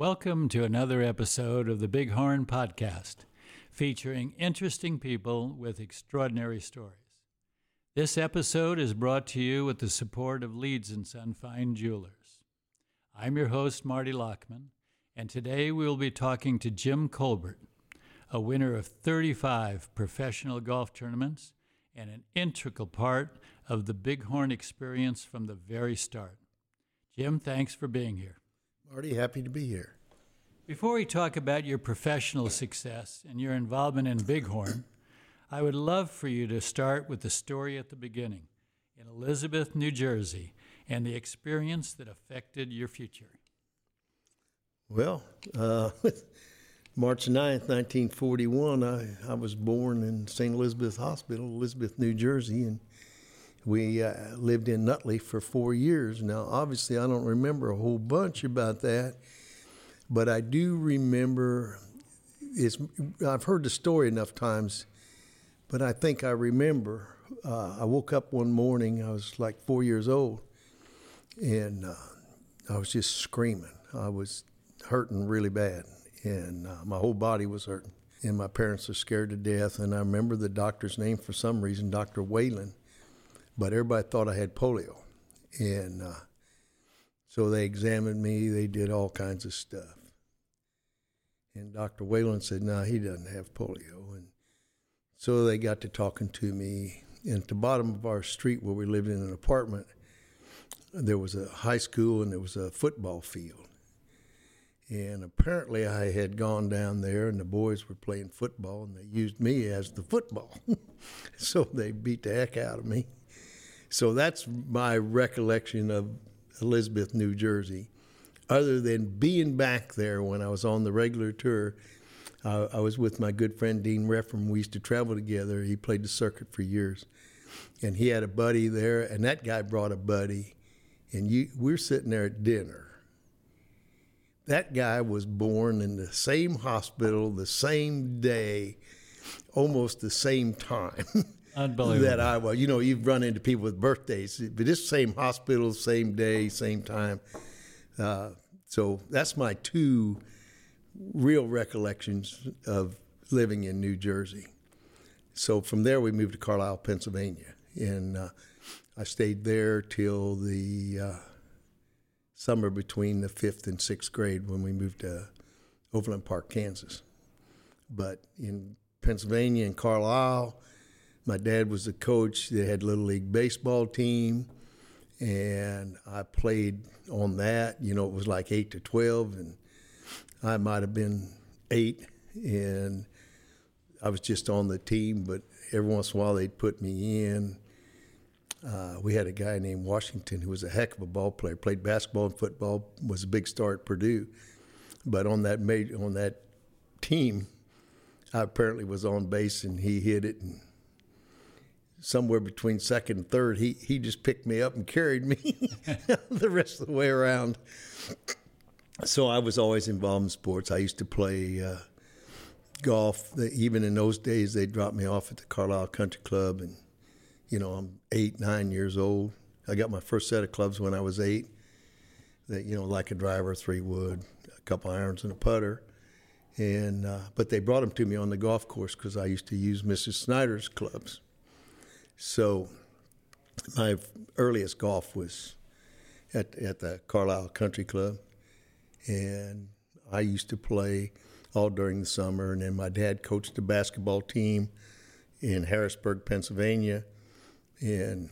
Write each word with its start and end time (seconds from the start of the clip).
Welcome 0.00 0.48
to 0.48 0.64
another 0.64 1.02
episode 1.02 1.68
of 1.68 1.78
the 1.78 1.86
Bighorn 1.86 2.46
Podcast, 2.46 3.16
featuring 3.70 4.32
interesting 4.38 4.98
people 4.98 5.50
with 5.50 5.78
extraordinary 5.78 6.58
stories. 6.58 7.18
This 7.94 8.16
episode 8.16 8.78
is 8.78 8.94
brought 8.94 9.26
to 9.26 9.42
you 9.42 9.66
with 9.66 9.78
the 9.78 9.90
support 9.90 10.42
of 10.42 10.56
Leeds 10.56 10.90
and 10.90 11.06
Son 11.06 11.34
Fine 11.34 11.74
Jewelers. 11.74 12.40
I'm 13.14 13.36
your 13.36 13.48
host, 13.48 13.84
Marty 13.84 14.10
Lockman, 14.10 14.70
and 15.14 15.28
today 15.28 15.70
we 15.70 15.84
will 15.84 15.98
be 15.98 16.10
talking 16.10 16.58
to 16.60 16.70
Jim 16.70 17.10
Colbert, 17.10 17.58
a 18.30 18.40
winner 18.40 18.74
of 18.74 18.86
35 18.86 19.94
professional 19.94 20.60
golf 20.60 20.94
tournaments 20.94 21.52
and 21.94 22.08
an 22.08 22.22
integral 22.34 22.86
part 22.86 23.36
of 23.68 23.84
the 23.84 23.92
Bighorn 23.92 24.50
experience 24.50 25.24
from 25.24 25.44
the 25.44 25.52
very 25.52 25.94
start. 25.94 26.38
Jim, 27.14 27.38
thanks 27.38 27.74
for 27.74 27.86
being 27.86 28.16
here. 28.16 28.39
Marty, 28.92 29.14
happy 29.14 29.40
to 29.40 29.48
be 29.48 29.66
here. 29.66 29.94
Before 30.66 30.94
we 30.94 31.04
talk 31.04 31.36
about 31.36 31.64
your 31.64 31.78
professional 31.78 32.50
success 32.50 33.22
and 33.28 33.40
your 33.40 33.52
involvement 33.52 34.08
in 34.08 34.18
Bighorn, 34.18 34.82
I 35.48 35.62
would 35.62 35.76
love 35.76 36.10
for 36.10 36.26
you 36.26 36.48
to 36.48 36.60
start 36.60 37.08
with 37.08 37.20
the 37.20 37.30
story 37.30 37.78
at 37.78 37.90
the 37.90 37.94
beginning 37.94 38.48
in 39.00 39.06
Elizabeth, 39.06 39.76
New 39.76 39.92
Jersey, 39.92 40.54
and 40.88 41.06
the 41.06 41.14
experience 41.14 41.92
that 41.94 42.08
affected 42.08 42.72
your 42.72 42.88
future. 42.88 43.38
Well, 44.88 45.22
uh, 45.56 45.90
March 46.96 47.26
9th, 47.26 47.68
1941, 47.68 48.82
I, 48.82 49.06
I 49.30 49.34
was 49.34 49.54
born 49.54 50.02
in 50.02 50.26
St. 50.26 50.52
Elizabeth 50.52 50.96
Hospital, 50.96 51.46
Elizabeth, 51.46 51.96
New 51.96 52.12
Jersey, 52.12 52.64
and 52.64 52.80
we 53.64 54.02
uh, 54.02 54.14
lived 54.36 54.68
in 54.68 54.84
Nutley 54.84 55.18
for 55.18 55.40
four 55.40 55.74
years. 55.74 56.22
Now, 56.22 56.46
obviously, 56.48 56.96
I 56.96 57.06
don't 57.06 57.24
remember 57.24 57.70
a 57.70 57.76
whole 57.76 57.98
bunch 57.98 58.42
about 58.42 58.80
that, 58.80 59.16
but 60.08 60.28
I 60.28 60.40
do 60.40 60.76
remember. 60.76 61.78
It's, 62.52 62.78
I've 63.26 63.44
heard 63.44 63.62
the 63.62 63.70
story 63.70 64.08
enough 64.08 64.34
times, 64.34 64.86
but 65.68 65.82
I 65.82 65.92
think 65.92 66.24
I 66.24 66.30
remember. 66.30 67.08
Uh, 67.44 67.76
I 67.80 67.84
woke 67.84 68.12
up 68.12 68.32
one 68.32 68.50
morning. 68.50 69.04
I 69.04 69.10
was 69.10 69.38
like 69.38 69.60
four 69.66 69.82
years 69.82 70.08
old, 70.08 70.40
and 71.36 71.84
uh, 71.84 71.94
I 72.68 72.78
was 72.78 72.90
just 72.90 73.18
screaming. 73.18 73.70
I 73.94 74.08
was 74.08 74.44
hurting 74.86 75.26
really 75.26 75.48
bad, 75.48 75.84
and 76.24 76.66
uh, 76.66 76.76
my 76.84 76.96
whole 76.96 77.14
body 77.14 77.46
was 77.46 77.66
hurting. 77.66 77.92
And 78.22 78.36
my 78.36 78.48
parents 78.48 78.88
were 78.88 78.94
scared 78.94 79.30
to 79.30 79.36
death. 79.36 79.78
And 79.78 79.94
I 79.94 79.98
remember 79.98 80.36
the 80.36 80.50
doctor's 80.50 80.98
name 80.98 81.16
for 81.16 81.32
some 81.32 81.62
reason, 81.62 81.88
Dr. 81.88 82.22
Whalen 82.22 82.74
but 83.60 83.74
everybody 83.74 84.08
thought 84.08 84.26
I 84.26 84.34
had 84.34 84.56
polio. 84.56 84.96
And 85.58 86.00
uh, 86.02 86.14
so 87.28 87.50
they 87.50 87.66
examined 87.66 88.22
me, 88.22 88.48
they 88.48 88.66
did 88.66 88.90
all 88.90 89.10
kinds 89.10 89.44
of 89.44 89.52
stuff. 89.52 89.98
And 91.54 91.74
Dr. 91.74 92.04
Whalen 92.04 92.40
said, 92.40 92.62
no, 92.62 92.82
he 92.84 92.98
doesn't 92.98 93.30
have 93.30 93.52
polio. 93.52 94.16
And 94.16 94.28
so 95.18 95.44
they 95.44 95.58
got 95.58 95.82
to 95.82 95.88
talking 95.88 96.30
to 96.30 96.54
me. 96.54 97.04
And 97.24 97.42
at 97.42 97.48
the 97.48 97.54
bottom 97.54 97.90
of 97.90 98.06
our 98.06 98.22
street, 98.22 98.62
where 98.62 98.74
we 98.74 98.86
lived 98.86 99.08
in 99.08 99.20
an 99.20 99.34
apartment, 99.34 99.86
there 100.94 101.18
was 101.18 101.34
a 101.34 101.46
high 101.46 101.78
school 101.78 102.22
and 102.22 102.32
there 102.32 102.40
was 102.40 102.56
a 102.56 102.70
football 102.70 103.20
field. 103.20 103.68
And 104.88 105.22
apparently, 105.22 105.86
I 105.86 106.10
had 106.10 106.36
gone 106.36 106.68
down 106.68 107.00
there, 107.00 107.28
and 107.28 107.38
the 107.38 107.44
boys 107.44 107.88
were 107.88 107.94
playing 107.94 108.30
football, 108.30 108.82
and 108.82 108.96
they 108.96 109.04
used 109.04 109.38
me 109.38 109.66
as 109.68 109.92
the 109.92 110.02
football. 110.02 110.52
so 111.36 111.62
they 111.72 111.92
beat 111.92 112.24
the 112.24 112.34
heck 112.34 112.56
out 112.56 112.80
of 112.80 112.86
me. 112.86 113.06
So 113.90 114.14
that's 114.14 114.46
my 114.46 114.96
recollection 114.96 115.90
of 115.90 116.10
Elizabeth, 116.62 117.12
New 117.12 117.34
Jersey. 117.34 117.88
Other 118.48 118.80
than 118.80 119.06
being 119.06 119.56
back 119.56 119.94
there 119.94 120.22
when 120.22 120.42
I 120.42 120.48
was 120.48 120.64
on 120.64 120.84
the 120.84 120.92
regular 120.92 121.32
tour, 121.32 121.74
uh, 122.44 122.68
I 122.72 122.80
was 122.80 122.98
with 122.98 123.20
my 123.20 123.32
good 123.32 123.58
friend 123.58 123.82
Dean 123.82 124.06
Refram. 124.06 124.48
We 124.48 124.60
used 124.60 124.72
to 124.72 124.80
travel 124.80 125.14
together. 125.14 125.62
He 125.62 125.76
played 125.76 126.04
the 126.04 126.08
circuit 126.08 126.52
for 126.52 126.62
years, 126.62 127.04
and 127.82 127.96
he 127.96 128.08
had 128.08 128.22
a 128.22 128.28
buddy 128.28 128.68
there, 128.68 129.02
and 129.02 129.24
that 129.24 129.44
guy 129.44 129.62
brought 129.62 129.92
a 129.92 129.96
buddy, 129.96 130.54
and 131.12 131.30
you, 131.30 131.48
we're 131.58 131.76
sitting 131.76 132.10
there 132.10 132.26
at 132.26 132.44
dinner. 132.44 132.86
That 134.46 134.72
guy 134.72 135.00
was 135.00 135.26
born 135.26 135.80
in 135.80 135.96
the 135.96 136.12
same 136.12 136.56
hospital 136.56 137.30
the 137.30 137.46
same 137.46 138.20
day, 138.20 138.78
almost 139.52 140.00
the 140.00 140.10
same 140.10 140.54
time. 140.54 141.04
Unbelievable. 141.56 142.08
that 142.08 142.20
I 142.20 142.38
was. 142.38 142.58
You 142.58 142.66
know, 142.66 142.78
you've 142.78 143.06
run 143.06 143.22
into 143.22 143.40
people 143.40 143.64
with 143.64 143.80
birthdays, 143.80 144.38
but 144.38 144.66
this 144.66 144.88
same 144.88 145.14
hospital, 145.14 145.72
same 145.72 146.14
day, 146.14 146.48
same 146.48 146.82
time. 146.82 147.20
Uh, 147.98 148.30
so 148.66 149.00
that's 149.10 149.36
my 149.36 149.54
two 149.54 150.18
real 151.12 151.46
recollections 151.46 152.48
of 152.66 152.96
living 153.30 153.64
in 153.64 153.80
New 153.80 153.96
Jersey. 153.96 154.46
So 155.34 155.60
from 155.60 155.82
there, 155.82 156.00
we 156.00 156.12
moved 156.12 156.32
to 156.32 156.38
Carlisle, 156.38 156.78
Pennsylvania, 156.78 157.54
and 157.76 158.16
uh, 158.16 158.28
I 158.96 159.04
stayed 159.04 159.44
there 159.44 159.80
till 159.80 160.36
the 160.36 161.00
uh, 161.00 161.16
summer 162.34 162.70
between 162.70 163.20
the 163.20 163.28
fifth 163.28 163.66
and 163.66 163.80
sixth 163.80 164.12
grade 164.12 164.48
when 164.48 164.62
we 164.62 164.72
moved 164.72 165.00
to 165.00 165.28
Overland 165.92 166.24
Park, 166.24 166.48
Kansas. 166.48 167.02
But 167.88 168.24
in 168.38 168.76
Pennsylvania 169.02 169.66
and 169.66 169.76
Carlisle, 169.76 170.56
my 171.30 171.36
dad 171.36 171.70
was 171.70 171.84
the 171.84 171.92
coach. 171.92 172.48
They 172.48 172.66
had 172.66 172.82
little 172.82 173.04
league 173.04 173.30
baseball 173.30 173.86
team, 173.86 174.46
and 175.20 175.96
I 176.04 176.24
played 176.24 176.80
on 177.08 177.36
that. 177.36 177.76
You 177.80 177.94
know, 177.94 178.04
it 178.06 178.12
was 178.12 178.26
like 178.26 178.50
eight 178.50 178.72
to 178.72 178.80
twelve, 178.80 179.34
and 179.34 179.56
I 180.42 180.56
might 180.56 180.82
have 180.82 180.92
been 180.92 181.28
eight, 181.70 182.04
and 182.34 183.06
I 184.02 184.08
was 184.08 184.18
just 184.18 184.50
on 184.50 184.66
the 184.66 184.78
team. 184.78 185.22
But 185.22 185.42
every 185.72 185.88
once 185.88 186.12
in 186.12 186.18
a 186.18 186.22
while, 186.24 186.34
they'd 186.34 186.58
put 186.58 186.82
me 186.82 187.24
in. 187.26 187.56
Uh, 188.66 188.96
we 189.00 189.14
had 189.14 189.28
a 189.28 189.32
guy 189.32 189.60
named 189.60 189.84
Washington 189.84 190.40
who 190.40 190.50
was 190.50 190.64
a 190.64 190.68
heck 190.68 190.96
of 190.96 191.00
a 191.00 191.06
ball 191.06 191.30
player. 191.30 191.54
Played 191.54 191.84
basketball 191.84 192.26
and 192.26 192.36
football. 192.36 192.90
Was 193.06 193.22
a 193.22 193.28
big 193.28 193.46
star 193.46 193.74
at 193.74 193.84
Purdue, 193.84 194.26
but 195.06 195.28
on 195.28 195.44
that 195.44 195.60
major, 195.60 195.94
on 195.94 196.14
that 196.14 196.40
team, 197.00 197.46
I 198.34 198.40
apparently 198.40 198.82
was 198.82 199.04
on 199.04 199.26
base 199.26 199.62
and 199.62 199.78
he 199.78 200.00
hit 200.00 200.24
it 200.24 200.40
and 200.40 200.60
somewhere 202.00 202.40
between 202.40 202.78
second 202.78 203.18
and 203.18 203.30
third, 203.30 203.58
he 203.58 203.74
he 203.74 203.98
just 203.98 204.22
picked 204.22 204.46
me 204.46 204.60
up 204.60 204.74
and 204.74 204.86
carried 204.86 205.24
me 205.24 205.36
the 206.30 206.50
rest 206.50 206.80
of 206.80 206.86
the 206.86 206.92
way 206.92 207.08
around. 207.08 207.58
So 209.04 209.28
I 209.28 209.38
was 209.38 209.58
always 209.58 209.88
involved 209.88 210.24
in 210.24 210.28
sports. 210.30 210.70
I 210.70 210.78
used 210.78 210.98
to 210.98 211.04
play 211.04 211.62
uh, 211.62 211.76
golf. 212.82 213.38
Even 213.38 213.84
in 213.84 213.94
those 213.94 214.18
days, 214.18 214.52
they 214.54 214.66
dropped 214.66 214.94
me 214.94 215.06
off 215.06 215.30
at 215.30 215.38
the 215.38 215.44
Carlisle 215.44 215.88
Country 215.88 216.20
Club, 216.24 216.60
and 216.60 216.76
you 217.48 217.58
know 217.58 217.72
I'm 217.72 218.00
eight, 218.12 218.40
nine 218.40 218.70
years 218.70 218.98
old. 218.98 219.32
I 219.68 219.74
got 219.74 219.90
my 219.90 220.00
first 220.00 220.28
set 220.28 220.42
of 220.42 220.52
clubs 220.52 220.80
when 220.80 220.94
I 220.94 221.00
was 221.00 221.20
eight. 221.20 221.46
That 222.48 222.64
you 222.64 222.74
know, 222.74 222.84
like 222.84 223.10
a 223.10 223.14
driver, 223.14 223.54
three 223.54 223.80
wood, 223.80 224.24
a 224.56 224.60
couple 224.62 224.90
irons, 224.90 225.22
and 225.22 225.32
a 225.32 225.36
putter. 225.36 225.82
And 226.56 227.06
uh, 227.06 227.20
but 227.36 227.48
they 227.48 227.60
brought 227.60 227.80
them 227.80 227.92
to 227.92 228.04
me 228.04 228.16
on 228.16 228.28
the 228.28 228.36
golf 228.36 228.66
course 228.66 228.94
because 228.94 229.16
I 229.16 229.26
used 229.26 229.46
to 229.48 229.56
use 229.56 229.82
Mrs. 229.82 230.14
Snyder's 230.14 230.68
clubs. 230.68 231.20
So 232.22 232.68
my 233.78 233.96
earliest 234.36 234.76
golf 234.76 235.16
was 235.16 235.54
at 236.34 236.54
at 236.58 236.80
the 236.80 237.00
Carlisle 237.06 237.48
Country 237.48 237.82
Club, 237.82 238.18
and 239.06 239.68
I 240.12 240.20
used 240.20 240.50
to 240.50 240.58
play 240.58 241.12
all 241.54 241.70
during 241.70 242.00
the 242.00 242.06
summer. 242.06 242.52
And 242.52 242.60
then 242.60 242.76
my 242.76 242.90
dad 242.90 243.22
coached 243.22 243.54
the 243.54 243.62
basketball 243.62 244.20
team 244.20 244.68
in 245.40 245.64
Harrisburg, 245.64 246.26
Pennsylvania, 246.26 247.04
and 247.80 248.28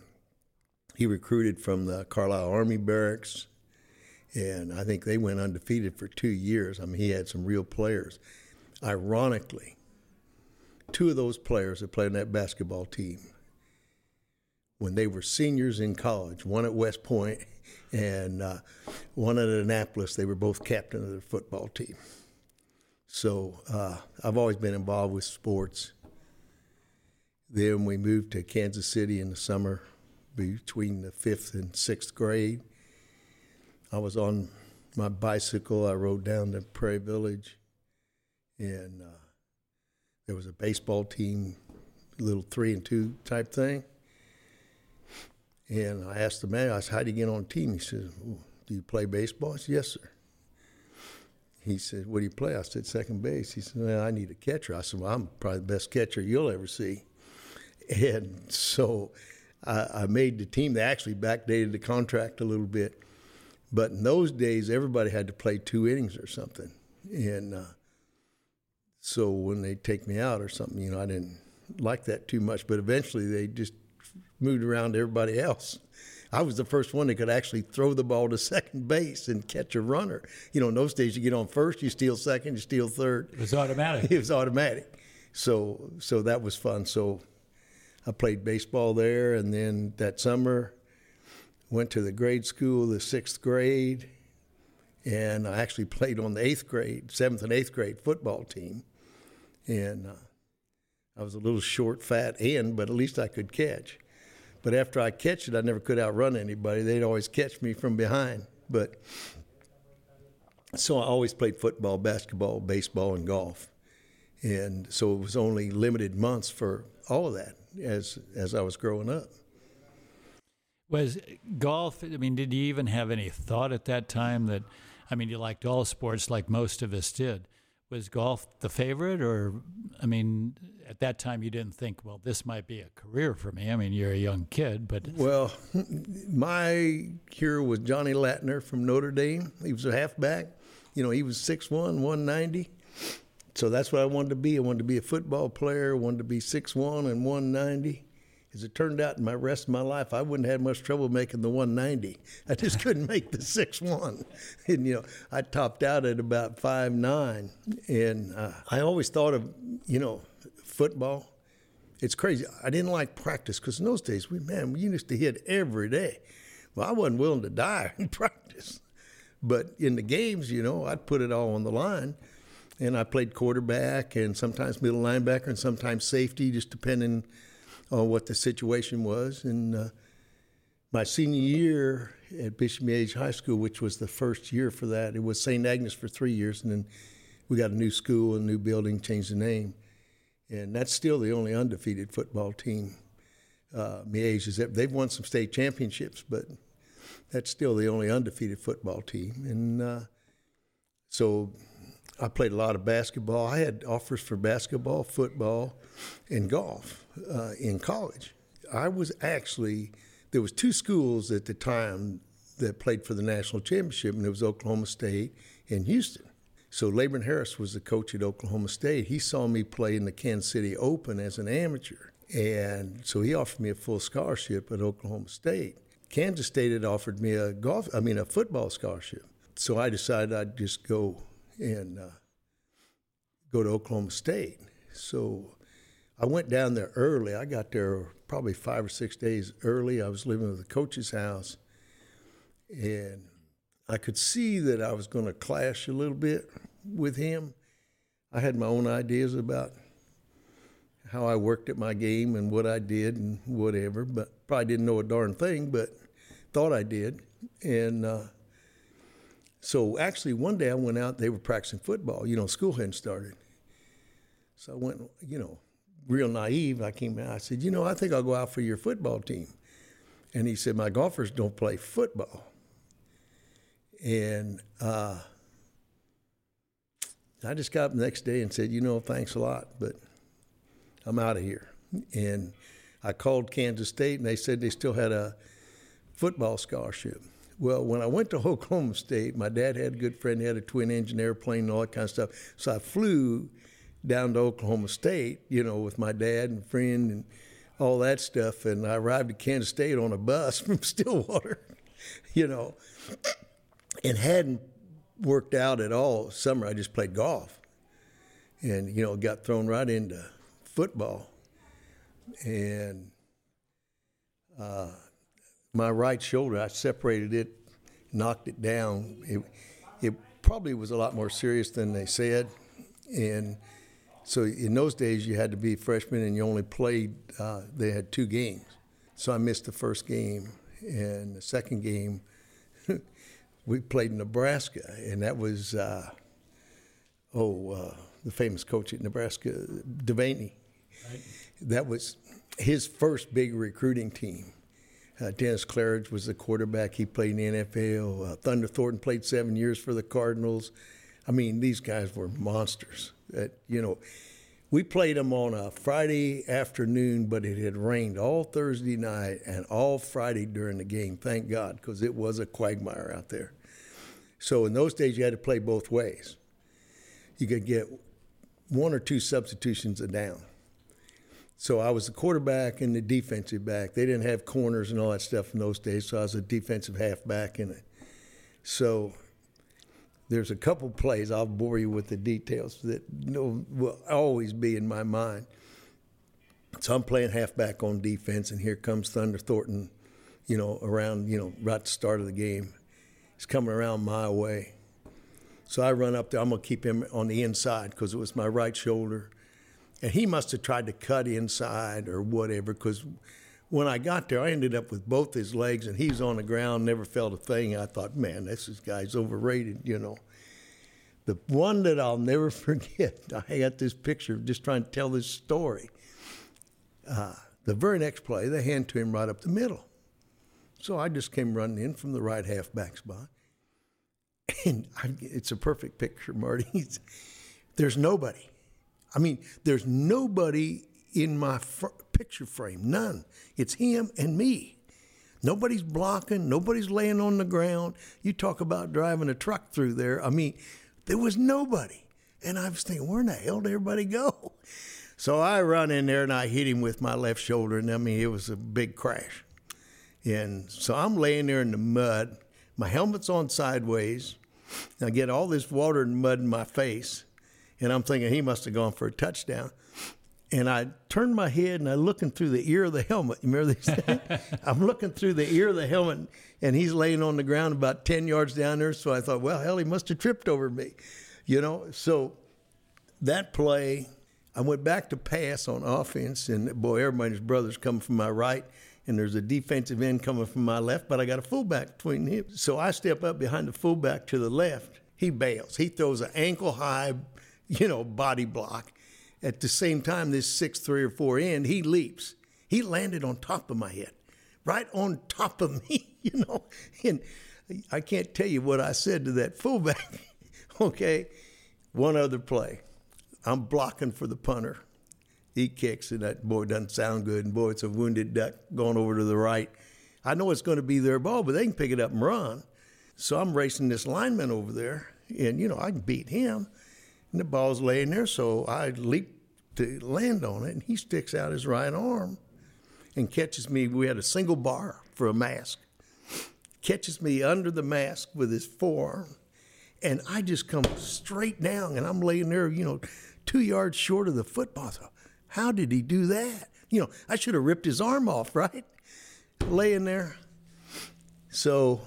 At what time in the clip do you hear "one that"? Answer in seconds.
76.92-77.14, 411.48-412.00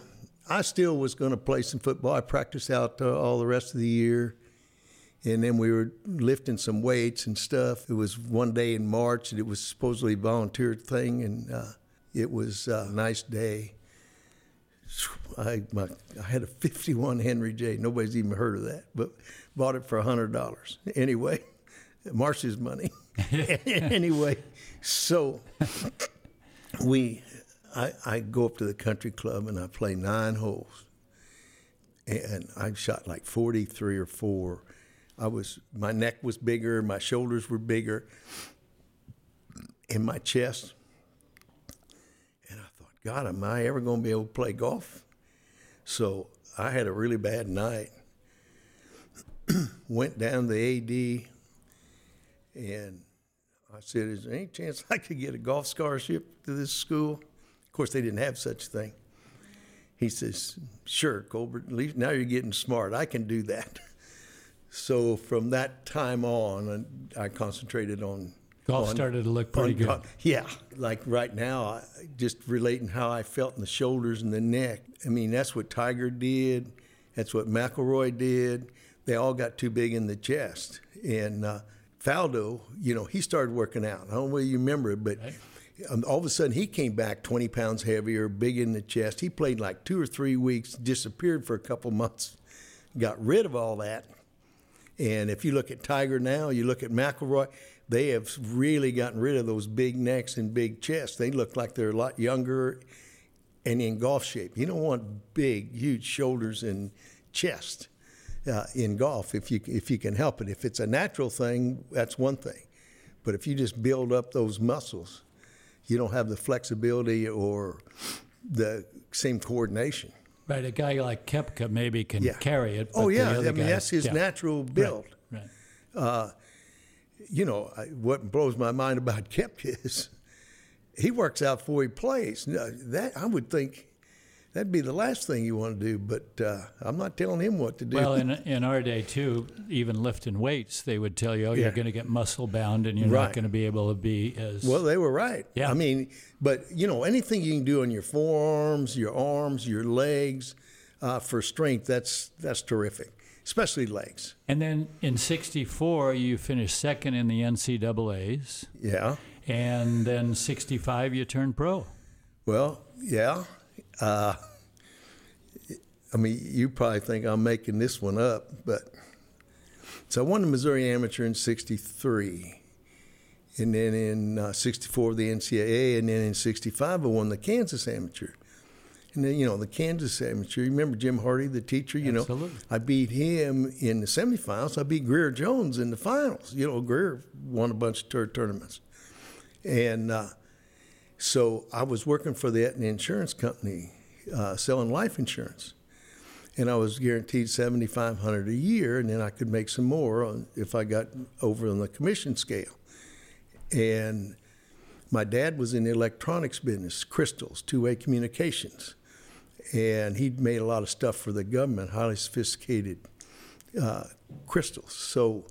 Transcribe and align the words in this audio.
I 0.50 0.62
still 0.62 0.98
was 0.98 1.16
going 1.16 1.32
to 1.32 1.38
play 1.38 1.62
some 1.62 1.80
football. 1.80 2.14
I 2.14 2.22
practiced 2.22 2.70
out 2.70 3.02
uh, 3.02 3.20
all 3.20 3.40
the 3.40 3.46
rest 3.46 3.74
of 3.74 3.80
the 3.80 3.88
year 3.88 4.36
and 5.24 5.44
then 5.44 5.58
we 5.58 5.72
were 5.72 5.92
lifting 6.06 6.58
some 6.58 6.82
weights 6.82 7.28
and 7.28 7.38
stuff. 7.38 7.90
It 7.90 7.94
was 7.94 8.18
one 8.18 8.54
day 8.54 8.74
in 8.74 8.88
March, 8.88 9.32
and 9.32 9.40
it 9.40 9.46
was 9.46 9.60
supposedly 9.60 10.14
a 10.14 10.18
volunteer 10.18 10.74
thing, 10.74 11.24
and 11.24 11.52
uh, 11.52 11.72
it 12.14 12.32
was 12.32 12.68
a 12.68 12.90
nice 12.92 13.22
day. 13.22 13.74
I, 15.38 15.62
my, 15.72 15.88
I 16.20 16.28
had 16.28 16.44
a 16.44 16.48
51 16.48 17.20
Henry 17.20 17.54
J. 17.54 17.78
Nobody's 17.78 18.18
even 18.18 18.32
heard 18.32 18.58
of 18.58 18.64
that, 18.64 18.86
but 18.96 19.12
bought 19.56 19.76
it 19.76 19.86
for 19.86 20.02
$100. 20.02 20.78
Anyway, 20.96 21.44
Marcia's 22.12 22.58
money. 22.58 22.92
anyway, 23.32 24.38
so 24.82 25.42
we, 26.84 27.24
I, 27.76 27.94
I 28.06 28.20
go 28.20 28.46
up 28.46 28.58
to 28.58 28.66
the 28.66 28.74
country 28.74 29.12
club 29.12 29.48
and 29.48 29.60
I 29.60 29.68
play 29.68 29.96
nine 29.96 30.36
holes. 30.36 30.86
And 32.08 32.50
I 32.58 32.74
shot 32.74 33.08
like 33.08 33.26
43 33.26 33.98
or 33.98 34.06
4 34.06 34.64
I 35.22 35.28
was 35.28 35.60
my 35.72 35.92
neck 35.92 36.24
was 36.24 36.40
bigger, 36.40 36.82
my 36.82 36.98
shoulders 36.98 37.48
were 37.48 37.60
bigger, 37.60 38.08
and 39.88 40.04
my 40.04 40.18
chest. 40.18 40.74
And 42.50 42.60
I 42.60 42.64
thought, 42.76 42.90
God, 43.06 43.28
am 43.28 43.44
I 43.44 43.66
ever 43.66 43.80
going 43.80 44.02
to 44.02 44.04
be 44.04 44.10
able 44.10 44.24
to 44.24 44.30
play 44.30 44.52
golf? 44.52 45.04
So 45.86 46.30
I 46.58 46.72
had 46.72 46.88
a 46.88 46.92
really 46.92 47.18
bad 47.18 47.48
night. 47.48 47.92
Went 49.88 50.18
down 50.18 50.48
to 50.48 50.54
the 50.54 51.22
AD, 51.22 51.28
and 52.56 53.02
I 53.74 53.80
said, 53.80 54.08
"Is 54.10 54.24
there 54.24 54.34
any 54.34 54.48
chance 54.48 54.84
I 54.90 54.98
could 54.98 55.20
get 55.20 55.34
a 55.34 55.38
golf 55.38 55.68
scholarship 55.68 56.44
to 56.46 56.54
this 56.54 56.72
school?" 56.72 57.14
Of 57.14 57.72
course, 57.72 57.92
they 57.92 58.02
didn't 58.02 58.20
have 58.20 58.38
such 58.38 58.68
a 58.68 58.70
thing. 58.70 58.94
He 59.96 60.10
says, 60.10 60.58
"Sure, 60.86 61.22
Colbert. 61.22 61.66
At 61.68 61.74
least 61.74 61.96
now 61.96 62.10
you're 62.10 62.26
getting 62.26 62.54
smart. 62.54 62.94
I 62.94 63.06
can 63.06 63.28
do 63.28 63.44
that." 63.44 63.80
So 64.74 65.18
from 65.18 65.50
that 65.50 65.86
time 65.86 66.24
on, 66.24 67.10
I 67.20 67.28
concentrated 67.28 68.02
on 68.02 68.32
golf. 68.68 68.88
On, 68.88 68.96
started 68.96 69.26
to 69.26 69.30
look 69.30 69.52
pretty 69.52 69.74
good. 69.74 69.88
Golf. 69.88 70.16
Yeah, 70.22 70.46
like 70.78 71.02
right 71.06 71.36
now, 71.36 71.82
just 72.16 72.38
relating 72.48 72.88
how 72.88 73.12
I 73.12 73.24
felt 73.24 73.56
in 73.56 73.62
the 73.62 73.68
shoulders 73.68 74.22
and 74.22 74.32
the 74.34 74.40
neck. 74.40 74.84
I 75.06 75.10
mean, 75.10 75.30
that's 75.30 75.54
what 75.54 75.70
Tiger 75.70 76.10
did. 76.10 76.72
That's 77.16 77.34
what 77.34 77.48
McIlroy 77.48 78.18
did. 78.18 78.72
They 79.04 79.16
all 79.16 79.34
got 79.34 79.58
too 79.58 79.70
big 79.70 79.94
in 79.94 80.08
the 80.08 80.16
chest. 80.16 80.80
And 81.04 81.44
uh, 81.44 81.60
Faldo, 82.04 82.62
you 82.82 82.96
know, 82.96 83.06
he 83.06 83.22
started 83.22 83.54
working 83.54 83.86
out. 83.86 84.08
I 84.10 84.16
don't 84.16 84.26
know 84.26 84.26
whether 84.26 84.46
you 84.46 84.58
remember 84.58 84.92
it, 84.92 85.04
but. 85.04 85.20
Right. 85.20 85.34
Um, 85.90 86.04
all 86.08 86.20
of 86.20 86.26
a 86.26 86.30
sudden, 86.30 86.52
he 86.52 86.68
came 86.68 86.92
back 86.92 87.24
20 87.24 87.48
pounds 87.48 87.82
heavier, 87.82 88.28
big 88.30 88.60
in 88.60 88.74
the 88.74 88.84
chest. 88.84 89.20
He 89.20 89.32
played 89.32 89.60
like 89.60 89.84
two 89.84 90.00
or 90.00 90.06
three 90.06 90.36
weeks, 90.36 90.74
disappeared 90.74 91.44
for 91.44 91.56
a 91.56 91.60
couple 91.60 91.90
months, 91.90 92.38
got 92.96 93.20
rid 93.26 93.48
of 93.48 93.56
all 93.56 93.78
that, 93.78 94.06
and 95.02 95.32
if 95.32 95.44
you 95.44 95.52
look 95.52 95.72
at 95.72 95.82
Tiger 95.82 96.20
now, 96.20 96.50
you 96.50 96.64
look 96.64 96.84
at 96.84 96.92
McIlroy, 96.92 97.48
they 97.90 98.10
have 98.10 98.30
really 98.56 98.92
gotten 98.92 99.20
rid 99.20 99.36
of 99.36 99.48
those 99.48 99.66
big 99.66 99.98
necks 99.98 100.38
and 100.38 100.54
big 100.54 100.80
chests. 100.80 101.18
They 101.18 101.32
look 101.32 101.56
like 101.58 101.74
they're 101.74 101.90
a 101.90 101.96
lot 101.96 102.20
younger 102.20 102.80
and 103.66 103.82
in 103.82 103.98
golf 103.98 104.24
shape. 104.24 104.56
You 104.56 104.68
don't 104.68 104.82
want 104.82 105.34
big, 105.34 105.74
huge 105.74 106.06
shoulders 106.06 106.62
and 106.62 106.92
chest. 107.34 107.88
Uh, 108.48 108.64
in 108.74 108.98
golf 108.98 109.36
if 109.36 109.52
you 109.52 109.60
if 109.68 109.92
you 109.92 110.00
can 110.00 110.16
help 110.16 110.42
it. 110.42 110.50
If 110.50 110.66
it's 110.66 110.80
a 110.80 110.88
natural 110.88 111.30
thing, 111.30 111.84
that's 111.92 112.18
one 112.18 112.38
thing, 112.38 112.64
but 113.24 113.36
if 113.36 113.46
you 113.46 113.54
just 113.54 113.84
build 113.84 114.12
up 114.12 114.32
those 114.32 114.60
muscles, 114.60 115.22
you 115.86 115.96
don't 115.96 116.12
have 116.12 116.28
the 116.28 116.36
flexibility 116.38 117.28
or 117.30 117.82
the 118.50 118.84
same 119.12 119.40
coordination. 119.40 120.12
Right, 120.48 120.66
a 120.66 120.72
guy 120.72 120.94
like 120.94 121.28
Koepka 121.28 121.70
maybe 121.70 122.04
can 122.04 122.24
Yeah. 122.24 122.34
carry 122.34 122.78
it. 122.78 122.90
Oh 122.96 123.10
yeah, 123.10 123.30
I 123.30 123.42
mean 123.44 123.56
guys- 123.58 123.68
that's 123.68 123.90
his 123.92 124.06
yeah. 124.06 124.14
natural 124.14 124.64
build. 124.64 125.06
Right. 125.32 125.44
right. 125.94 126.32
you 127.30 127.46
know, 127.46 127.72
I, 127.78 127.84
what 127.90 128.32
blows 128.32 128.58
my 128.58 128.72
mind 128.72 128.98
about 128.98 129.30
Koepka 129.30 129.86
is 129.86 130.10
he 130.98 131.12
works 131.12 131.44
out 131.44 131.60
before 131.60 131.84
he 131.84 131.90
plays. 131.90 132.48
Now, 132.48 132.70
that 132.86 133.16
I 133.16 133.28
would 133.28 133.52
think 133.52 133.88
that'd 134.54 134.72
be 134.72 134.82
the 134.82 134.94
last 134.94 135.28
thing 135.28 135.46
you 135.46 135.56
want 135.56 135.80
to 135.80 135.86
do, 135.86 135.98
but 135.98 136.42
uh, 136.46 136.62
I'm 136.82 136.98
not 136.98 137.16
telling 137.18 137.40
him 137.42 137.58
what 137.58 137.78
to 137.80 137.86
do. 137.86 137.98
Well, 137.98 138.16
in, 138.16 138.30
in 138.32 138.64
our 138.64 138.82
day 138.82 139.02
too, 139.02 139.48
even 139.70 140.02
lifting 140.04 140.40
weights, 140.40 140.82
they 140.82 140.98
would 141.00 141.16
tell 141.16 141.36
you, 141.36 141.48
"Oh, 141.48 141.54
Yeah. 141.54 141.64
you're 141.64 141.72
going 141.72 141.86
to 141.86 141.92
get 141.92 142.08
muscle 142.10 142.48
bound, 142.48 142.88
and 142.88 142.98
you're 143.00 143.08
not 143.08 143.34
going 143.34 143.44
to 143.44 143.50
be 143.50 143.66
able 143.66 143.90
to 143.90 143.96
be 143.96 144.36
as." 144.38 144.64
well, 144.64 144.84
they 144.84 144.98
were 144.98 145.12
right. 145.12 145.46
Yeah. 145.56 145.72
I 145.72 145.74
mean, 145.74 146.10
but 146.42 146.66
you 146.72 146.88
know, 146.88 147.04
anything 147.04 147.42
you 147.42 147.54
can 147.54 147.64
do 147.64 147.82
on 147.82 147.92
your 147.92 148.02
forearms, 148.04 148.98
your 148.98 149.16
arms, 149.16 149.68
your 149.68 149.84
legs 149.84 150.56
uh, 151.02 151.20
for 151.20 151.42
strength, 151.42 151.86
that's 151.88 152.30
that's 152.40 152.62
terrific, 152.62 153.12
especially 153.46 153.86
legs. 153.86 154.36
and 154.48 154.62
then 154.62 154.88
in 155.02 155.18
'64, 155.18 156.14
you 156.14 156.38
finished 156.38 156.78
second 156.80 157.14
in 157.14 157.28
the 157.28 157.42
NCAA's, 157.42 158.66
Yeah. 158.82 159.16
and 159.48 160.06
then 160.06 160.36
'65, 160.36 161.14
you 161.16 161.26
turned 161.26 161.56
pro. 161.58 161.86
Well, 162.46 162.82
yeah. 163.02 163.46
Uh, 164.02 164.34
I 166.14 166.18
mean, 166.18 166.40
you 166.42 166.68
probably 166.68 167.00
think 167.00 167.26
I'm 167.26 167.44
making 167.44 167.80
this 167.80 168.02
one 168.02 168.18
up, 168.18 168.66
but 168.66 168.82
so 170.10 170.22
I 170.22 170.28
won 170.28 170.42
the 170.42 170.48
Missouri 170.48 170.90
Amateur 170.90 171.24
in 171.26 171.36
'63, 171.36 172.62
and 173.58 173.74
then 173.74 173.94
in 173.94 174.38
uh, 174.38 174.52
'64 174.52 175.14
the 175.14 175.32
NCAA, 175.32 176.00
and 176.00 176.10
then 176.10 176.22
in 176.22 176.34
'65 176.34 177.06
I 177.06 177.08
won 177.08 177.30
the 177.30 177.38
Kansas 177.38 177.88
Amateur. 177.88 178.32
And 179.14 179.26
then 179.26 179.36
you 179.36 179.46
know 179.46 179.58
the 179.58 179.68
Kansas 179.68 180.22
Amateur. 180.22 180.64
You 180.64 180.72
remember 180.72 180.98
Jim 180.98 181.20
Hardy, 181.20 181.48
the 181.48 181.62
teacher? 181.62 181.98
You 182.00 182.18
Absolutely. 182.18 182.50
know, 182.50 182.56
I 182.70 182.78
beat 182.78 183.12
him 183.12 183.72
in 183.80 184.00
the 184.00 184.08
semifinals. 184.08 184.78
I 184.78 184.84
beat 184.84 185.06
Grier 185.06 185.32
Jones 185.32 185.78
in 185.78 185.92
the 185.92 185.98
finals. 185.98 186.54
You 186.54 186.68
know, 186.68 186.82
Grier 186.82 187.24
won 187.44 187.72
a 187.72 187.76
bunch 187.76 188.04
of 188.14 188.34
tournaments, 188.34 188.80
and. 189.64 190.12
Uh, 190.12 190.28
so 191.22 191.66
I 191.72 191.84
was 191.84 192.08
working 192.08 192.34
for 192.34 192.50
the 192.50 192.66
Aetna 192.66 192.88
Insurance 192.88 193.32
Company, 193.36 193.92
uh, 194.36 194.56
selling 194.56 194.92
life 194.92 195.20
insurance, 195.20 195.76
and 196.58 196.68
I 196.68 196.76
was 196.78 196.98
guaranteed 196.98 197.48
seventy 197.48 197.86
five 197.86 198.18
hundred 198.20 198.48
a 198.48 198.56
year, 198.56 198.98
and 198.98 199.08
then 199.08 199.22
I 199.22 199.30
could 199.30 199.48
make 199.48 199.70
some 199.70 199.86
more 199.86 200.44
if 200.56 200.74
I 200.74 200.84
got 200.84 201.10
over 201.44 201.68
on 201.68 201.78
the 201.78 201.88
commission 201.88 202.36
scale. 202.36 202.74
And 203.72 204.36
my 205.12 205.24
dad 205.24 205.60
was 205.60 205.76
in 205.76 205.84
the 205.84 205.92
electronics 205.92 206.58
business, 206.58 207.04
crystals, 207.04 207.62
two 207.62 207.82
way 207.82 207.96
communications, 207.96 208.96
and 209.74 210.18
he'd 210.18 210.40
made 210.40 210.58
a 210.58 210.66
lot 210.66 210.82
of 210.82 210.90
stuff 210.90 211.16
for 211.16 211.32
the 211.32 211.44
government, 211.44 211.92
highly 211.92 212.16
sophisticated 212.16 212.98
uh, 213.80 214.06
crystals. 214.48 214.94
So 214.94 215.46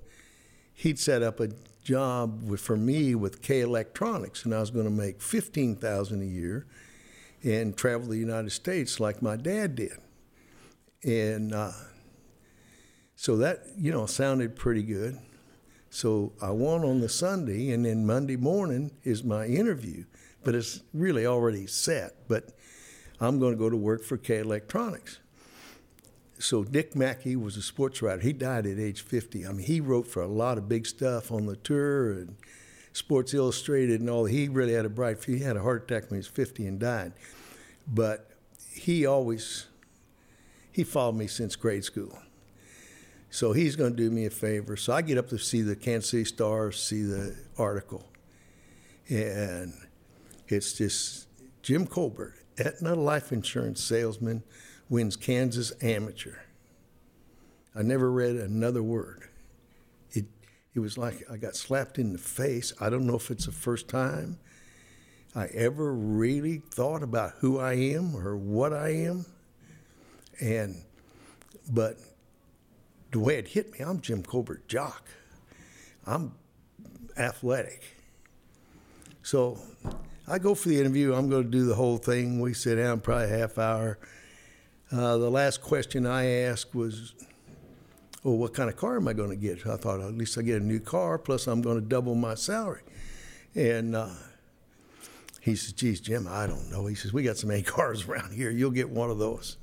he'd 0.73 0.99
set 0.99 1.23
up 1.23 1.39
a 1.39 1.49
job 1.83 2.43
with, 2.43 2.61
for 2.61 2.77
me 2.77 3.15
with 3.15 3.41
K 3.41 3.61
Electronics, 3.61 4.45
and 4.45 4.53
I 4.53 4.59
was 4.59 4.71
going 4.71 4.85
to 4.85 4.91
make 4.91 5.21
fifteen 5.21 5.75
thousand 5.75 6.21
a 6.21 6.25
year 6.25 6.65
and 7.43 7.75
travel 7.75 8.07
the 8.07 8.17
United 8.17 8.51
States 8.51 8.99
like 8.99 9.21
my 9.21 9.35
dad 9.35 9.75
did. 9.75 9.97
And 11.03 11.53
uh, 11.53 11.71
so 13.15 13.37
that 13.37 13.63
you 13.77 13.91
know 13.91 14.05
sounded 14.05 14.55
pretty 14.55 14.83
good. 14.83 15.17
So 15.89 16.31
I 16.41 16.51
won 16.51 16.85
on 16.85 17.01
the 17.01 17.09
Sunday, 17.09 17.71
and 17.71 17.85
then 17.85 18.05
Monday 18.05 18.37
morning 18.37 18.91
is 19.03 19.23
my 19.23 19.45
interview, 19.45 20.05
but 20.43 20.55
it's 20.55 20.81
really 20.93 21.25
already 21.25 21.67
set. 21.67 22.27
But 22.29 22.49
I'm 23.19 23.39
going 23.39 23.53
to 23.53 23.59
go 23.59 23.69
to 23.69 23.77
work 23.77 24.03
for 24.03 24.17
K 24.17 24.39
Electronics 24.39 25.19
so 26.41 26.63
Dick 26.63 26.95
Mackey 26.95 27.35
was 27.35 27.57
a 27.57 27.61
sports 27.61 28.01
writer. 28.01 28.21
He 28.21 28.33
died 28.33 28.65
at 28.65 28.79
age 28.79 29.01
50. 29.01 29.45
I 29.45 29.51
mean, 29.51 29.65
he 29.65 29.79
wrote 29.79 30.07
for 30.07 30.21
a 30.21 30.27
lot 30.27 30.57
of 30.57 30.67
big 30.67 30.85
stuff 30.85 31.31
on 31.31 31.45
the 31.45 31.55
tour 31.55 32.11
and 32.11 32.35
Sports 32.93 33.33
Illustrated 33.33 34.01
and 34.01 34.09
all. 34.09 34.25
He 34.25 34.49
really 34.49 34.73
had 34.73 34.85
a 34.85 34.89
bright 34.89 35.19
future. 35.19 35.37
He 35.37 35.43
had 35.43 35.57
a 35.57 35.61
heart 35.61 35.83
attack 35.83 36.09
when 36.09 36.15
he 36.15 36.19
was 36.19 36.27
50 36.27 36.65
and 36.67 36.79
died. 36.79 37.13
But 37.87 38.31
he 38.73 39.05
always 39.05 39.67
he 40.71 40.83
followed 40.83 41.15
me 41.15 41.27
since 41.27 41.55
grade 41.55 41.83
school. 41.83 42.17
So 43.29 43.53
he's 43.53 43.75
going 43.75 43.91
to 43.91 43.97
do 43.97 44.09
me 44.09 44.25
a 44.25 44.29
favor. 44.29 44.75
So 44.75 44.93
I 44.93 45.01
get 45.01 45.17
up 45.17 45.29
to 45.29 45.37
see 45.37 45.61
the 45.61 45.75
Kansas 45.75 46.09
City 46.09 46.25
Star, 46.25 46.71
see 46.71 47.03
the 47.03 47.35
article, 47.57 48.09
and 49.09 49.73
it's 50.47 50.73
just 50.73 51.27
Jim 51.61 51.87
Colbert, 51.87 52.35
Aetna 52.57 52.95
life 52.95 53.31
insurance 53.31 53.81
salesman, 53.81 54.43
wins 54.91 55.15
Kansas 55.15 55.71
amateur. 55.81 56.35
I 57.73 57.81
never 57.81 58.11
read 58.11 58.35
another 58.35 58.83
word. 58.83 59.29
It 60.11 60.25
it 60.75 60.79
was 60.79 60.97
like 60.97 61.23
I 61.31 61.37
got 61.37 61.55
slapped 61.55 61.97
in 61.97 62.11
the 62.11 62.19
face. 62.19 62.73
I 62.79 62.89
don't 62.89 63.07
know 63.07 63.15
if 63.15 63.31
it's 63.31 63.45
the 63.45 63.53
first 63.53 63.87
time 63.87 64.37
I 65.33 65.45
ever 65.53 65.93
really 65.93 66.57
thought 66.57 67.03
about 67.03 67.35
who 67.39 67.57
I 67.57 67.73
am 67.73 68.15
or 68.15 68.35
what 68.35 68.73
I 68.73 68.89
am. 68.89 69.25
And 70.41 70.83
but 71.69 71.97
the 73.11 73.19
way 73.19 73.37
it 73.37 73.47
hit 73.47 73.71
me, 73.71 73.79
I'm 73.79 74.01
Jim 74.01 74.23
Colbert 74.23 74.67
jock. 74.67 75.07
I'm 76.05 76.33
athletic. 77.17 77.95
So 79.23 79.57
I 80.27 80.37
go 80.37 80.53
for 80.53 80.67
the 80.67 80.79
interview. 80.81 81.13
I'm 81.13 81.29
going 81.29 81.43
to 81.43 81.49
do 81.49 81.65
the 81.65 81.75
whole 81.75 81.97
thing. 81.97 82.41
We 82.41 82.53
sit 82.53 82.75
down 82.75 82.99
probably 82.99 83.29
half 83.29 83.57
hour. 83.57 83.97
Uh, 84.91 85.17
the 85.17 85.29
last 85.29 85.61
question 85.61 86.05
I 86.05 86.25
asked 86.25 86.75
was, 86.75 87.13
"Well, 88.23 88.37
what 88.37 88.53
kind 88.53 88.69
of 88.69 88.75
car 88.75 88.97
am 88.97 89.07
I 89.07 89.13
going 89.13 89.29
to 89.29 89.37
get?" 89.37 89.65
I 89.65 89.77
thought 89.77 90.01
at 90.01 90.15
least 90.15 90.37
I 90.37 90.41
get 90.41 90.61
a 90.61 90.65
new 90.65 90.79
car. 90.79 91.17
Plus, 91.17 91.47
I'm 91.47 91.61
going 91.61 91.79
to 91.79 91.85
double 91.85 92.13
my 92.13 92.35
salary. 92.35 92.81
And 93.55 93.95
uh, 93.95 94.09
he 95.39 95.55
says, 95.55 95.71
"Geez, 95.73 96.01
Jim, 96.01 96.27
I 96.29 96.45
don't 96.45 96.69
know." 96.69 96.87
He 96.87 96.95
says, 96.95 97.13
"We 97.13 97.23
got 97.23 97.37
some 97.37 97.51
A 97.51 97.61
cars 97.63 98.05
around 98.05 98.33
here. 98.33 98.51
You'll 98.51 98.71
get 98.71 98.89
one 98.89 99.09
of 99.09 99.17
those." 99.17 99.57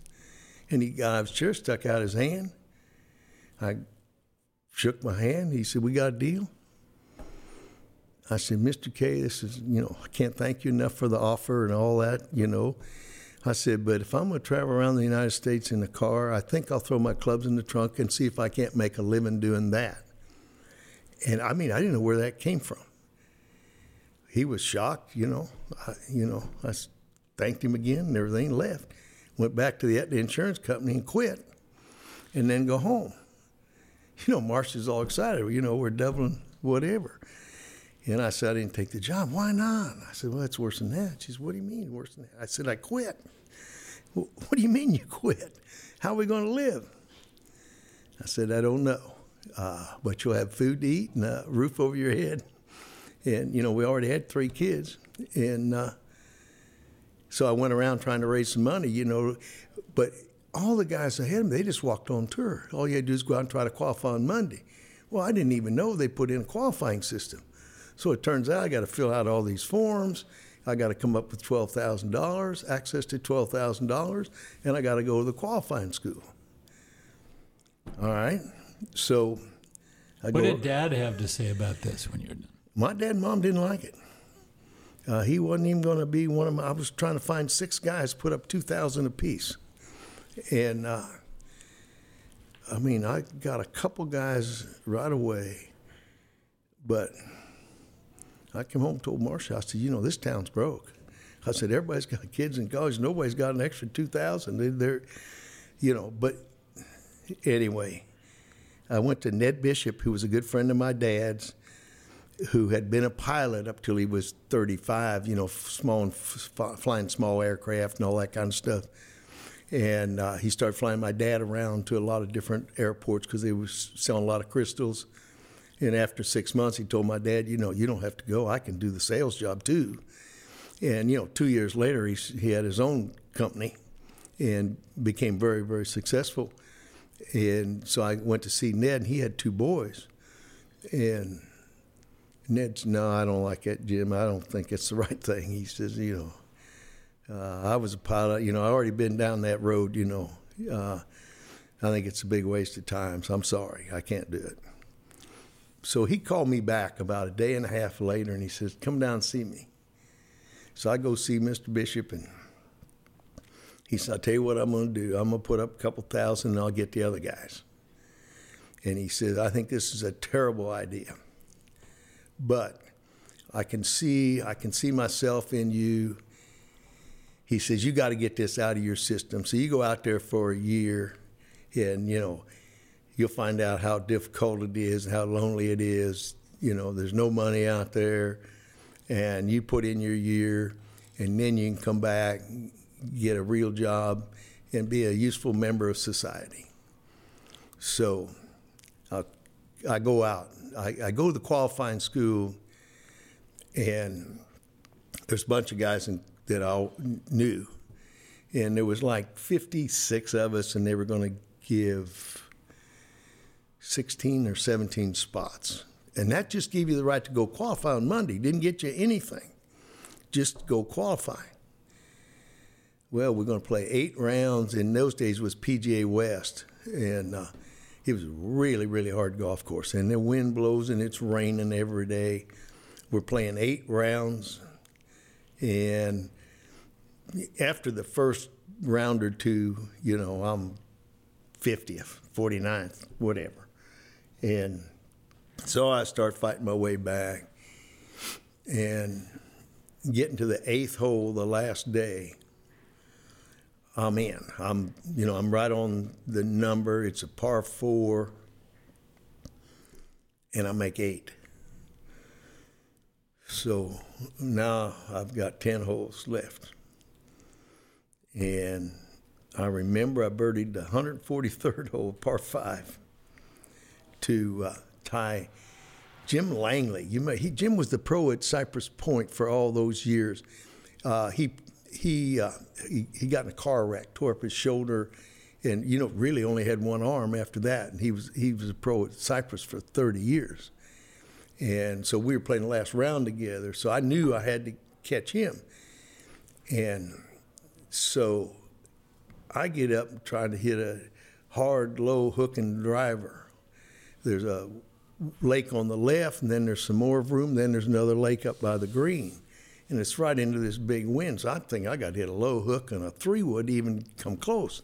And 0.71 0.83
he 0.83 0.91
got 0.91 1.27
his 1.27 1.31
chair, 1.31 1.53
stuck 1.53 1.85
out 1.85 2.01
his 2.01 2.15
hand. 2.15 2.53
I 3.61 3.77
shook 4.73 5.05
my 5.05 5.21
hand. 5.21 5.53
He 5.53 5.63
said, 5.63 5.83
"We 5.83 5.93
got 5.93 6.09
a 6.09 6.19
deal." 6.19 6.49
I 8.31 8.37
said, 8.37 8.59
Mr. 8.59 8.95
K, 8.95 9.23
this 9.23 9.43
is, 9.43 9.59
you 9.59 9.81
know, 9.81 9.97
I 10.05 10.09
can't 10.09 10.37
thank 10.37 10.63
you 10.63 10.71
enough 10.71 10.93
for 10.93 11.09
the 11.09 11.19
offer 11.19 11.65
and 11.65 11.73
all 11.73 11.97
that, 11.99 12.29
you 12.31 12.47
know. 12.47 12.77
I 13.47 13.53
said, 13.53 13.85
but 13.85 14.01
if 14.01 14.15
I'm 14.15 14.29
going 14.29 14.41
to 14.41 14.47
travel 14.47 14.71
around 14.71 14.97
the 14.97 15.05
United 15.05 15.31
States 15.31 15.71
in 15.71 15.83
a 15.83 15.89
car, 15.89 16.33
I 16.33 16.41
think 16.41 16.73
I'll 16.73 16.81
throw 16.81 16.99
my 16.99 17.15
clubs 17.15 17.47
in 17.47 17.57
the 17.57 17.63
trunk 17.63 17.99
and 17.99 18.13
see 18.13 18.27
if 18.27 18.39
I 18.39 18.49
can't 18.49 18.75
make 18.75 18.99
a 18.99 19.03
living 19.03 19.39
doing 19.41 19.71
that. 19.71 20.03
And 21.27 21.41
I 21.41 21.53
mean, 21.53 21.71
I 21.71 21.79
didn't 21.79 21.93
know 21.93 22.01
where 22.01 22.19
that 22.19 22.41
came 22.41 22.61
from. 22.61 22.79
He 24.29 24.45
was 24.45 24.61
shocked, 24.61 25.17
you 25.17 25.27
know. 25.27 25.49
I, 25.87 25.95
you 26.11 26.27
know, 26.27 26.45
I 26.63 26.73
thanked 27.37 27.65
him 27.65 27.75
again 27.75 28.07
and 28.07 28.17
everything, 28.17 28.53
left. 28.53 28.85
Went 29.37 29.55
back 29.55 29.79
to 29.81 29.87
the 29.87 30.19
insurance 30.19 30.59
company 30.59 30.95
and 30.95 31.07
quit, 31.07 31.45
and 32.35 32.51
then 32.51 32.67
go 32.67 32.79
home. 32.79 33.13
You 34.27 34.35
know, 34.35 34.41
Marcia's 34.41 34.89
all 34.89 35.03
excited. 35.03 35.49
You 35.53 35.63
know, 35.63 35.77
we're 35.77 35.91
doubling 35.91 36.43
whatever. 36.61 37.21
And 38.09 38.23
I 38.23 38.31
said, 38.31 38.57
I 38.57 38.61
didn't 38.61 38.73
take 38.73 38.91
the 38.91 39.01
job. 39.01 39.33
Why 39.33 39.53
not? 39.53 39.93
I 40.09 40.13
said, 40.15 40.31
well, 40.31 40.43
it's 40.43 40.59
worse 40.59 40.79
than 40.79 40.91
that. 40.93 41.23
She 41.23 41.33
said, 41.33 41.43
what 41.43 41.53
do 41.53 41.59
you 41.59 41.65
mean 41.65 41.93
worse 41.93 42.15
than 42.15 42.25
that? 42.25 42.43
I 42.43 42.47
said, 42.47 42.67
I 42.67 42.75
quit. 42.75 43.23
"Well, 44.15 44.29
what 44.35 44.57
do 44.57 44.63
you 44.63 44.71
mean 44.71 44.95
you 44.95 45.05
quit? 45.11 45.55
How 45.99 46.13
are 46.13 46.17
we 46.17 46.25
going 46.25 46.45
to 46.45 46.51
live? 46.51 46.87
I 48.23 48.25
said, 48.25 48.51
I 48.51 48.63
don't 48.63 48.83
know. 48.83 49.13
Uh, 49.57 49.87
but 50.03 50.25
you'll 50.25 50.35
have 50.35 50.55
food 50.55 50.81
to 50.81 50.87
eat 50.87 51.15
and 51.15 51.25
a 51.25 51.45
roof 51.47 51.79
over 51.79 51.97
your 51.97 52.15
head. 52.15 52.43
And, 53.27 53.55
you 53.55 53.63
know, 53.63 53.73
we 53.73 53.85
already 53.85 54.09
had 54.09 54.31
three 54.31 54.49
kids. 54.49 54.97
And 55.35 55.75
uh, 55.75 55.91
so 57.29 57.47
I 57.47 57.53
went 57.53 57.75
around 57.75 57.99
trying 57.99 58.23
to 58.23 58.27
raise 58.27 58.51
some 58.51 58.63
money, 58.63 58.89
you 58.89 59.05
know. 59.05 59.37
But 59.95 60.13
all 60.55 60.77
the 60.77 60.87
guys 60.87 61.21
ahead 61.21 61.41
of 61.41 61.47
me, 61.47 61.59
they 61.59 61.63
just 61.63 61.83
walked 61.83 62.11
on 62.11 62.27
tour. 62.27 62.69
All 62.73 62.89
you 62.89 62.97
had 62.97 63.05
to 63.05 63.13
do 63.13 63.15
is 63.15 63.23
go 63.23 63.35
out 63.35 63.41
and 63.41 63.51
try 63.51 63.65
to 63.65 63.71
qualify 63.71 64.13
on 64.13 64.27
Monday. 64.27 64.63
Well, 65.11 65.23
I 65.23 65.33
didn't 65.33 65.53
even 65.53 65.75
know 65.75 65.95
they 65.95 66.09
put 66.09 66.31
in 66.31 66.41
a 66.41 66.45
qualifying 66.45 67.03
system. 67.03 67.43
So 67.99 68.13
it 68.13 68.23
turns 68.23 68.49
out 68.49 68.63
I 68.63 68.69
got 68.69 68.81
to 68.81 68.87
fill 68.87 69.13
out 69.13 69.27
all 69.27 69.43
these 69.43 69.65
forms. 69.65 70.25
I 70.69 70.77
got 70.77 70.89
to 70.89 70.95
come 70.95 71.17
up 71.17 71.33
with 71.33 71.43
twelve 71.43 71.73
thousand 71.73 72.13
dollars, 72.13 72.65
access 72.69 73.05
to 73.07 73.19
twelve 73.19 73.51
thousand 73.51 73.89
dollars, 73.89 74.31
and 74.65 74.77
I 74.77 74.81
got 74.83 74.95
to 74.95 75.03
go 75.03 75.19
to 75.19 75.25
the 75.25 75.33
qualifying 75.33 75.93
school. 75.93 76.23
All 78.01 78.09
right, 78.09 78.41
so 78.95 79.41
I 80.23 80.31
What 80.31 80.45
did 80.45 80.63
Dad 80.63 80.93
have 80.93 81.19
to 81.19 81.27
say 81.27 81.51
about 81.51 81.81
this 81.81 82.09
when 82.09 82.21
you're 82.21 82.29
done? 82.29 82.47
My 82.77 82.93
dad 82.93 83.13
and 83.13 83.21
mom 83.21 83.41
didn't 83.41 83.63
like 83.63 83.83
it. 83.83 83.97
Uh, 85.09 85.23
he 85.23 85.41
wasn't 85.41 85.69
even 85.69 85.83
going 85.83 85.99
to 85.99 86.07
be 86.07 86.29
one 86.29 86.47
of 86.47 86.55
my. 86.55 86.65
I 86.69 86.73
was 86.73 86.91
trying 86.91 87.15
to 87.15 87.21
find 87.21 87.51
six 87.51 87.81
guys 87.81 88.15
put 88.15 88.33
up 88.33 88.47
two 88.47 88.61
thousand 88.61 89.07
apiece, 89.07 89.57
and 90.53 90.87
uh, 90.87 91.03
I 92.71 92.79
mean, 92.79 93.05
I 93.05 93.25
got 93.41 93.61
a 93.61 93.65
couple 93.65 94.05
guys 94.05 94.67
right 94.87 95.11
away, 95.11 95.71
but 96.87 97.11
I 98.55 98.63
came 98.63 98.83
home 98.83 98.93
and 98.93 99.03
told 99.03 99.21
Marcia, 99.21 99.57
I 99.57 99.61
said, 99.61 99.81
you 99.81 99.91
know, 99.91 100.01
this 100.01 100.17
town's 100.17 100.51
broke. 100.51 100.93
I 101.47 101.53
said, 101.53 101.71
everybody's 101.71 102.07
got 102.07 102.31
kids 102.33 102.59
in 102.59 102.69
college. 102.69 102.99
Nobody's 102.99 103.35
got 103.35 103.55
an 103.55 103.61
extra 103.61 103.89
2000 103.89 104.59
they, 104.59 104.69
They're, 104.69 105.03
you 105.81 105.95
know, 105.95 106.13
but 106.19 106.37
anyway, 107.45 108.05
I 108.91 108.99
went 109.01 109.21
to 109.23 109.31
Ned 109.31 109.61
Bishop, 109.61 110.01
who 110.01 110.13
was 110.13 110.25
a 110.25 110.29
good 110.29 110.45
friend 110.45 110.71
of 110.71 110.77
my 110.77 110.93
dad's, 110.93 111.55
who 112.51 112.69
had 112.69 112.91
been 112.91 113.05
a 113.05 113.11
pilot 113.11 113.67
up 113.69 113.83
till 113.83 113.97
he 113.97 114.07
was 114.07 114.33
35, 114.49 115.27
you 115.27 115.35
know, 115.35 115.49
small 115.49 116.09
flying 116.11 117.09
small 117.09 117.43
aircraft 117.43 117.97
and 117.97 118.07
all 118.07 118.17
that 118.17 118.33
kind 118.33 118.49
of 118.49 118.55
stuff. 118.55 118.85
And 119.71 120.19
uh, 120.19 120.37
he 120.37 120.49
started 120.49 120.75
flying 120.75 121.01
my 121.01 121.13
dad 121.13 121.43
around 121.43 121.87
to 121.89 121.99
a 121.99 122.01
lot 122.01 122.23
of 122.23 122.33
different 122.33 122.69
airports 122.79 123.27
because 123.27 123.43
they 123.43 123.53
were 123.53 123.67
selling 123.67 124.23
a 124.23 124.27
lot 124.27 124.41
of 124.41 124.49
crystals. 124.49 125.07
And 125.81 125.95
after 125.95 126.25
six 126.25 126.55
months, 126.55 126.77
he 126.77 126.85
told 126.85 127.07
my 127.07 127.19
dad, 127.19 127.49
you 127.49 127.57
know, 127.57 127.71
you 127.71 127.87
don't 127.87 128.03
have 128.03 128.17
to 128.17 128.25
go. 128.25 128.49
I 128.49 128.59
can 128.59 128.79
do 128.79 128.91
the 128.91 129.01
sales 129.01 129.37
job 129.37 129.63
too. 129.63 130.01
And, 130.81 131.11
you 131.11 131.19
know, 131.19 131.27
two 131.27 131.49
years 131.49 131.77
later, 131.77 132.07
he, 132.07 132.15
he 132.15 132.51
had 132.51 132.65
his 132.65 132.81
own 132.81 133.13
company 133.33 133.77
and 134.39 134.77
became 135.01 135.39
very, 135.39 135.63
very 135.63 135.87
successful. 135.87 136.53
And 137.33 137.87
so 137.87 138.03
I 138.03 138.17
went 138.17 138.43
to 138.45 138.51
see 138.51 138.73
Ned, 138.73 139.03
and 139.03 139.07
he 139.07 139.19
had 139.19 139.39
two 139.39 139.51
boys. 139.51 140.07
And 140.93 141.41
Ned 142.49 142.79
said, 142.79 142.91
No, 142.91 143.11
I 143.11 143.25
don't 143.25 143.43
like 143.43 143.63
that, 143.63 143.85
Jim. 143.87 144.13
I 144.13 144.25
don't 144.25 144.45
think 144.45 144.73
it's 144.73 144.89
the 144.89 144.95
right 144.97 145.21
thing. 145.21 145.51
He 145.51 145.65
says, 145.65 145.99
You 145.99 146.33
know, 147.29 147.37
uh, 147.37 147.69
I 147.69 147.77
was 147.77 147.95
a 147.95 147.99
pilot. 147.99 148.43
You 148.43 148.53
know, 148.53 148.65
I 148.65 148.69
already 148.69 148.91
been 148.91 149.17
down 149.17 149.43
that 149.43 149.61
road, 149.61 149.97
you 149.97 150.05
know. 150.05 150.31
Uh, 150.71 151.01
I 151.83 151.91
think 151.91 152.07
it's 152.07 152.23
a 152.23 152.27
big 152.27 152.45
waste 152.45 152.77
of 152.77 152.87
time, 152.87 153.23
so 153.23 153.35
I'm 153.35 153.45
sorry. 153.45 153.89
I 153.93 154.01
can't 154.01 154.31
do 154.31 154.39
it. 154.39 154.59
So 155.83 156.05
he 156.05 156.19
called 156.19 156.49
me 156.49 156.61
back 156.61 157.01
about 157.01 157.29
a 157.29 157.31
day 157.31 157.55
and 157.55 157.65
a 157.65 157.69
half 157.69 158.01
later 158.01 158.33
and 158.33 158.43
he 158.43 158.49
says, 158.49 158.77
Come 158.81 158.99
down 158.99 159.15
and 159.15 159.25
see 159.25 159.45
me. 159.45 159.69
So 160.75 160.91
I 160.91 160.97
go 160.97 161.15
see 161.15 161.39
Mr. 161.39 161.73
Bishop 161.73 162.13
and 162.13 162.29
he 163.89 163.97
said, 163.97 164.13
I'll 164.13 164.19
tell 164.19 164.35
you 164.35 164.43
what 164.43 164.59
I'm 164.59 164.71
going 164.71 164.93
to 164.93 165.01
do. 165.01 165.17
I'm 165.17 165.31
going 165.31 165.41
to 165.41 165.47
put 165.47 165.61
up 165.61 165.71
a 165.79 165.83
couple 165.83 166.05
thousand 166.05 166.53
and 166.53 166.61
I'll 166.61 166.71
get 166.71 166.93
the 166.93 167.03
other 167.03 167.19
guys. 167.19 167.63
And 168.85 168.99
he 168.99 169.09
said, 169.09 169.39
I 169.39 169.49
think 169.49 169.71
this 169.71 169.95
is 169.95 170.03
a 170.03 170.13
terrible 170.13 170.71
idea. 170.71 171.15
But 172.39 172.81
I 173.53 173.65
can 173.65 173.83
see, 173.83 174.43
I 174.43 174.55
can 174.55 174.73
see 174.73 174.93
myself 174.93 175.53
in 175.53 175.71
you. 175.71 176.19
He 177.47 177.59
says, 177.59 177.85
you 177.85 177.93
got 177.93 178.11
to 178.11 178.15
get 178.15 178.37
this 178.37 178.59
out 178.59 178.77
of 178.77 178.85
your 178.85 178.95
system. 178.95 179.45
So 179.45 179.57
you 179.57 179.69
go 179.69 179.83
out 179.83 180.05
there 180.05 180.21
for 180.21 180.53
a 180.53 180.57
year 180.57 181.17
and, 181.75 182.09
you 182.09 182.21
know, 182.21 182.45
you'll 183.19 183.29
find 183.29 183.61
out 183.61 183.81
how 183.81 183.99
difficult 183.99 184.63
it 184.63 184.79
is, 184.79 185.05
how 185.05 185.25
lonely 185.25 185.71
it 185.71 185.83
is. 185.83 186.35
You 186.63 186.73
know, 186.73 186.93
there's 186.93 187.13
no 187.13 187.31
money 187.31 187.69
out 187.69 187.93
there. 187.93 188.41
And 189.11 189.51
you 189.51 189.61
put 189.61 189.85
in 189.85 190.01
your 190.01 190.15
year 190.15 190.75
and 191.19 191.39
then 191.39 191.59
you 191.59 191.71
can 191.75 191.83
come 191.83 192.01
back 192.01 192.41
get 193.19 193.37
a 193.37 193.43
real 193.43 193.71
job, 193.71 194.25
and 194.73 194.89
be 194.89 195.07
a 195.07 195.11
useful 195.11 195.53
member 195.53 195.89
of 195.89 195.97
society. 195.97 196.67
So 197.79 198.29
uh, 199.11 199.23
I 199.89 199.99
go 199.99 200.25
out. 200.25 200.49
I, 200.77 200.95
I, 201.05 201.11
go 201.11 201.29
to 201.29 201.33
the 201.33 201.41
qualifying 201.41 202.01
school, 202.01 202.55
and 203.75 204.39
there's 205.27 205.45
a 205.45 205.49
bunch 205.49 205.73
of 205.73 205.79
guys 205.79 206.09
in, 206.09 206.21
that 206.47 206.63
I 206.63 206.89
knew. 207.31 207.67
And 208.53 208.77
there 208.77 208.85
was 208.85 209.03
like 209.03 209.39
56 209.39 210.35
of 210.35 210.55
us, 210.55 210.75
and 210.75 210.87
they 210.87 210.95
were 210.95 211.05
going 211.05 211.31
to 211.31 211.37
give 211.67 212.38
16 213.89 214.47
or 214.47 214.55
17 214.55 215.15
spots. 215.15 215.85
And 216.17 216.31
that 216.33 216.51
just 216.51 216.71
gave 216.71 216.89
you 216.89 216.97
the 216.97 217.05
right 217.05 217.25
to 217.25 217.31
go 217.31 217.47
qualify 217.47 217.95
on 217.95 218.09
Monday. 218.09 218.39
Didn't 218.39 218.61
get 218.61 218.83
you 218.83 218.93
anything. 218.97 219.53
Just 220.31 220.67
go 220.67 220.85
qualify 220.85 221.43
well, 223.11 223.35
we're 223.35 223.45
going 223.45 223.61
to 223.61 223.67
play 223.67 223.87
eight 223.89 224.19
rounds. 224.19 224.75
In 224.75 224.93
those 224.93 225.15
days, 225.15 225.41
was 225.41 225.55
PGA 225.55 226.05
West, 226.05 226.67
and 226.85 227.35
uh, 227.35 227.47
it 228.05 228.13
was 228.13 228.25
a 228.25 228.31
really, 228.31 228.87
really 228.87 229.11
hard 229.11 229.39
golf 229.39 229.65
course. 229.65 229.95
And 229.95 230.11
the 230.11 230.19
wind 230.19 230.55
blows 230.55 230.91
and 230.91 231.01
it's 231.01 231.23
raining 231.23 231.73
every 231.73 232.07
day. 232.07 232.47
We're 233.11 233.23
playing 233.23 233.57
eight 233.57 233.85
rounds, 233.89 234.61
and 235.61 236.29
after 237.59 237.91
the 237.91 238.05
first 238.05 238.51
round 238.83 239.23
or 239.23 239.31
two, 239.31 239.89
you 240.03 240.19
know, 240.19 240.45
I'm 240.45 240.77
50th, 241.63 242.19
49th, 242.37 243.07
whatever. 243.19 243.68
And 244.43 244.83
so 245.65 245.91
I 245.91 246.05
start 246.05 246.39
fighting 246.39 246.65
my 246.65 246.75
way 246.75 246.97
back 246.97 247.45
and 248.67 249.27
getting 250.13 250.37
to 250.37 250.47
the 250.47 250.61
eighth 250.67 250.97
hole 250.97 251.33
the 251.33 251.47
last 251.47 251.93
day 251.93 252.35
I'm 253.99 254.17
in. 254.19 254.39
I'm, 254.61 254.95
you 255.17 255.27
know, 255.27 255.35
I'm 255.35 255.51
right 255.51 255.73
on 255.73 256.15
the 256.29 256.45
number. 256.45 257.05
It's 257.05 257.25
a 257.25 257.29
par 257.29 257.63
four, 257.63 258.31
and 260.55 260.69
I 260.69 260.73
make 260.73 261.01
eight. 261.01 261.33
So 263.49 264.01
now 264.39 264.95
I've 265.13 265.35
got 265.35 265.59
10 265.59 265.83
holes 265.83 266.29
left. 266.29 266.73
And 268.39 268.93
I 269.57 269.67
remember 269.67 270.25
I 270.25 270.29
birdied 270.29 270.75
the 270.75 270.83
143rd 270.83 271.89
hole, 271.91 272.13
par 272.13 272.39
five, 272.39 273.01
to 274.23 274.65
uh, 274.65 274.75
tie 275.05 275.49
Jim 276.27 276.55
Langley. 276.55 277.05
You 277.05 277.21
may, 277.21 277.37
he, 277.37 277.51
Jim 277.51 277.77
was 277.77 277.91
the 277.91 277.99
pro 277.99 278.31
at 278.31 278.45
Cypress 278.45 278.89
Point 278.89 279.31
for 279.31 279.49
all 279.49 279.73
those 279.73 280.05
years. 280.05 280.43
Uh, 281.05 281.31
he 281.31 281.51
he, 281.91 282.39
uh, 282.39 282.51
he, 282.89 283.07
he 283.15 283.27
got 283.27 283.47
in 283.47 283.51
a 283.51 283.55
car 283.55 283.87
wreck, 283.87 284.13
tore 284.13 284.33
up 284.33 284.43
his 284.43 284.53
shoulder, 284.53 285.11
and 285.65 285.85
you 285.85 285.99
know 285.99 286.07
really 286.09 286.45
only 286.45 286.65
had 286.65 286.81
one 286.81 287.03
arm 287.03 287.35
after 287.35 287.61
that. 287.61 287.93
And 287.93 288.01
he 288.01 288.11
was 288.11 288.31
he 288.35 288.53
was 288.53 288.69
a 288.69 288.75
pro 288.75 289.07
at 289.07 289.15
Cypress 289.15 289.63
for 289.63 289.81
30 289.81 290.21
years, 290.21 290.71
and 291.59 292.07
so 292.07 292.19
we 292.19 292.37
were 292.37 292.41
playing 292.41 292.63
the 292.63 292.69
last 292.69 292.95
round 292.95 293.25
together. 293.25 293.73
So 293.73 293.91
I 293.91 294.01
knew 294.01 294.35
I 294.35 294.43
had 294.43 294.65
to 294.67 294.73
catch 295.03 295.33
him, 295.33 295.61
and 296.71 297.15
so 297.91 298.55
I 299.55 299.69
get 299.69 299.91
up 299.91 300.25
trying 300.25 300.51
to 300.51 300.59
hit 300.59 300.79
a 300.79 301.01
hard 301.51 301.99
low 301.99 302.31
hooking 302.31 302.83
driver. 302.83 303.48
There's 304.29 304.45
a 304.45 304.69
lake 305.43 305.73
on 305.73 305.89
the 305.89 305.97
left, 305.97 306.43
and 306.43 306.51
then 306.51 306.67
there's 306.67 306.85
some 306.85 306.97
more 306.97 307.21
room. 307.21 307.55
Then 307.55 307.73
there's 307.73 307.87
another 307.87 308.15
lake 308.15 308.47
up 308.47 308.61
by 308.61 308.77
the 308.77 308.87
green 308.87 309.41
and 309.89 309.99
it's 309.99 310.19
right 310.19 310.39
into 310.39 310.59
this 310.59 310.77
big 310.77 311.07
wind. 311.07 311.41
So 311.41 311.51
I 311.51 311.59
think 311.59 311.87
I 311.87 311.97
got 311.97 312.15
to 312.15 312.21
hit 312.21 312.29
a 312.29 312.33
low 312.33 312.61
hook 312.61 312.93
and 312.93 313.05
a 313.05 313.11
three 313.11 313.43
would 313.43 313.71
even 313.71 314.05
come 314.19 314.37
close. 314.37 314.83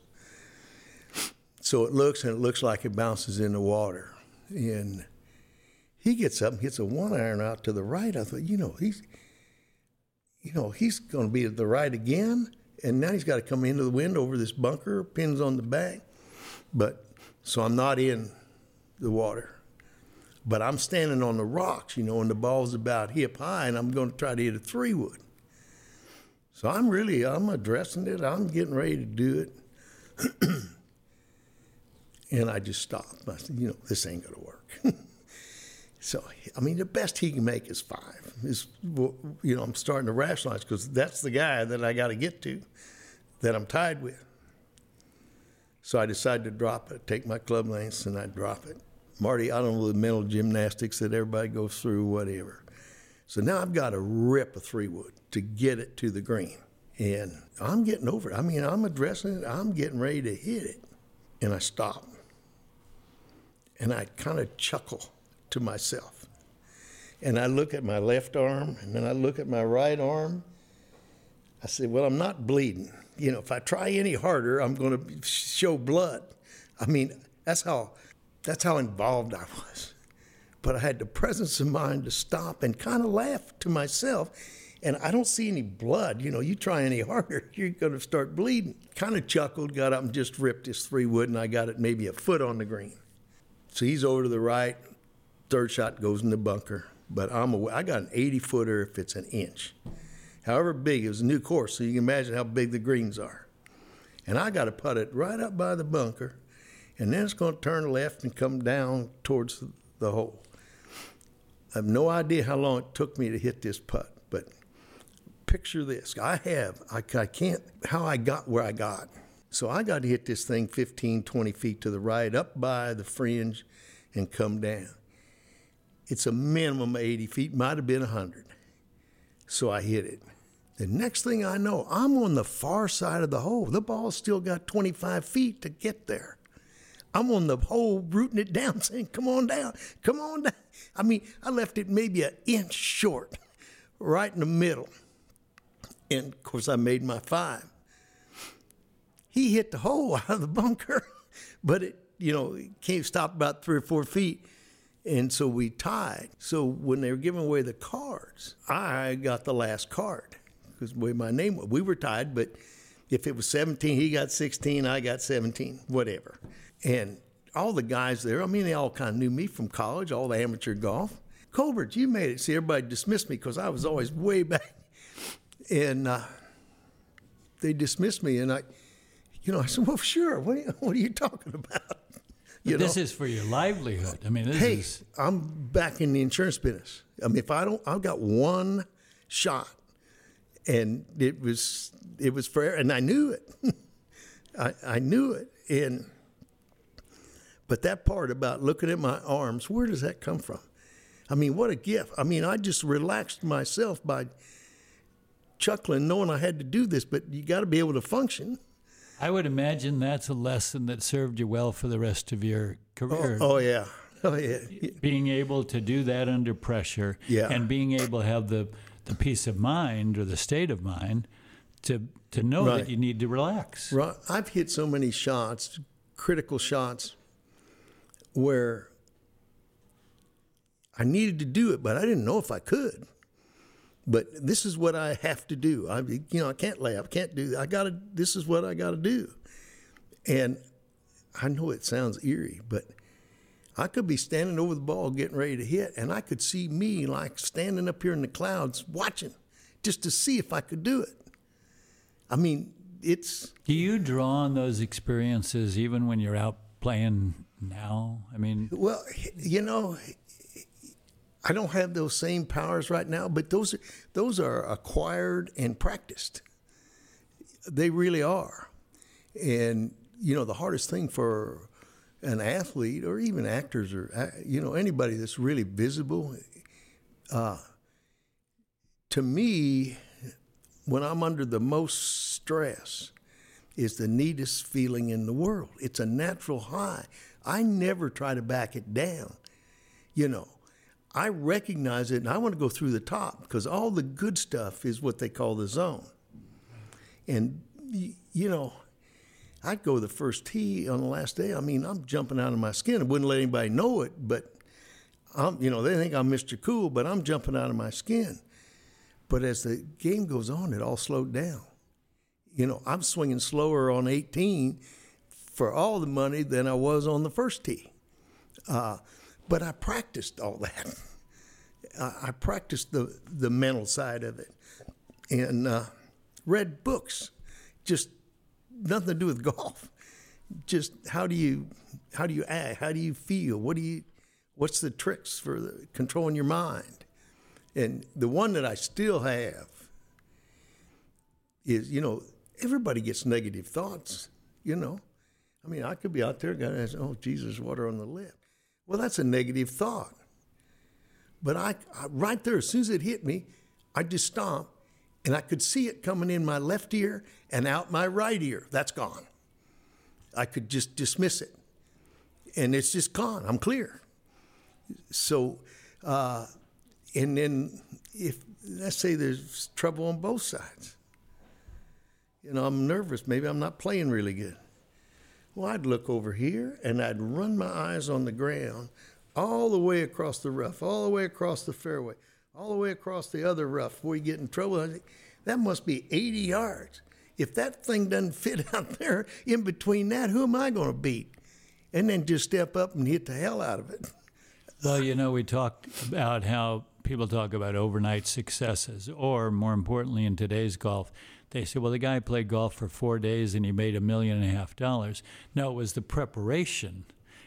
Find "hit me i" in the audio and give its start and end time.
353.02-354.02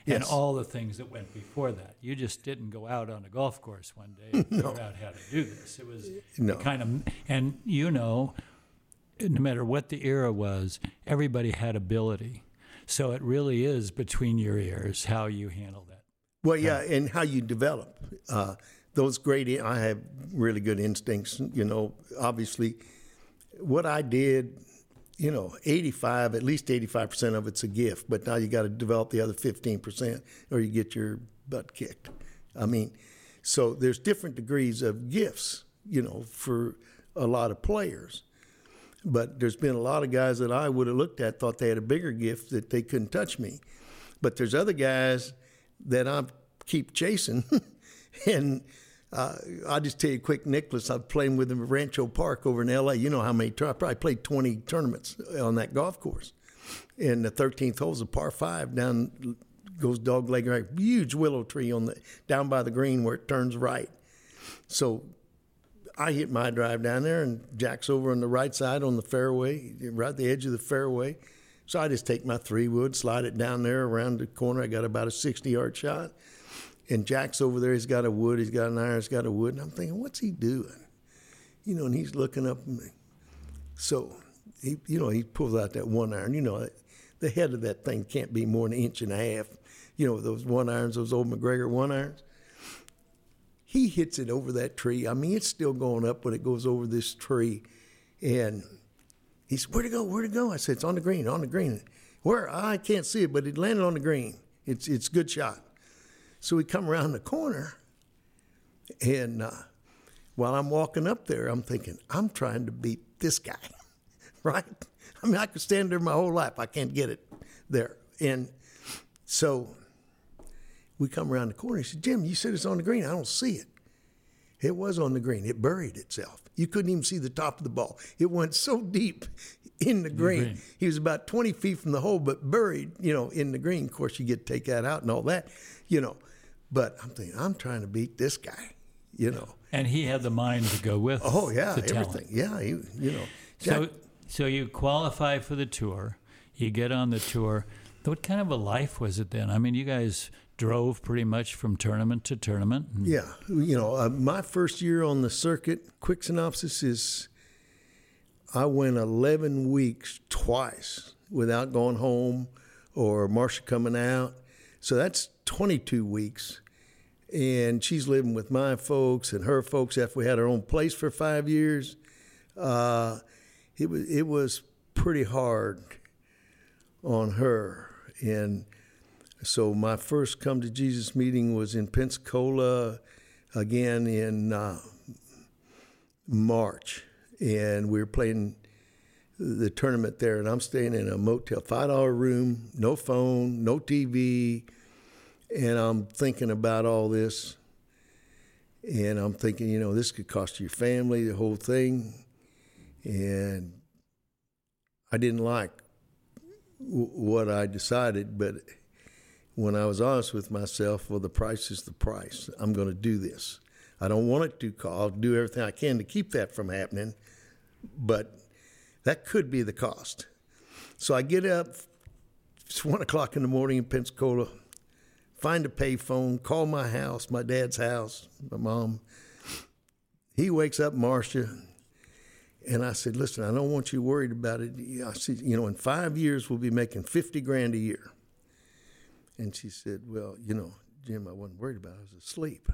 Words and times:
and 0.07 0.23
all 0.23 0.53
the 0.53 0.63
things 0.63 0.97
that 0.97 1.11
went 1.11 1.33
before 1.33 1.73
that. 1.73 1.97
You 1.99 2.15
just 2.15 2.41
didn't 2.41 2.69
go 2.69 2.87
out 2.87 3.09
on 3.09 3.25
a 3.25 3.29
golf 3.29 3.61
course 3.61 3.91
one 3.97 4.15
day 4.15 4.29
and 4.31 4.47
figure 4.47 4.65
out 4.81 4.95
how 4.95 5.09
to 5.09 5.19
do 5.29 5.43
this. 5.43 5.77
It 5.77 5.85
was 5.85 6.09
No. 6.37 6.55
kind 6.55 6.81
of, 6.81 7.03
and 7.27 7.59
you 7.65 7.91
know, 7.91 8.33
no 9.19 9.41
matter 9.41 9.65
what 9.65 9.89
the 9.89 10.05
era 10.05 10.31
was, 10.31 10.79
everybody 11.05 11.51
had 11.51 11.75
ability. 11.75 12.43
So 12.85 13.11
it 13.11 13.21
really 13.21 13.65
is 13.65 13.91
between 13.91 14.37
your 14.37 14.57
ears 14.57 15.05
how 15.05 15.25
you 15.25 15.49
handle 15.49 15.85
that. 15.89 16.03
Well, 16.45 16.55
yeah, 16.55 16.79
and 16.79 17.09
how 17.09 17.23
you 17.23 17.41
develop 17.41 17.97
uh, 18.29 18.55
those 18.93 19.17
great. 19.17 19.59
I 19.59 19.79
have 19.81 19.99
really 20.33 20.61
good 20.61 20.79
instincts. 20.79 21.41
You 21.51 21.65
know, 21.65 21.93
obviously, 22.17 22.75
what 23.61 23.85
I 23.85 24.01
did, 24.01 24.59
you 25.17 25.31
know, 25.31 25.55
eighty-five, 25.65 26.35
at 26.35 26.43
least 26.43 26.69
eighty-five 26.69 27.09
percent 27.09 27.35
of 27.35 27.47
it's 27.47 27.63
a 27.63 27.67
gift. 27.67 28.09
But 28.09 28.25
now 28.25 28.35
you 28.35 28.47
got 28.47 28.63
to 28.63 28.69
develop 28.69 29.09
the 29.09 29.21
other 29.21 29.33
fifteen 29.33 29.79
percent, 29.79 30.23
or 30.51 30.59
you 30.59 30.71
get 30.71 30.95
your 30.95 31.19
butt 31.47 31.73
kicked. 31.73 32.09
I 32.59 32.65
mean, 32.65 32.91
so 33.41 33.73
there's 33.73 33.99
different 33.99 34.35
degrees 34.35 34.81
of 34.81 35.09
gifts. 35.09 35.63
You 35.89 36.01
know, 36.01 36.25
for 36.29 36.75
a 37.15 37.25
lot 37.25 37.51
of 37.51 37.61
players. 37.61 38.23
But 39.05 39.39
there's 39.39 39.55
been 39.55 39.75
a 39.75 39.79
lot 39.79 40.03
of 40.03 40.11
guys 40.11 40.39
that 40.39 40.51
I 40.51 40.67
would 40.67 40.87
have 40.87 40.95
looked 40.95 41.21
at 41.21 41.39
thought 41.39 41.57
they 41.57 41.69
had 41.69 41.77
a 41.77 41.81
bigger 41.81 42.11
gift 42.11 42.49
that 42.51 42.69
they 42.69 42.81
couldn't 42.81 43.11
touch 43.11 43.39
me. 43.39 43.61
But 44.21 44.35
there's 44.35 44.53
other 44.53 44.73
guys 44.73 45.33
that 45.85 46.07
I 46.07 46.23
keep 46.65 46.93
chasing, 46.93 47.43
and 48.25 48.61
uh, 49.13 49.35
I'll 49.67 49.79
just 49.79 49.99
tell 49.99 50.11
you 50.11 50.19
quick, 50.19 50.45
Nicklaus. 50.45 50.89
I'm 50.89 51.03
playing 51.03 51.37
with 51.37 51.51
him 51.51 51.63
at 51.63 51.69
Rancho 51.69 52.07
Park 52.07 52.45
over 52.45 52.61
in 52.61 52.69
L.A. 52.69 52.95
You 52.95 53.09
know 53.09 53.21
how 53.21 53.33
many? 53.33 53.51
I 53.51 53.73
probably 53.73 53.95
played 53.95 54.23
20 54.23 54.57
tournaments 54.67 55.15
on 55.39 55.55
that 55.55 55.73
golf 55.73 55.99
course, 55.99 56.33
and 56.97 57.23
the 57.23 57.31
13th 57.31 57.79
hole's 57.79 58.01
a 58.01 58.05
par 58.05 58.31
five 58.31 58.75
down 58.75 59.37
goes 59.79 59.99
dog 59.99 60.29
leg 60.29 60.47
right, 60.47 60.65
huge 60.75 61.13
willow 61.13 61.43
tree 61.43 61.71
on 61.71 61.85
the 61.85 61.95
down 62.27 62.49
by 62.49 62.63
the 62.63 62.71
green 62.71 63.03
where 63.03 63.15
it 63.15 63.27
turns 63.27 63.55
right. 63.55 63.89
So 64.67 65.03
I 65.97 66.11
hit 66.11 66.29
my 66.29 66.49
drive 66.49 66.83
down 66.83 67.03
there, 67.03 67.23
and 67.23 67.43
Jack's 67.55 67.89
over 67.89 68.11
on 68.11 68.19
the 68.19 68.27
right 68.27 68.53
side 68.53 68.83
on 68.83 68.97
the 68.97 69.01
fairway, 69.01 69.73
right 69.81 70.09
at 70.09 70.17
the 70.17 70.29
edge 70.29 70.45
of 70.45 70.51
the 70.51 70.57
fairway. 70.57 71.17
So 71.65 71.79
I 71.79 71.87
just 71.87 72.05
take 72.05 72.25
my 72.25 72.37
three 72.37 72.67
wood, 72.67 72.95
slide 72.95 73.25
it 73.25 73.37
down 73.37 73.63
there 73.63 73.83
around 73.83 74.19
the 74.19 74.27
corner. 74.27 74.63
I 74.63 74.67
got 74.67 74.85
about 74.85 75.07
a 75.07 75.11
60 75.11 75.49
yard 75.49 75.75
shot. 75.75 76.11
And 76.89 77.05
Jack's 77.05 77.41
over 77.41 77.59
there, 77.59 77.73
he's 77.73 77.85
got 77.85 78.05
a 78.05 78.11
wood, 78.11 78.39
he's 78.39 78.49
got 78.49 78.67
an 78.67 78.77
iron, 78.77 78.95
he's 78.95 79.07
got 79.07 79.25
a 79.25 79.31
wood. 79.31 79.55
And 79.55 79.63
I'm 79.63 79.71
thinking, 79.71 79.99
what's 79.99 80.19
he 80.19 80.31
doing? 80.31 80.85
You 81.65 81.75
know, 81.75 81.85
and 81.85 81.95
he's 81.95 82.15
looking 82.15 82.47
up 82.47 82.59
at 82.59 82.67
me. 82.67 82.91
So, 83.75 84.15
he, 84.61 84.77
you 84.87 84.99
know, 84.99 85.09
he 85.09 85.23
pulls 85.23 85.55
out 85.55 85.73
that 85.73 85.87
one 85.87 86.13
iron. 86.13 86.33
You 86.33 86.41
know, 86.41 86.67
the 87.19 87.29
head 87.29 87.53
of 87.53 87.61
that 87.61 87.83
thing 87.83 88.05
can't 88.05 88.33
be 88.33 88.45
more 88.45 88.69
than 88.69 88.77
an 88.77 88.83
inch 88.85 89.01
and 89.01 89.11
a 89.11 89.17
half. 89.17 89.47
You 89.97 90.07
know, 90.07 90.21
those 90.21 90.45
one 90.45 90.69
irons, 90.69 90.95
those 90.95 91.11
old 91.11 91.27
MacGregor 91.27 91.67
one 91.67 91.91
irons 91.91 92.23
he 93.69 93.89
hits 93.89 94.17
it 94.17 94.29
over 94.29 94.53
that 94.53 94.77
tree. 94.77 95.05
I 95.05 95.13
mean, 95.13 95.35
it's 95.35 95.47
still 95.47 95.73
going 95.73 96.07
up 96.07 96.23
when 96.23 96.33
it 96.33 96.41
goes 96.41 96.65
over 96.65 96.87
this 96.87 97.13
tree. 97.13 97.63
And 98.21 98.63
he 99.45 99.57
said, 99.57 99.75
Where'd 99.75 99.85
it 99.85 99.89
go? 99.89 100.05
Where'd 100.05 100.23
it 100.23 100.33
go? 100.33 100.53
I 100.53 100.55
said, 100.55 100.77
It's 100.77 100.85
on 100.85 100.95
the 100.95 101.01
green, 101.01 101.27
on 101.27 101.41
the 101.41 101.47
green. 101.47 101.81
Where? 102.21 102.49
Ah, 102.49 102.69
I 102.69 102.77
can't 102.77 103.05
see 103.05 103.23
it, 103.23 103.33
but 103.33 103.45
it 103.45 103.57
landed 103.57 103.83
on 103.83 103.93
the 103.93 103.99
green. 103.99 104.39
It's 104.65 104.87
it's 104.87 105.09
good 105.09 105.29
shot. 105.29 105.59
So 106.39 106.55
we 106.55 106.63
come 106.63 106.89
around 106.89 107.11
the 107.11 107.19
corner, 107.19 107.73
and 109.01 109.41
uh, 109.41 109.51
while 110.35 110.55
I'm 110.55 110.69
walking 110.69 111.07
up 111.07 111.27
there, 111.27 111.47
I'm 111.47 111.63
thinking, 111.63 111.97
I'm 112.09 112.29
trying 112.29 112.65
to 112.67 112.71
beat 112.71 113.19
this 113.19 113.39
guy, 113.39 113.55
right? 114.43 114.65
I 115.21 115.27
mean, 115.27 115.37
I 115.37 115.47
could 115.47 115.61
stand 115.61 115.91
there 115.91 115.99
my 115.99 116.13
whole 116.13 116.31
life. 116.31 116.59
I 116.59 116.67
can't 116.67 116.93
get 116.93 117.09
it 117.09 117.25
there. 117.69 117.97
And 118.19 118.49
so 119.25 119.75
we 120.99 121.09
come 121.09 121.31
around 121.31 121.49
the 121.49 121.53
corner. 121.55 121.77
He 121.77 121.83
said, 121.83 122.03
Jim, 122.03 122.25
you 122.25 122.35
said 122.35 122.53
it's 122.53 122.65
on 122.65 122.77
the 122.77 122.83
green. 122.83 123.03
I 123.03 123.09
don't 123.09 123.27
see 123.27 123.53
it. 123.53 123.67
It 124.61 124.75
was 124.75 124.97
on 124.97 125.13
the 125.13 125.19
green. 125.19 125.45
It 125.45 125.61
buried 125.61 125.97
itself. 125.97 126.43
You 126.55 126.67
couldn't 126.67 126.89
even 126.89 127.03
see 127.03 127.19
the 127.19 127.29
top 127.29 127.59
of 127.59 127.63
the 127.63 127.69
ball. 127.69 127.99
It 128.17 128.31
went 128.31 128.55
so 128.55 128.81
deep 128.81 129.25
in 129.79 130.03
the 130.03 130.09
green. 130.09 130.43
green. 130.43 130.61
He 130.79 130.87
was 130.87 130.97
about 130.97 131.27
20 131.27 131.51
feet 131.53 131.79
from 131.79 131.91
the 131.91 132.01
hole, 132.01 132.19
but 132.19 132.49
buried, 132.49 132.91
you 132.99 133.13
know, 133.13 133.29
in 133.29 133.51
the 133.51 133.59
green. 133.59 133.85
Of 133.85 133.91
course, 133.91 134.19
you 134.19 134.25
get 134.25 134.45
to 134.45 134.53
take 134.53 134.65
that 134.65 134.85
out 134.85 135.03
and 135.03 135.11
all 135.11 135.21
that, 135.23 135.47
you 135.87 136.01
know. 136.01 136.15
But 136.71 136.97
I'm 137.01 137.09
thinking, 137.09 137.39
I'm 137.39 137.55
trying 137.55 137.81
to 137.81 137.87
beat 137.87 138.17
this 138.17 138.37
guy, 138.37 138.75
you 139.15 139.31
know. 139.31 139.55
And 139.71 139.87
he 139.87 140.05
had 140.05 140.21
the 140.21 140.29
mind 140.29 140.65
to 140.67 140.81
go 140.81 140.97
with. 140.99 141.21
Oh, 141.23 141.49
yeah, 141.49 141.73
the 141.73 141.81
talent. 141.81 142.07
everything. 142.09 142.27
Yeah, 142.37 142.59
he, 142.61 142.69
you 142.99 143.11
know. 143.11 143.23
So, 143.59 143.85
Jack- 143.85 143.93
so 144.27 144.45
you 144.45 144.67
qualify 144.67 145.39
for 145.39 145.55
the 145.55 145.65
tour. 145.65 146.17
You 146.55 146.69
get 146.69 146.91
on 146.91 147.09
the 147.09 147.19
tour. 147.19 147.65
What 148.03 148.23
kind 148.23 148.39
of 148.39 148.49
a 148.49 148.55
life 148.55 148.99
was 149.01 149.19
it 149.19 149.31
then? 149.31 149.49
I 149.49 149.57
mean, 149.57 149.75
you 149.75 149.83
guys 149.85 150.31
drove 150.55 151.01
pretty 151.03 151.23
much 151.23 151.55
from 151.55 151.75
tournament 151.77 152.23
to 152.25 152.35
tournament. 152.35 152.87
Yeah, 153.01 153.33
you 153.47 153.77
know, 153.77 153.95
uh, 153.95 154.09
my 154.09 154.41
first 154.41 154.81
year 154.81 155.03
on 155.03 155.21
the 155.21 155.29
circuit, 155.29 155.99
quick 155.99 156.23
synopsis 156.23 156.83
is 156.83 157.27
I 158.53 158.65
went 158.65 158.97
11 158.97 159.71
weeks 159.71 160.19
twice 160.29 161.13
without 161.29 161.73
going 161.73 161.97
home 161.97 162.47
or 162.95 163.27
Marcia 163.27 163.61
coming 163.63 163.95
out. 163.95 164.35
So 164.87 164.95
that's 164.95 165.27
22 165.43 166.05
weeks. 166.05 166.61
And 167.33 167.83
she's 167.83 168.07
living 168.07 168.33
with 168.33 168.49
my 168.49 168.77
folks 168.77 169.33
and 169.33 169.43
her 169.43 169.61
folks 169.61 169.97
after 169.97 170.19
we 170.19 170.25
had 170.25 170.39
our 170.39 170.47
own 170.47 170.61
place 170.61 170.93
for 170.93 171.11
five 171.11 171.49
years. 171.49 171.97
Uh, 172.55 173.19
it 173.75 173.89
was 173.89 174.09
it 174.09 174.25
was 174.25 174.61
pretty 174.93 175.23
hard 175.23 175.83
on 177.03 177.31
her. 177.31 177.89
And 178.21 178.63
so 179.43 179.73
my 179.73 179.97
first 179.97 180.39
come 180.39 180.61
to 180.61 180.69
Jesus 180.69 181.13
meeting 181.13 181.53
was 181.53 181.75
in 181.75 181.87
Pensacola, 181.87 182.99
again 183.53 184.07
in 184.07 184.53
uh, 184.53 184.79
March, 186.25 187.03
and 187.41 187.89
we 187.89 187.99
were 187.99 188.05
playing 188.05 188.55
the 189.39 189.69
tournament 189.69 190.19
there, 190.19 190.37
and 190.37 190.47
I'm 190.47 190.59
staying 190.59 190.93
in 190.93 191.09
a 191.09 191.17
motel, 191.17 191.61
five 191.61 191.89
dollar 191.89 192.13
room, 192.13 192.71
no 192.77 192.95
phone, 192.95 193.63
no 193.63 193.79
TV, 193.79 194.63
and 195.55 195.77
I'm 195.77 196.05
thinking 196.07 196.49
about 196.49 196.85
all 196.85 197.07
this, 197.07 197.55
and 198.83 199.19
I'm 199.19 199.33
thinking, 199.33 199.69
you 199.69 199.79
know, 199.79 199.93
this 199.93 200.11
could 200.11 200.27
cost 200.27 200.59
your 200.59 200.69
family 200.69 201.23
the 201.23 201.35
whole 201.35 201.55
thing, 201.55 202.25
and 203.03 203.73
I 205.11 205.17
didn't 205.17 205.43
like 205.43 205.71
w- 206.79 207.09
what 207.13 207.49
I 207.49 207.67
decided, 207.67 208.37
but 208.37 208.55
when 209.55 209.75
I 209.75 209.85
was 209.85 210.01
honest 210.01 210.33
with 210.33 210.51
myself, 210.51 211.09
well, 211.09 211.19
the 211.19 211.29
price 211.29 211.71
is 211.71 211.83
the 211.83 211.91
price. 211.91 212.49
I'm 212.59 212.73
going 212.73 212.87
to 212.87 212.93
do 212.93 213.17
this. 213.17 213.59
I 213.99 214.07
don't 214.07 214.27
want 214.27 214.43
it 214.45 214.59
to 214.59 214.71
call. 214.71 215.01
I'll 215.01 215.09
do 215.09 215.35
everything 215.35 215.63
I 215.63 215.71
can 215.71 215.97
to 215.97 216.03
keep 216.03 216.31
that 216.31 216.53
from 216.53 216.69
happening, 216.69 217.15
but 217.97 218.37
that 219.07 219.25
could 219.25 219.49
be 219.49 219.63
the 219.63 219.71
cost. 219.71 220.27
So 220.97 221.15
I 221.15 221.21
get 221.21 221.45
up. 221.45 221.67
It's 222.65 222.83
one 222.83 223.01
o'clock 223.01 223.35
in 223.35 223.41
the 223.41 223.47
morning 223.47 223.77
in 223.77 223.85
Pensacola. 223.85 224.49
Find 225.39 225.65
a 225.65 225.69
payphone. 225.69 226.43
Call 226.43 226.65
my 226.65 226.89
house, 226.89 227.31
my 227.31 227.41
dad's 227.41 227.77
house, 227.77 228.27
my 228.51 228.57
mom. 228.57 228.99
He 230.35 230.49
wakes 230.49 230.79
up, 230.79 230.93
Marcia, 230.93 231.47
and 232.67 232.83
I 232.83 232.91
said, 232.91 233.15
"Listen, 233.15 233.45
I 233.45 233.53
don't 233.53 233.71
want 233.71 233.93
you 233.93 234.01
worried 234.01 234.31
about 234.31 234.59
it." 234.59 234.73
I 235.05 235.13
said, 235.13 235.39
"You 235.39 235.55
know, 235.55 235.67
in 235.67 235.75
five 235.75 236.17
years 236.17 236.49
we'll 236.49 236.59
be 236.59 236.69
making 236.69 237.03
fifty 237.03 237.39
grand 237.39 237.75
a 237.75 237.79
year." 237.79 238.11
And 239.37 239.55
she 239.55 239.69
said, 239.69 240.01
Well, 240.05 240.35
you 240.43 240.53
know, 240.53 240.73
Jim, 241.05 241.27
I 241.27 241.31
wasn't 241.31 241.59
worried 241.59 241.77
about 241.77 241.93
it. 241.93 241.99
I 241.99 242.15
was 242.15 242.23
asleep. 242.23 242.69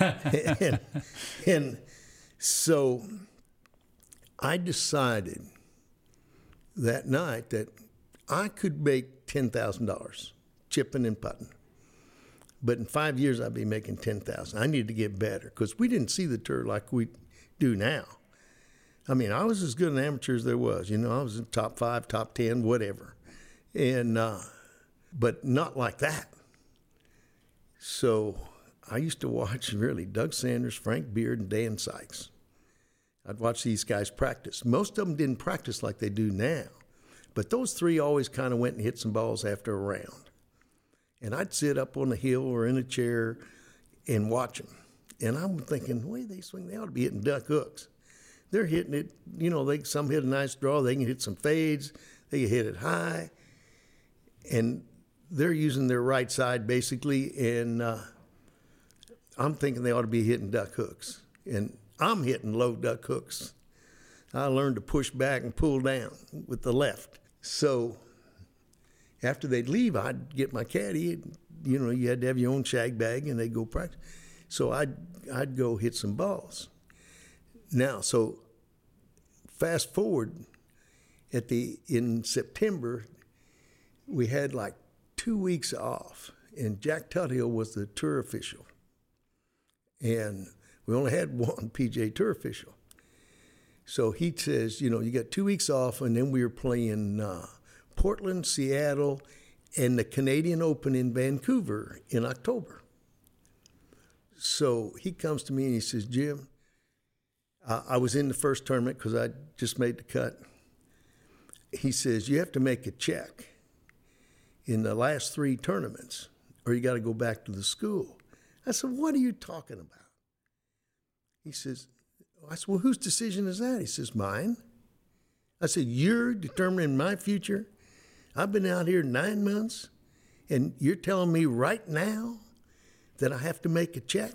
and, 0.60 0.80
and 1.46 1.78
so 2.38 3.08
I 4.38 4.56
decided 4.56 5.46
that 6.76 7.06
night 7.06 7.50
that 7.50 7.68
I 8.28 8.48
could 8.48 8.82
make 8.82 9.26
$10,000 9.26 10.32
chipping 10.70 11.06
and 11.06 11.20
putting. 11.20 11.48
But 12.62 12.78
in 12.78 12.86
five 12.86 13.18
years, 13.18 13.40
I'd 13.40 13.54
be 13.54 13.64
making 13.64 13.96
10000 13.98 14.58
I 14.58 14.66
needed 14.66 14.88
to 14.88 14.94
get 14.94 15.18
better 15.18 15.50
because 15.50 15.78
we 15.78 15.88
didn't 15.88 16.10
see 16.10 16.26
the 16.26 16.38
tour 16.38 16.64
like 16.64 16.92
we 16.92 17.08
do 17.58 17.74
now. 17.74 18.04
I 19.08 19.14
mean, 19.14 19.32
I 19.32 19.44
was 19.44 19.62
as 19.62 19.74
good 19.74 19.92
an 19.92 19.98
amateur 19.98 20.36
as 20.36 20.44
there 20.44 20.56
was. 20.56 20.88
You 20.88 20.98
know, 20.98 21.20
I 21.20 21.22
was 21.22 21.38
in 21.38 21.46
top 21.46 21.76
five, 21.76 22.06
top 22.06 22.34
10, 22.34 22.62
whatever. 22.62 23.16
And 23.74 24.16
uh, 24.16 24.38
but 25.12 25.44
not 25.44 25.76
like 25.76 25.98
that. 25.98 26.28
So 27.78 28.36
I 28.90 28.98
used 28.98 29.20
to 29.22 29.28
watch 29.28 29.72
really 29.72 30.04
Doug 30.04 30.34
Sanders, 30.34 30.74
Frank 30.74 31.12
Beard, 31.12 31.40
and 31.40 31.48
Dan 31.48 31.78
Sikes. 31.78 32.30
I'd 33.26 33.38
watch 33.38 33.62
these 33.62 33.84
guys 33.84 34.10
practice. 34.10 34.64
Most 34.64 34.98
of 34.98 35.06
them 35.06 35.16
didn't 35.16 35.36
practice 35.36 35.82
like 35.82 35.98
they 35.98 36.08
do 36.08 36.30
now, 36.30 36.64
but 37.34 37.50
those 37.50 37.72
three 37.72 37.98
always 37.98 38.28
kind 38.28 38.52
of 38.52 38.58
went 38.58 38.76
and 38.76 38.84
hit 38.84 38.98
some 38.98 39.12
balls 39.12 39.44
after 39.44 39.72
a 39.72 39.78
round. 39.78 40.30
And 41.20 41.34
I'd 41.34 41.54
sit 41.54 41.78
up 41.78 41.96
on 41.96 42.08
the 42.08 42.16
hill 42.16 42.44
or 42.44 42.66
in 42.66 42.76
a 42.76 42.82
chair 42.82 43.38
and 44.08 44.28
watch 44.28 44.58
them. 44.58 44.76
And 45.20 45.36
I'm 45.38 45.60
thinking, 45.60 46.00
the 46.00 46.08
way 46.08 46.24
they 46.24 46.40
swing, 46.40 46.66
they 46.66 46.76
ought 46.76 46.86
to 46.86 46.90
be 46.90 47.04
hitting 47.04 47.20
duck 47.20 47.46
hooks. 47.46 47.86
They're 48.50 48.66
hitting 48.66 48.92
it, 48.92 49.12
you 49.38 49.50
know, 49.50 49.64
they 49.64 49.84
some 49.84 50.10
hit 50.10 50.24
a 50.24 50.26
nice 50.26 50.54
draw, 50.56 50.82
they 50.82 50.94
can 50.94 51.06
hit 51.06 51.22
some 51.22 51.36
fades, 51.36 51.92
they 52.30 52.40
can 52.40 52.50
hit 52.50 52.66
it 52.66 52.76
high. 52.76 53.30
And 54.50 54.84
they're 55.30 55.52
using 55.52 55.86
their 55.86 56.02
right 56.02 56.30
side 56.30 56.66
basically, 56.66 57.32
and 57.38 57.80
uh, 57.80 57.98
I'm 59.38 59.54
thinking 59.54 59.82
they 59.82 59.92
ought 59.92 60.02
to 60.02 60.08
be 60.08 60.24
hitting 60.24 60.50
duck 60.50 60.74
hooks. 60.74 61.22
And 61.46 61.78
I'm 62.00 62.24
hitting 62.24 62.52
low 62.52 62.74
duck 62.74 63.04
hooks. 63.04 63.54
I 64.34 64.46
learned 64.46 64.76
to 64.76 64.80
push 64.80 65.10
back 65.10 65.42
and 65.42 65.54
pull 65.54 65.80
down 65.80 66.12
with 66.46 66.62
the 66.62 66.72
left. 66.72 67.18
So 67.42 67.96
after 69.22 69.46
they'd 69.46 69.68
leave, 69.68 69.94
I'd 69.94 70.34
get 70.34 70.52
my 70.52 70.64
caddy. 70.64 71.22
You 71.64 71.78
know, 71.78 71.90
you 71.90 72.08
had 72.08 72.20
to 72.22 72.26
have 72.26 72.38
your 72.38 72.52
own 72.52 72.64
shag 72.64 72.98
bag, 72.98 73.28
and 73.28 73.38
they'd 73.38 73.52
go 73.52 73.64
practice. 73.64 74.00
So 74.48 74.72
I'd 74.72 74.96
I'd 75.32 75.56
go 75.56 75.76
hit 75.76 75.94
some 75.94 76.14
balls. 76.14 76.68
Now, 77.70 78.00
so 78.00 78.38
fast 79.48 79.94
forward 79.94 80.46
at 81.32 81.48
the 81.48 81.78
in 81.86 82.24
September, 82.24 83.06
we 84.06 84.26
had 84.26 84.54
like 84.54 84.74
two 85.16 85.38
weeks 85.38 85.72
off, 85.72 86.32
and 86.56 86.80
Jack 86.80 87.10
Tuthill 87.10 87.50
was 87.50 87.74
the 87.74 87.86
tour 87.86 88.18
official, 88.18 88.66
and 90.00 90.48
we 90.86 90.94
only 90.94 91.12
had 91.12 91.38
one 91.38 91.70
PGA 91.70 92.14
Tour 92.14 92.30
official. 92.30 92.74
So 93.84 94.12
he 94.12 94.32
says, 94.36 94.80
you 94.80 94.90
know, 94.90 95.00
you 95.00 95.10
got 95.10 95.30
two 95.30 95.44
weeks 95.44 95.68
off, 95.68 96.00
and 96.00 96.16
then 96.16 96.30
we 96.30 96.42
were 96.42 96.50
playing 96.50 97.20
uh, 97.20 97.46
Portland, 97.96 98.46
Seattle, 98.46 99.20
and 99.76 99.98
the 99.98 100.04
Canadian 100.04 100.62
Open 100.62 100.94
in 100.94 101.12
Vancouver 101.12 102.00
in 102.10 102.24
October. 102.24 102.82
So 104.38 104.92
he 105.00 105.12
comes 105.12 105.42
to 105.44 105.52
me 105.52 105.66
and 105.66 105.74
he 105.74 105.80
says, 105.80 106.04
Jim, 106.04 106.48
uh, 107.66 107.82
I 107.88 107.96
was 107.96 108.16
in 108.16 108.28
the 108.28 108.34
first 108.34 108.66
tournament 108.66 108.98
because 108.98 109.14
I 109.14 109.30
just 109.56 109.78
made 109.78 109.98
the 109.98 110.02
cut. 110.02 110.40
He 111.70 111.92
says, 111.92 112.28
You 112.28 112.38
have 112.38 112.52
to 112.52 112.60
make 112.60 112.86
a 112.86 112.90
check 112.90 113.48
in 114.64 114.82
the 114.82 114.94
last 114.94 115.32
three 115.32 115.56
tournaments, 115.56 116.28
or 116.66 116.74
you 116.74 116.80
got 116.80 116.94
to 116.94 117.00
go 117.00 117.14
back 117.14 117.44
to 117.44 117.52
the 117.52 117.62
school. 117.62 118.18
I 118.66 118.72
said, 118.72 118.90
What 118.90 119.14
are 119.14 119.18
you 119.18 119.32
talking 119.32 119.78
about? 119.78 120.11
He 121.44 121.52
says, 121.52 121.88
I 122.50 122.54
said, 122.54 122.68
Well, 122.68 122.78
whose 122.78 122.98
decision 122.98 123.46
is 123.46 123.58
that? 123.58 123.80
He 123.80 123.86
says, 123.86 124.14
Mine. 124.14 124.56
I 125.60 125.66
said, 125.66 125.84
You're 125.84 126.34
determining 126.34 126.96
my 126.96 127.16
future? 127.16 127.68
I've 128.34 128.52
been 128.52 128.66
out 128.66 128.88
here 128.88 129.02
nine 129.02 129.44
months, 129.44 129.90
and 130.48 130.74
you're 130.78 130.96
telling 130.96 131.32
me 131.32 131.44
right 131.44 131.86
now 131.88 132.38
that 133.18 133.32
I 133.32 133.38
have 133.38 133.60
to 133.62 133.68
make 133.68 133.96
a 133.96 134.00
check 134.00 134.32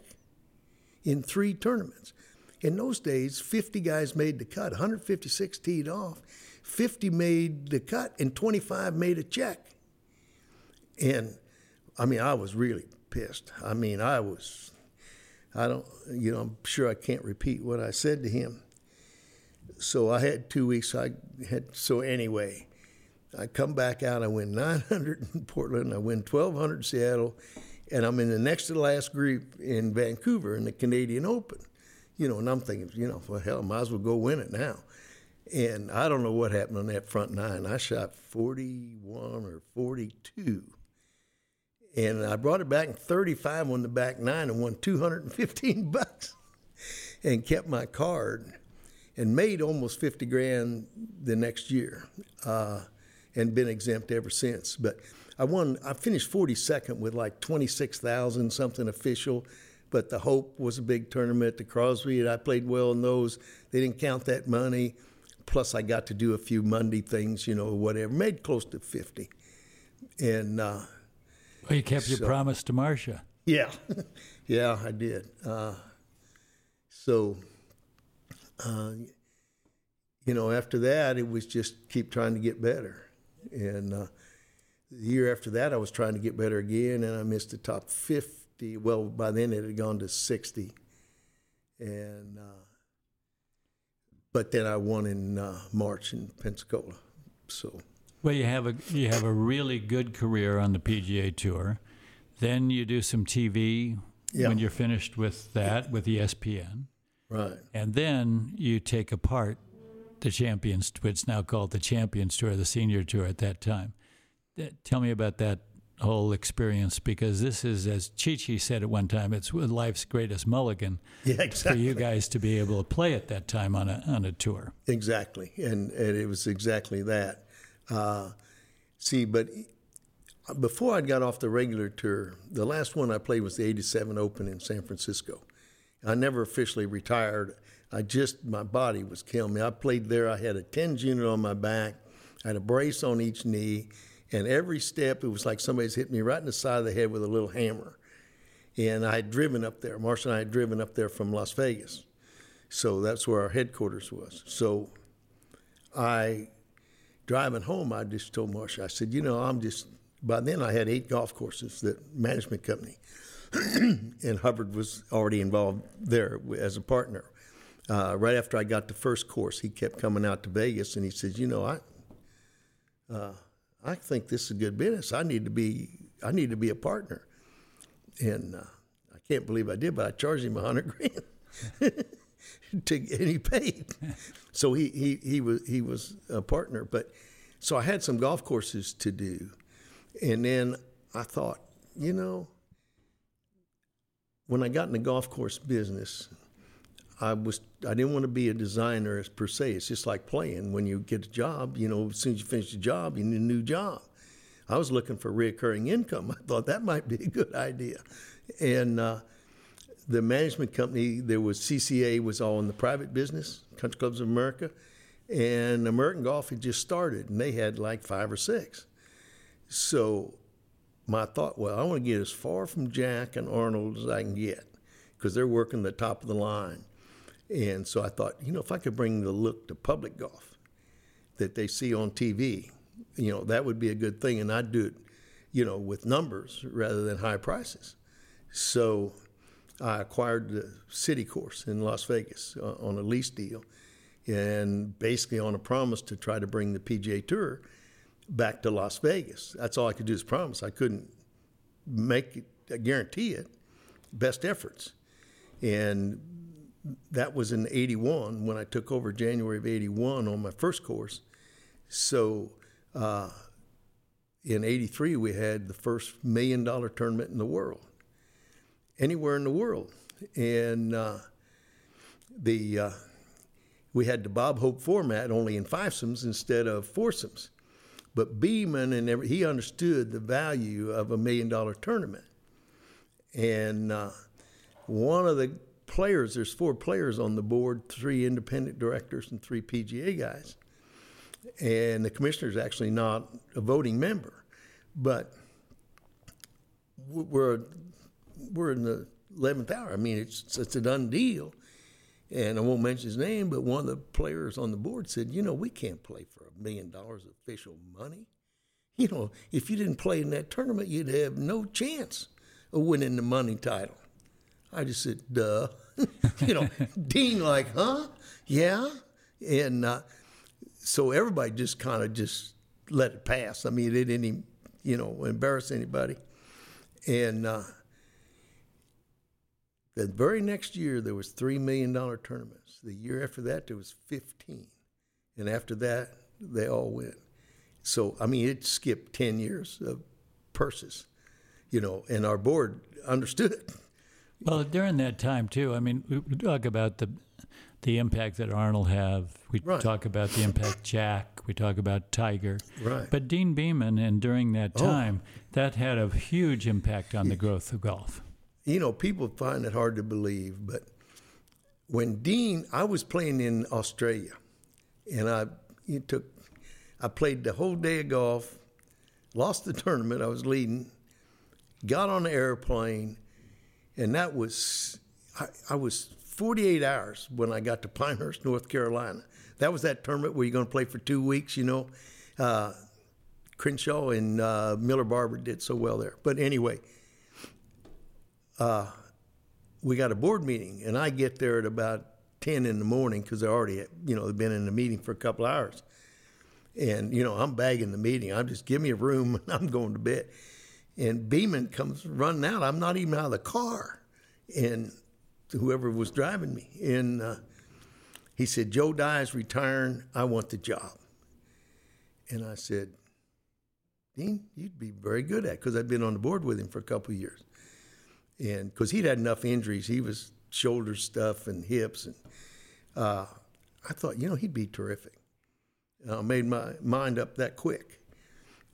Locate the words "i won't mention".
302.57-303.07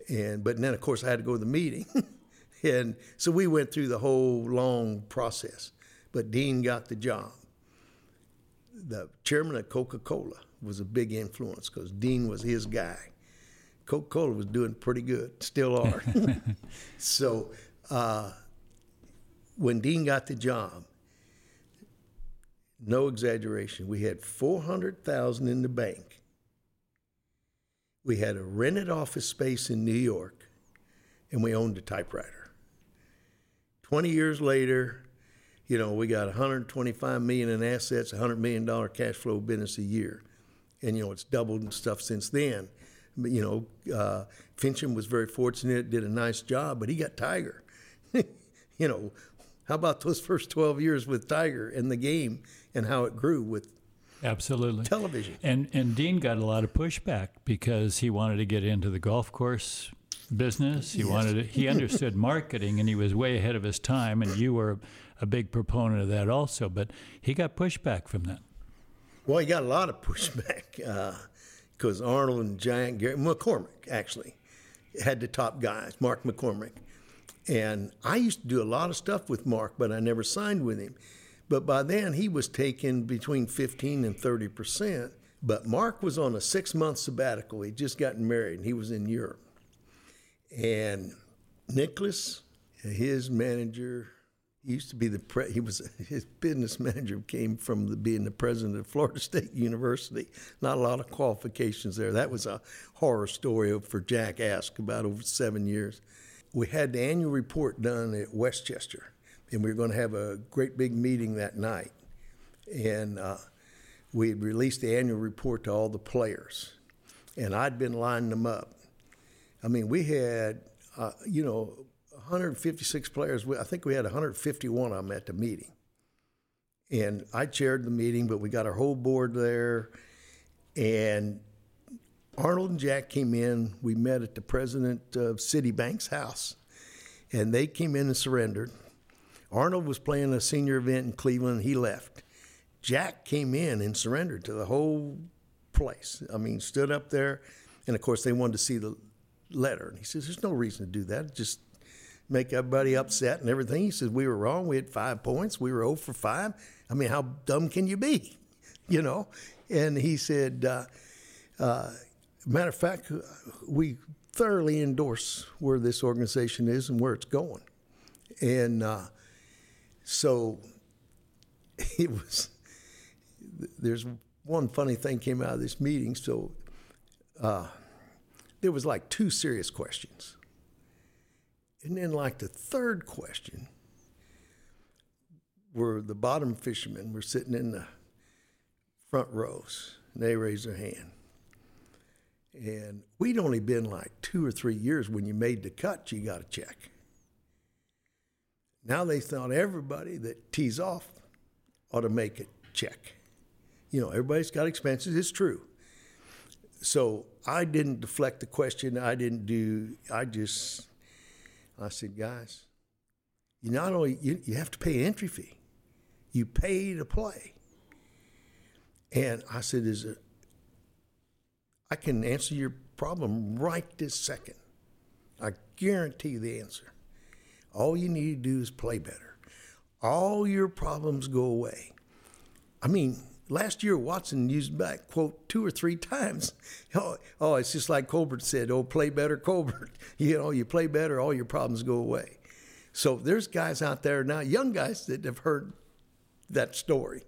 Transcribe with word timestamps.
and 0.10 0.44
but 0.44 0.60
then 0.60 0.74
of 0.74 0.82
course 0.82 1.04
I 1.04 1.10
had 1.10 1.20
to 1.20 1.26
go 1.26 1.34
to 1.34 1.40
the 1.40 1.46
meeting, 1.46 1.86
and 2.64 2.96
so 3.18 3.32
we 3.32 3.48
went 3.48 3.72
through 3.72 3.88
the 3.88 4.00
whole 4.00 4.44
long 4.50 5.04
process. 5.10 5.72
But 6.12 6.30
Deane 6.30 6.62
got 6.62 6.90
the 6.90 6.96
job. 6.96 7.32
The 8.76 9.10
chairman 9.24 9.56
of 9.56 9.70
Coca 9.70 9.98
Cola 10.00 10.36
was 10.62 10.80
a 10.80 10.86
big 10.86 11.12
influence 11.12 11.70
because 11.70 11.92
Deane 11.92 12.28
was 12.28 12.42
his 12.42 12.66
guy. 12.66 12.98
Coca 13.86 14.08
Cola 14.08 14.32
was 14.32 14.46
doing 14.46 14.74
pretty 14.74 15.02
good, 15.02 15.42
still 15.42 15.78
are. 15.78 16.04
so. 16.98 17.52
Uh, 17.90 18.32
when 19.56 19.80
Deane 19.80 20.06
got 20.06 20.28
the 20.28 20.36
job, 20.36 20.86
no 22.86 23.08
exaggeration, 23.08 23.88
we 23.88 24.02
had 24.02 24.22
400,000 24.22 25.48
in 25.48 25.62
the 25.62 25.70
bank. 25.70 26.22
We 28.04 28.18
had 28.18 28.36
a 28.36 28.44
rented 28.44 28.90
office 28.90 29.28
space 29.28 29.70
in 29.70 29.86
New 29.86 29.92
York 29.92 30.50
and 31.32 31.42
we 31.42 31.56
owned 31.56 31.78
a 31.78 31.82
typewriter. 31.82 32.52
20 33.84 34.10
years 34.10 34.42
later, 34.42 35.04
you 35.68 35.78
know, 35.78 35.94
we 35.94 36.08
got 36.08 36.28
125 36.28 37.22
million 37.22 37.50
in 37.50 37.64
assets, 37.64 38.12
100 38.12 38.38
million 38.38 38.66
dollar 38.66 38.90
cash 38.90 39.16
flow 39.16 39.40
business 39.40 39.78
a 39.78 39.82
year. 39.82 40.24
And 40.82 40.98
you 40.98 41.06
know, 41.06 41.12
it's 41.12 41.24
doubled 41.24 41.62
and 41.62 41.74
stuff 41.74 42.02
since 42.02 42.30
then. 42.30 42.68
But, 43.16 43.32
you 43.32 43.42
know, 43.42 43.96
uh, 43.96 44.26
Finchem 44.58 44.96
was 44.96 45.06
very 45.06 45.28
fortunate, 45.28 45.90
did 45.90 46.04
a 46.04 46.10
nice 46.10 46.42
job, 46.42 46.80
but 46.80 46.90
he 46.90 46.96
got 46.96 47.16
Tiger. 47.16 47.64
you 48.14 48.88
know, 48.88 49.12
how 49.66 49.76
about 49.76 50.02
those 50.02 50.20
first 50.20 50.50
12 50.50 50.82
years 50.82 51.08
with 51.08 51.28
Tiger 51.28 51.70
and 51.70 51.90
the 51.92 51.96
game 51.98 52.42
and 52.76 52.86
how 52.88 53.06
it 53.06 53.16
grew 53.16 53.42
with 53.42 53.72
Absolutely. 54.24 54.86
Television. 54.86 55.36
And 55.44 55.68
and 55.74 55.96
Deane 55.96 56.20
got 56.20 56.38
a 56.38 56.46
lot 56.46 56.64
of 56.64 56.72
pushback 56.74 57.30
because 57.44 57.98
he 57.98 58.10
wanted 58.10 58.38
to 58.38 58.46
get 58.46 58.64
into 58.64 58.90
the 58.90 59.00
golf 59.00 59.32
course 59.34 59.92
business. 60.34 60.94
He 60.94 61.00
Yes. 61.00 61.10
wanted 61.10 61.38
it, 61.38 61.46
he 61.48 61.68
understood 61.68 62.16
marketing, 62.16 62.80
and 62.80 62.88
he 62.88 62.96
was 62.96 63.14
way 63.14 63.38
ahead 63.38 63.56
of 63.56 63.64
his 63.64 63.80
time. 63.80 64.22
And 64.22 64.38
you 64.38 64.54
were 64.54 64.80
a 65.20 65.26
big 65.26 65.52
proponent 65.52 66.02
of 66.02 66.08
that 66.08 66.30
also. 66.30 66.70
But 66.70 66.92
he 67.20 67.34
got 67.34 67.58
pushback 67.58 68.08
from 68.08 68.24
that. 68.24 68.40
Well, 69.28 69.40
he 69.40 69.46
got 69.46 69.64
a 69.64 69.68
lot 69.68 69.90
of 69.90 70.02
pushback 70.02 70.64
uh, 70.88 71.18
because 71.78 72.02
Arnold 72.02 72.46
and 72.46 72.58
Giant 72.58 73.00
Gary 73.00 73.16
McCormack 73.18 73.90
actually 73.92 74.36
had 75.04 75.20
the 75.20 75.28
top 75.28 75.60
guys, 75.60 75.96
Mark 76.00 76.24
McCormack. 76.24 76.72
And 77.48 77.92
I 78.04 78.16
used 78.16 78.42
to 78.42 78.48
do 78.48 78.62
a 78.62 78.64
lot 78.64 78.90
of 78.90 78.96
stuff 78.96 79.30
with 79.30 79.46
Mark, 79.46 79.74
but 79.78 79.92
I 79.92 80.00
never 80.00 80.24
signed 80.24 80.66
with 80.66 80.80
him. 80.80 80.96
But 81.50 81.66
by 81.66 81.84
then, 81.84 82.14
he 82.14 82.30
was 82.30 82.48
taking 82.48 83.04
between 83.04 83.48
15 83.48 84.06
and 84.06 84.18
30 84.18 84.48
percent. 84.48 85.12
But 85.42 85.68
Mark 85.68 86.02
was 86.02 86.18
on 86.18 86.36
a 86.36 86.42
six 86.42 86.74
month 86.74 86.98
sabbatical. 86.98 87.62
He'd 87.62 87.76
just 87.76 87.98
gotten 87.98 88.28
married 88.28 88.60
and 88.60 88.66
he 88.66 88.74
was 88.74 88.92
in 88.92 89.08
Europe. 89.08 89.42
And 90.58 91.14
Nicklaus, 91.68 92.44
his 92.82 93.30
manager, 93.30 94.08
he 94.66 94.72
used 94.72 94.90
to 94.92 94.96
be 94.96 95.10
the 95.10 95.20
pre- 95.20 95.52
he 95.52 95.60
was 95.60 95.90
his 96.08 96.24
business 96.24 96.80
manager 96.80 97.22
came 97.28 97.58
from 97.58 97.88
the, 97.88 97.98
being 97.98 98.24
the 98.24 98.32
president 98.32 98.80
of 98.80 98.88
Florida 98.88 99.20
State 99.20 99.54
University. 99.54 100.30
Not 100.62 100.78
a 100.78 100.82
lot 100.82 101.02
of 101.02 101.10
qualifications 101.10 101.98
there. 101.98 102.14
That 102.14 102.32
was 102.32 102.46
a 102.46 102.62
horror 102.94 103.28
story 103.28 103.78
for 103.82 104.00
Jack 104.00 104.40
Ask 104.40 104.80
about 104.80 105.04
over 105.04 105.22
seven 105.24 105.68
years. 105.68 106.00
We 106.54 106.68
had 106.68 106.94
the 106.94 107.02
annual 107.02 107.32
report 107.32 107.82
done 107.82 108.14
at 108.14 108.34
Westchester, 108.34 109.14
and 109.52 109.64
we 109.64 109.72
were 109.72 109.76
going 109.76 109.90
to 109.90 109.98
have 109.98 110.14
a 110.14 110.38
great 110.52 110.78
big 110.78 110.94
meeting 110.94 111.36
that 111.36 111.58
night. 111.58 111.92
And 112.72 113.18
uh, 113.18 113.38
we 114.14 114.30
had 114.30 114.42
released 114.42 114.82
the 114.82 114.96
annual 114.96 115.18
report 115.18 115.64
to 115.64 115.72
all 115.72 115.90
the 115.90 115.98
players, 115.98 116.74
and 117.36 117.56
I'd 117.56 117.80
been 117.80 117.94
lining 117.94 118.30
them 118.30 118.46
up. 118.46 118.70
I 119.64 119.68
mean, 119.68 119.88
we 119.88 120.04
had, 120.04 120.62
uh, 120.96 121.12
you 121.28 121.44
know, 121.44 121.86
156 122.12 123.10
players. 123.10 123.46
I 123.60 123.64
think 123.64 123.86
we 123.86 123.96
had 123.96 124.06
151 124.06 124.92
of 124.92 124.98
them 124.98 125.12
at 125.12 125.26
the 125.26 125.34
meeting. 125.34 125.72
And 126.92 127.26
I 127.34 127.48
chaired 127.48 127.84
the 127.84 127.90
meeting, 127.90 128.28
but 128.28 128.38
we 128.38 128.50
got 128.50 128.68
our 128.68 128.74
whole 128.74 128.96
board 128.96 129.34
there. 129.34 129.90
And 130.76 131.40
Arnold 132.38 132.72
and 132.72 132.80
Jack 132.80 133.10
came 133.10 133.34
in. 133.34 133.76
We 133.82 133.94
met 133.96 134.24
at 134.24 134.36
the 134.36 134.42
president 134.42 135.16
of 135.16 135.38
Citibank's 135.38 136.08
house, 136.08 136.56
and 137.32 137.54
they 137.54 137.68
came 137.68 137.96
in 137.96 138.08
and 138.08 138.18
surrendered. 138.18 138.72
Arnold 139.52 139.86
was 139.86 140.00
playing 140.00 140.34
a 140.34 140.42
senior 140.42 140.78
event 140.78 141.06
in 141.06 141.12
Cleveland. 141.12 141.62
He 141.62 141.76
left. 141.76 142.24
Jack 142.82 143.24
came 143.24 143.54
in 143.54 143.82
and 143.82 143.96
surrendered 143.96 144.44
to 144.46 144.54
the 144.54 144.66
whole 144.66 145.20
place. 145.74 146.24
I 146.34 146.38
mean, 146.38 146.60
stood 146.60 146.92
up 146.92 147.12
there, 147.12 147.42
and 147.86 147.96
of 147.96 148.02
course 148.02 148.24
they 148.24 148.32
wanted 148.32 148.54
to 148.54 148.58
see 148.58 148.80
the 148.80 148.96
letter. 149.52 149.90
And 149.90 150.00
he 150.00 150.04
says, 150.04 150.26
"There's 150.26 150.42
no 150.42 150.52
reason 150.52 150.88
to 150.88 150.92
do 150.92 151.04
that. 151.06 151.36
Just 151.36 151.60
make 152.30 152.52
everybody 152.52 152.96
upset 152.96 153.42
and 153.42 153.50
everything." 153.50 153.84
He 153.84 153.92
says, 153.92 154.10
"We 154.10 154.26
were 154.26 154.36
wrong. 154.36 154.68
We 154.68 154.76
had 154.76 154.90
five 154.90 155.22
points. 155.22 155.62
We 155.62 155.72
were 155.72 155.82
0 155.82 155.96
for 155.96 156.14
five. 156.14 156.54
I 156.90 156.96
mean, 156.96 157.10
how 157.10 157.22
dumb 157.46 157.70
can 157.70 157.86
you 157.86 157.96
be, 157.96 158.38
you 158.90 159.04
know?" 159.04 159.28
And 159.70 159.98
he 159.98 160.18
said, 160.18 160.66
uh, 160.66 160.86
uh, 161.60 161.92
"Matter 162.46 162.70
of 162.70 162.76
fact, 162.76 163.12
we 163.68 163.98
thoroughly 164.32 164.82
endorse 164.82 165.46
where 165.60 165.80
this 165.80 166.04
organization 166.04 166.68
is 166.68 166.90
and 166.90 167.00
where 167.00 167.14
it's 167.14 167.26
going." 167.26 167.64
And 168.42 168.84
uh, 168.84 169.08
so 170.04 170.60
it 172.00 172.10
was 172.10 172.50
there's 173.80 174.06
one 174.44 174.68
funny 174.68 174.96
thing 174.96 175.20
came 175.20 175.42
out 175.42 175.54
of 175.54 175.62
this 175.62 175.80
meeting. 175.80 176.16
So 176.16 176.52
uh, 177.42 177.68
there 178.62 178.72
was 178.72 178.86
like 178.86 179.10
two 179.10 179.30
serious 179.30 179.70
questions, 179.70 180.38
and 181.84 181.98
then 181.98 182.12
like 182.12 182.40
the 182.40 182.48
third 182.48 183.06
question, 183.06 183.68
were 185.74 186.02
the 186.02 186.16
bottom 186.16 186.56
fishermen 186.56 187.14
were 187.14 187.22
sitting 187.22 187.54
in 187.54 187.72
the 187.72 187.86
front 189.10 189.30
rows, 189.32 189.96
and 190.14 190.24
they 190.24 190.36
raised 190.36 190.68
their 190.68 190.76
hand. 190.76 191.13
And 192.54 193.02
we'd 193.18 193.40
only 193.40 193.60
been 193.60 193.86
like 193.86 194.12
two 194.22 194.46
or 194.46 194.52
three 194.52 194.76
years 194.76 195.10
when 195.10 195.26
you 195.26 195.34
made 195.34 195.64
the 195.64 195.70
cut, 195.70 196.12
you 196.12 196.22
got 196.22 196.42
a 196.42 196.46
check. 196.46 196.90
Now 198.86 199.06
they 199.06 199.20
thought 199.20 199.52
everybody 199.52 200.18
that 200.18 200.52
tees 200.52 200.80
off 200.80 201.08
ought 201.92 202.02
to 202.02 202.10
make 202.10 202.40
a 202.40 202.46
check. 202.74 203.14
You 203.90 204.02
know, 204.02 204.10
everybody's 204.10 204.52
got 204.52 204.68
expenses. 204.68 205.16
It's 205.16 205.32
true. 205.32 205.62
So 206.82 207.26
I 207.48 207.66
didn't 207.66 208.02
deflect 208.02 208.40
the 208.42 208.46
question. 208.46 208.98
I 208.98 209.16
didn't 209.16 209.46
do. 209.46 209.96
I 210.12 210.26
just. 210.26 210.88
I 211.82 211.90
said, 211.90 212.16
guys, 212.18 212.66
you 213.62 213.72
not 213.72 213.94
only 213.94 214.18
you, 214.22 214.40
you 214.46 214.56
have 214.56 214.70
to 214.72 214.78
pay 214.78 215.04
entry 215.04 215.28
fee, 215.28 215.54
you 216.32 216.46
pay 216.46 216.94
to 216.94 217.06
play. 217.06 217.54
And 219.12 219.44
I 219.52 219.62
said, 219.62 219.84
is 219.84 220.06
it? 220.06 220.18
I 221.94 221.96
can 221.96 222.24
answer 222.24 222.56
your 222.56 222.74
problem 222.98 223.56
right 223.56 223.86
this 224.00 224.16
second. 224.16 224.56
I 225.40 225.52
guarantee 225.76 226.38
the 226.38 226.60
answer. 226.60 226.92
All 227.72 227.96
you 227.96 228.10
need 228.10 228.42
to 228.42 228.50
do 228.50 228.62
is 228.62 228.72
play 228.72 228.98
better. 228.98 229.38
All 230.02 230.48
your 230.48 230.68
problems 230.70 231.28
go 231.28 231.44
away. 231.44 231.92
I 232.82 232.88
mean, 232.88 233.18
last 233.48 233.84
year 233.84 233.96
Watson 233.96 234.50
used 234.50 234.80
that 234.80 235.08
quote 235.08 235.48
two 235.48 235.64
or 235.64 235.70
three 235.70 235.96
times. 235.96 236.54
Oh, 236.96 237.18
oh, 237.40 237.56
it's 237.56 237.72
just 237.72 237.90
like 237.90 238.08
Colbert 238.08 238.42
said, 238.42 238.72
oh, 238.72 238.82
play 238.84 239.12
better, 239.12 239.38
Colbert. 239.38 239.92
You 240.18 240.40
know, 240.40 240.50
you 240.50 240.66
play 240.66 240.88
better, 240.88 241.20
all 241.20 241.32
your 241.32 241.46
problems 241.46 241.84
go 241.84 241.98
away. 241.98 242.40
So 242.92 243.18
there's 243.18 243.46
guys 243.46 243.84
out 243.84 244.02
there 244.02 244.24
now, 244.24 244.40
young 244.40 244.74
guys 244.74 245.06
that 245.06 245.26
have 245.26 245.40
heard 245.40 245.74
that 246.50 246.76
story. 246.76 247.22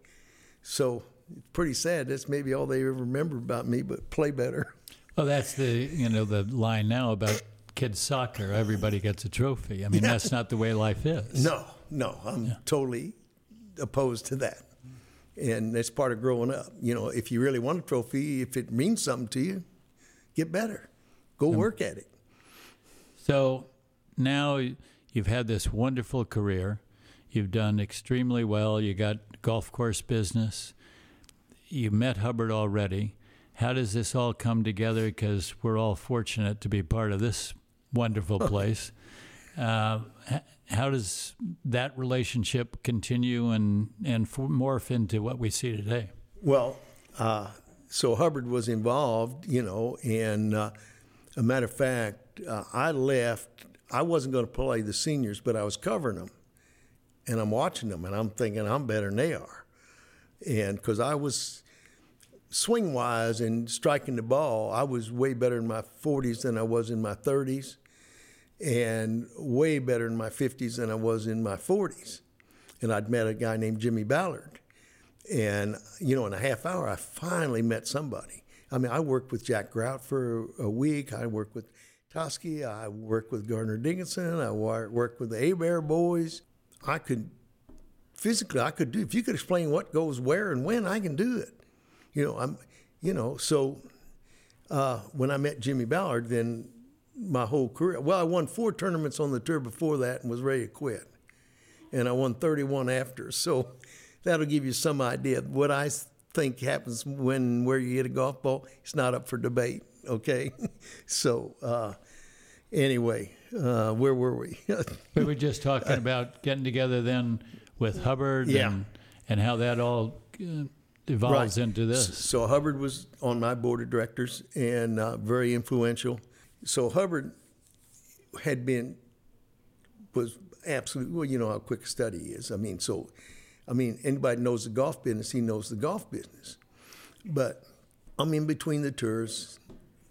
So 0.63 1.03
it's 1.31 1.41
pretty 1.53 1.73
sad. 1.73 2.07
That's 2.07 2.27
maybe 2.29 2.53
all 2.53 2.65
they 2.65 2.81
ever 2.81 2.93
remember 2.93 3.37
about 3.37 3.67
me, 3.67 3.81
but 3.81 4.09
play 4.09 4.31
better. 4.31 4.73
Well, 5.15 5.25
that's 5.27 5.53
the 5.53 5.65
you 5.65 6.09
know 6.09 6.25
the 6.25 6.43
line 6.43 6.87
now 6.89 7.11
about 7.13 7.41
kids 7.73 7.99
soccer. 7.99 8.51
Everybody 8.51 8.99
gets 8.99 9.23
a 9.25 9.29
trophy. 9.29 9.85
I 9.85 9.89
mean, 9.89 10.03
Yeah. 10.03 10.11
that's 10.11 10.31
not 10.31 10.49
the 10.49 10.57
way 10.57 10.73
life 10.73 11.05
is. 11.05 11.43
No, 11.43 11.65
no, 11.89 12.19
I'm 12.25 12.55
totally 12.65 13.13
opposed 13.81 14.25
to 14.27 14.35
that. 14.37 14.57
And 15.41 15.73
that's 15.75 15.89
part 15.89 16.11
of 16.13 16.21
growing 16.21 16.51
up. 16.53 16.67
You 16.81 16.93
know, 16.95 17.07
if 17.09 17.31
you 17.31 17.41
really 17.41 17.59
want 17.59 17.79
a 17.79 17.81
trophy, 17.81 18.41
if 18.41 18.55
it 18.57 18.71
means 18.71 19.01
something 19.01 19.27
to 19.29 19.39
you, 19.39 19.63
get 20.35 20.51
better. 20.51 20.89
Go 21.37 21.49
work 21.49 21.81
at 21.81 21.97
it. 21.97 22.07
So 23.17 23.67
now 24.17 24.61
you've 25.11 25.27
had 25.27 25.47
this 25.47 25.71
wonderful 25.73 26.23
career. 26.25 26.79
You've 27.31 27.51
done 27.51 27.79
extremely 27.79 28.43
well. 28.45 28.79
You 28.79 28.93
got 28.93 29.17
golf 29.41 29.71
course 29.71 30.01
business. 30.01 30.73
You 31.67 31.91
met 31.91 32.17
Hubbard 32.17 32.51
already. 32.51 33.15
How 33.53 33.73
does 33.73 33.93
this 33.93 34.13
all 34.13 34.33
come 34.33 34.63
together? 34.63 35.05
Because 35.05 35.55
we're 35.63 35.77
all 35.77 35.95
fortunate 35.95 36.61
to 36.61 36.69
be 36.69 36.83
part 36.83 37.11
of 37.11 37.19
this 37.19 37.53
wonderful 37.93 38.39
place. 38.39 38.91
Uh, 39.57 39.99
how 40.69 40.89
does 40.89 41.35
that 41.63 41.97
relationship 41.97 42.83
continue 42.83 43.51
and, 43.51 43.89
and 44.03 44.29
morph 44.29 44.91
into 44.91 45.21
what 45.21 45.39
we 45.39 45.49
see 45.49 45.75
today? 45.75 46.09
Well, 46.41 46.77
uh, 47.17 47.51
so 47.87 48.15
Hubbard 48.15 48.47
was 48.47 48.67
involved, 48.67 49.47
you 49.47 49.61
know, 49.61 49.97
and 50.03 50.53
uh, 50.53 50.71
a 51.37 51.43
matter 51.43 51.65
of 51.65 51.73
fact, 51.73 52.41
uh, 52.47 52.63
I 52.73 52.91
left. 52.91 53.65
I 53.91 54.01
wasn't 54.01 54.33
going 54.33 54.45
to 54.45 54.51
play 54.51 54.81
the 54.81 54.93
seniors, 54.93 55.39
but 55.39 55.55
I 55.55 55.63
was 55.63 55.77
covering 55.77 56.17
them, 56.17 56.31
and 57.27 57.39
I'm 57.39 57.51
watching 57.51 57.89
them, 57.89 58.03
and 58.03 58.15
I'm 58.15 58.29
thinking 58.31 58.67
I'm 58.67 58.85
better 58.85 59.07
than 59.07 59.17
they 59.17 59.33
are, 59.33 59.64
and 60.47 60.77
because 60.77 60.99
I 60.99 61.15
was 61.15 61.63
swing 62.49 62.93
wise 62.93 63.41
and 63.41 63.69
striking 63.69 64.15
the 64.15 64.21
ball, 64.21 64.71
I 64.71 64.83
was 64.83 65.11
way 65.11 65.33
better 65.33 65.57
in 65.57 65.67
my 65.67 65.81
40s 65.81 66.43
than 66.43 66.57
I 66.57 66.63
was 66.63 66.89
in 66.89 67.01
my 67.01 67.13
30s, 67.13 67.77
and 68.63 69.27
way 69.37 69.79
better 69.79 70.07
in 70.07 70.15
my 70.15 70.29
50s 70.29 70.77
than 70.77 70.89
I 70.89 70.95
was 70.95 71.27
in 71.27 71.43
my 71.43 71.55
40s. 71.55 72.21
And 72.81 72.93
I'd 72.93 73.09
met 73.09 73.27
a 73.27 73.33
guy 73.33 73.57
named 73.57 73.79
Jimmy 73.79 74.03
Ballard. 74.03 74.59
And, 75.31 75.75
you 75.99 76.15
know, 76.15 76.25
in 76.27 76.33
a 76.33 76.39
half 76.39 76.65
hour, 76.65 76.87
I 76.87 76.95
finally 76.95 77.61
met 77.61 77.87
somebody. 77.87 78.43
I 78.71 78.77
mean, 78.77 78.91
I 78.91 78.99
worked 78.99 79.31
with 79.31 79.43
Jack 79.43 79.71
Grout 79.71 80.03
for 80.03 80.47
a 80.59 80.69
week. 80.69 81.13
I 81.13 81.25
worked 81.25 81.55
with 81.55 81.67
Toski. 82.13 82.67
I 82.67 82.87
worked 82.87 83.31
with 83.31 83.47
Gardner 83.47 83.77
Dickinson. 83.77 84.39
I 84.39 84.51
worked 84.51 85.19
with 85.19 85.31
the 85.31 85.39
Hebert 85.39 85.87
boys. 85.87 86.43
I 86.85 86.99
could, 86.99 87.29
physically, 88.25 88.59
I 88.59 88.71
could 88.71 88.91
do, 88.91 89.01
if 89.01 89.13
you 89.13 89.21
could 89.21 89.35
explain 89.35 89.69
what 89.69 89.93
goes 89.93 90.19
where 90.19 90.51
and 90.51 90.65
when, 90.65 90.87
I 90.87 90.99
can 90.99 91.15
do 91.15 91.37
it. 91.37 91.53
You 92.11 92.25
know, 92.25 92.39
I'm, 92.39 92.57
you 92.99 93.13
know, 93.13 93.37
so 93.37 93.83
uh, 94.71 95.01
when 95.11 95.29
I 95.29 95.37
met 95.37 95.59
Jimmy 95.59 95.85
Ballard, 95.85 96.27
then 96.27 96.67
my 97.15 97.45
whole 97.45 97.69
career, 97.69 98.01
well, 98.01 98.19
I 98.19 98.23
won 98.23 98.47
four 98.47 98.73
tournaments 98.73 99.19
on 99.19 99.31
the 99.31 99.39
tour 99.39 99.59
before 99.59 99.97
that 99.97 100.23
and 100.23 100.31
was 100.31 100.41
ready 100.41 100.63
to 100.63 100.67
quit 100.67 101.07
and 101.91 102.09
I 102.09 102.13
won 102.13 102.33
31 102.33 102.89
after. 102.89 103.31
So 103.31 103.67
that'll 104.23 104.47
give 104.47 104.65
you 104.65 104.73
some 104.73 105.01
idea 105.01 105.41
what 105.41 105.69
I 105.69 105.91
think 106.33 106.59
happens 106.61 107.05
when 107.05 107.63
where 107.63 107.77
you 107.77 107.95
hit 107.97 108.07
a 108.07 108.09
golf 108.09 108.41
ball. 108.41 108.65
It's 108.81 108.95
not 108.95 109.13
up 109.13 109.27
for 109.27 109.37
debate, 109.37 109.83
okay? 110.07 110.51
so, 111.05 111.55
uh, 111.61 111.93
anyway, 112.73 113.31
uh, 113.55 113.93
where 113.93 114.15
were 114.15 114.35
we? 114.35 114.59
we 115.13 115.23
were 115.23 115.35
just 115.35 115.61
talking 115.61 115.93
about 115.93 116.41
getting 116.41 116.63
together 116.63 117.03
then 117.03 117.43
with 117.79 118.03
Hubbard 118.03 118.47
Yeah. 118.47 118.67
and, 118.71 118.85
and 119.29 119.39
how 119.39 119.57
that 119.57 119.79
all 119.79 120.21
uh, 120.41 120.63
evolves 121.07 121.57
into 121.57 121.85
this. 121.85 122.17
So 122.17 122.47
Hubbard 122.47 122.79
was 122.79 123.07
on 123.21 123.39
my 123.39 123.53
board 123.55 123.81
of 123.81 123.89
directors 123.89 124.43
and 124.55 124.99
uh, 124.99 125.17
very 125.17 125.53
influential. 125.53 126.19
So 126.63 126.89
Hubbard 126.89 127.31
had 128.43 128.65
been 128.65 128.95
was 130.13 130.37
absolutely 130.65 131.13
well. 131.13 131.25
You 131.25 131.37
know 131.39 131.49
how 131.49 131.59
quick 131.59 131.83
a 131.83 131.87
study 131.87 132.17
is. 132.17 132.51
I 132.51 132.55
mean, 132.57 132.79
so 132.79 133.09
I 133.67 133.73
mean 133.73 133.99
anybody 134.03 134.41
knows 134.41 134.63
the 134.63 134.69
golf 134.69 135.03
business, 135.03 135.31
he 135.31 135.41
knows 135.41 135.69
the 135.69 135.75
golf 135.75 136.09
business. 136.09 136.57
But 137.25 137.63
I'm 138.17 138.33
in 138.33 138.45
between 138.45 138.81
the 138.81 138.91
tours. 138.91 139.59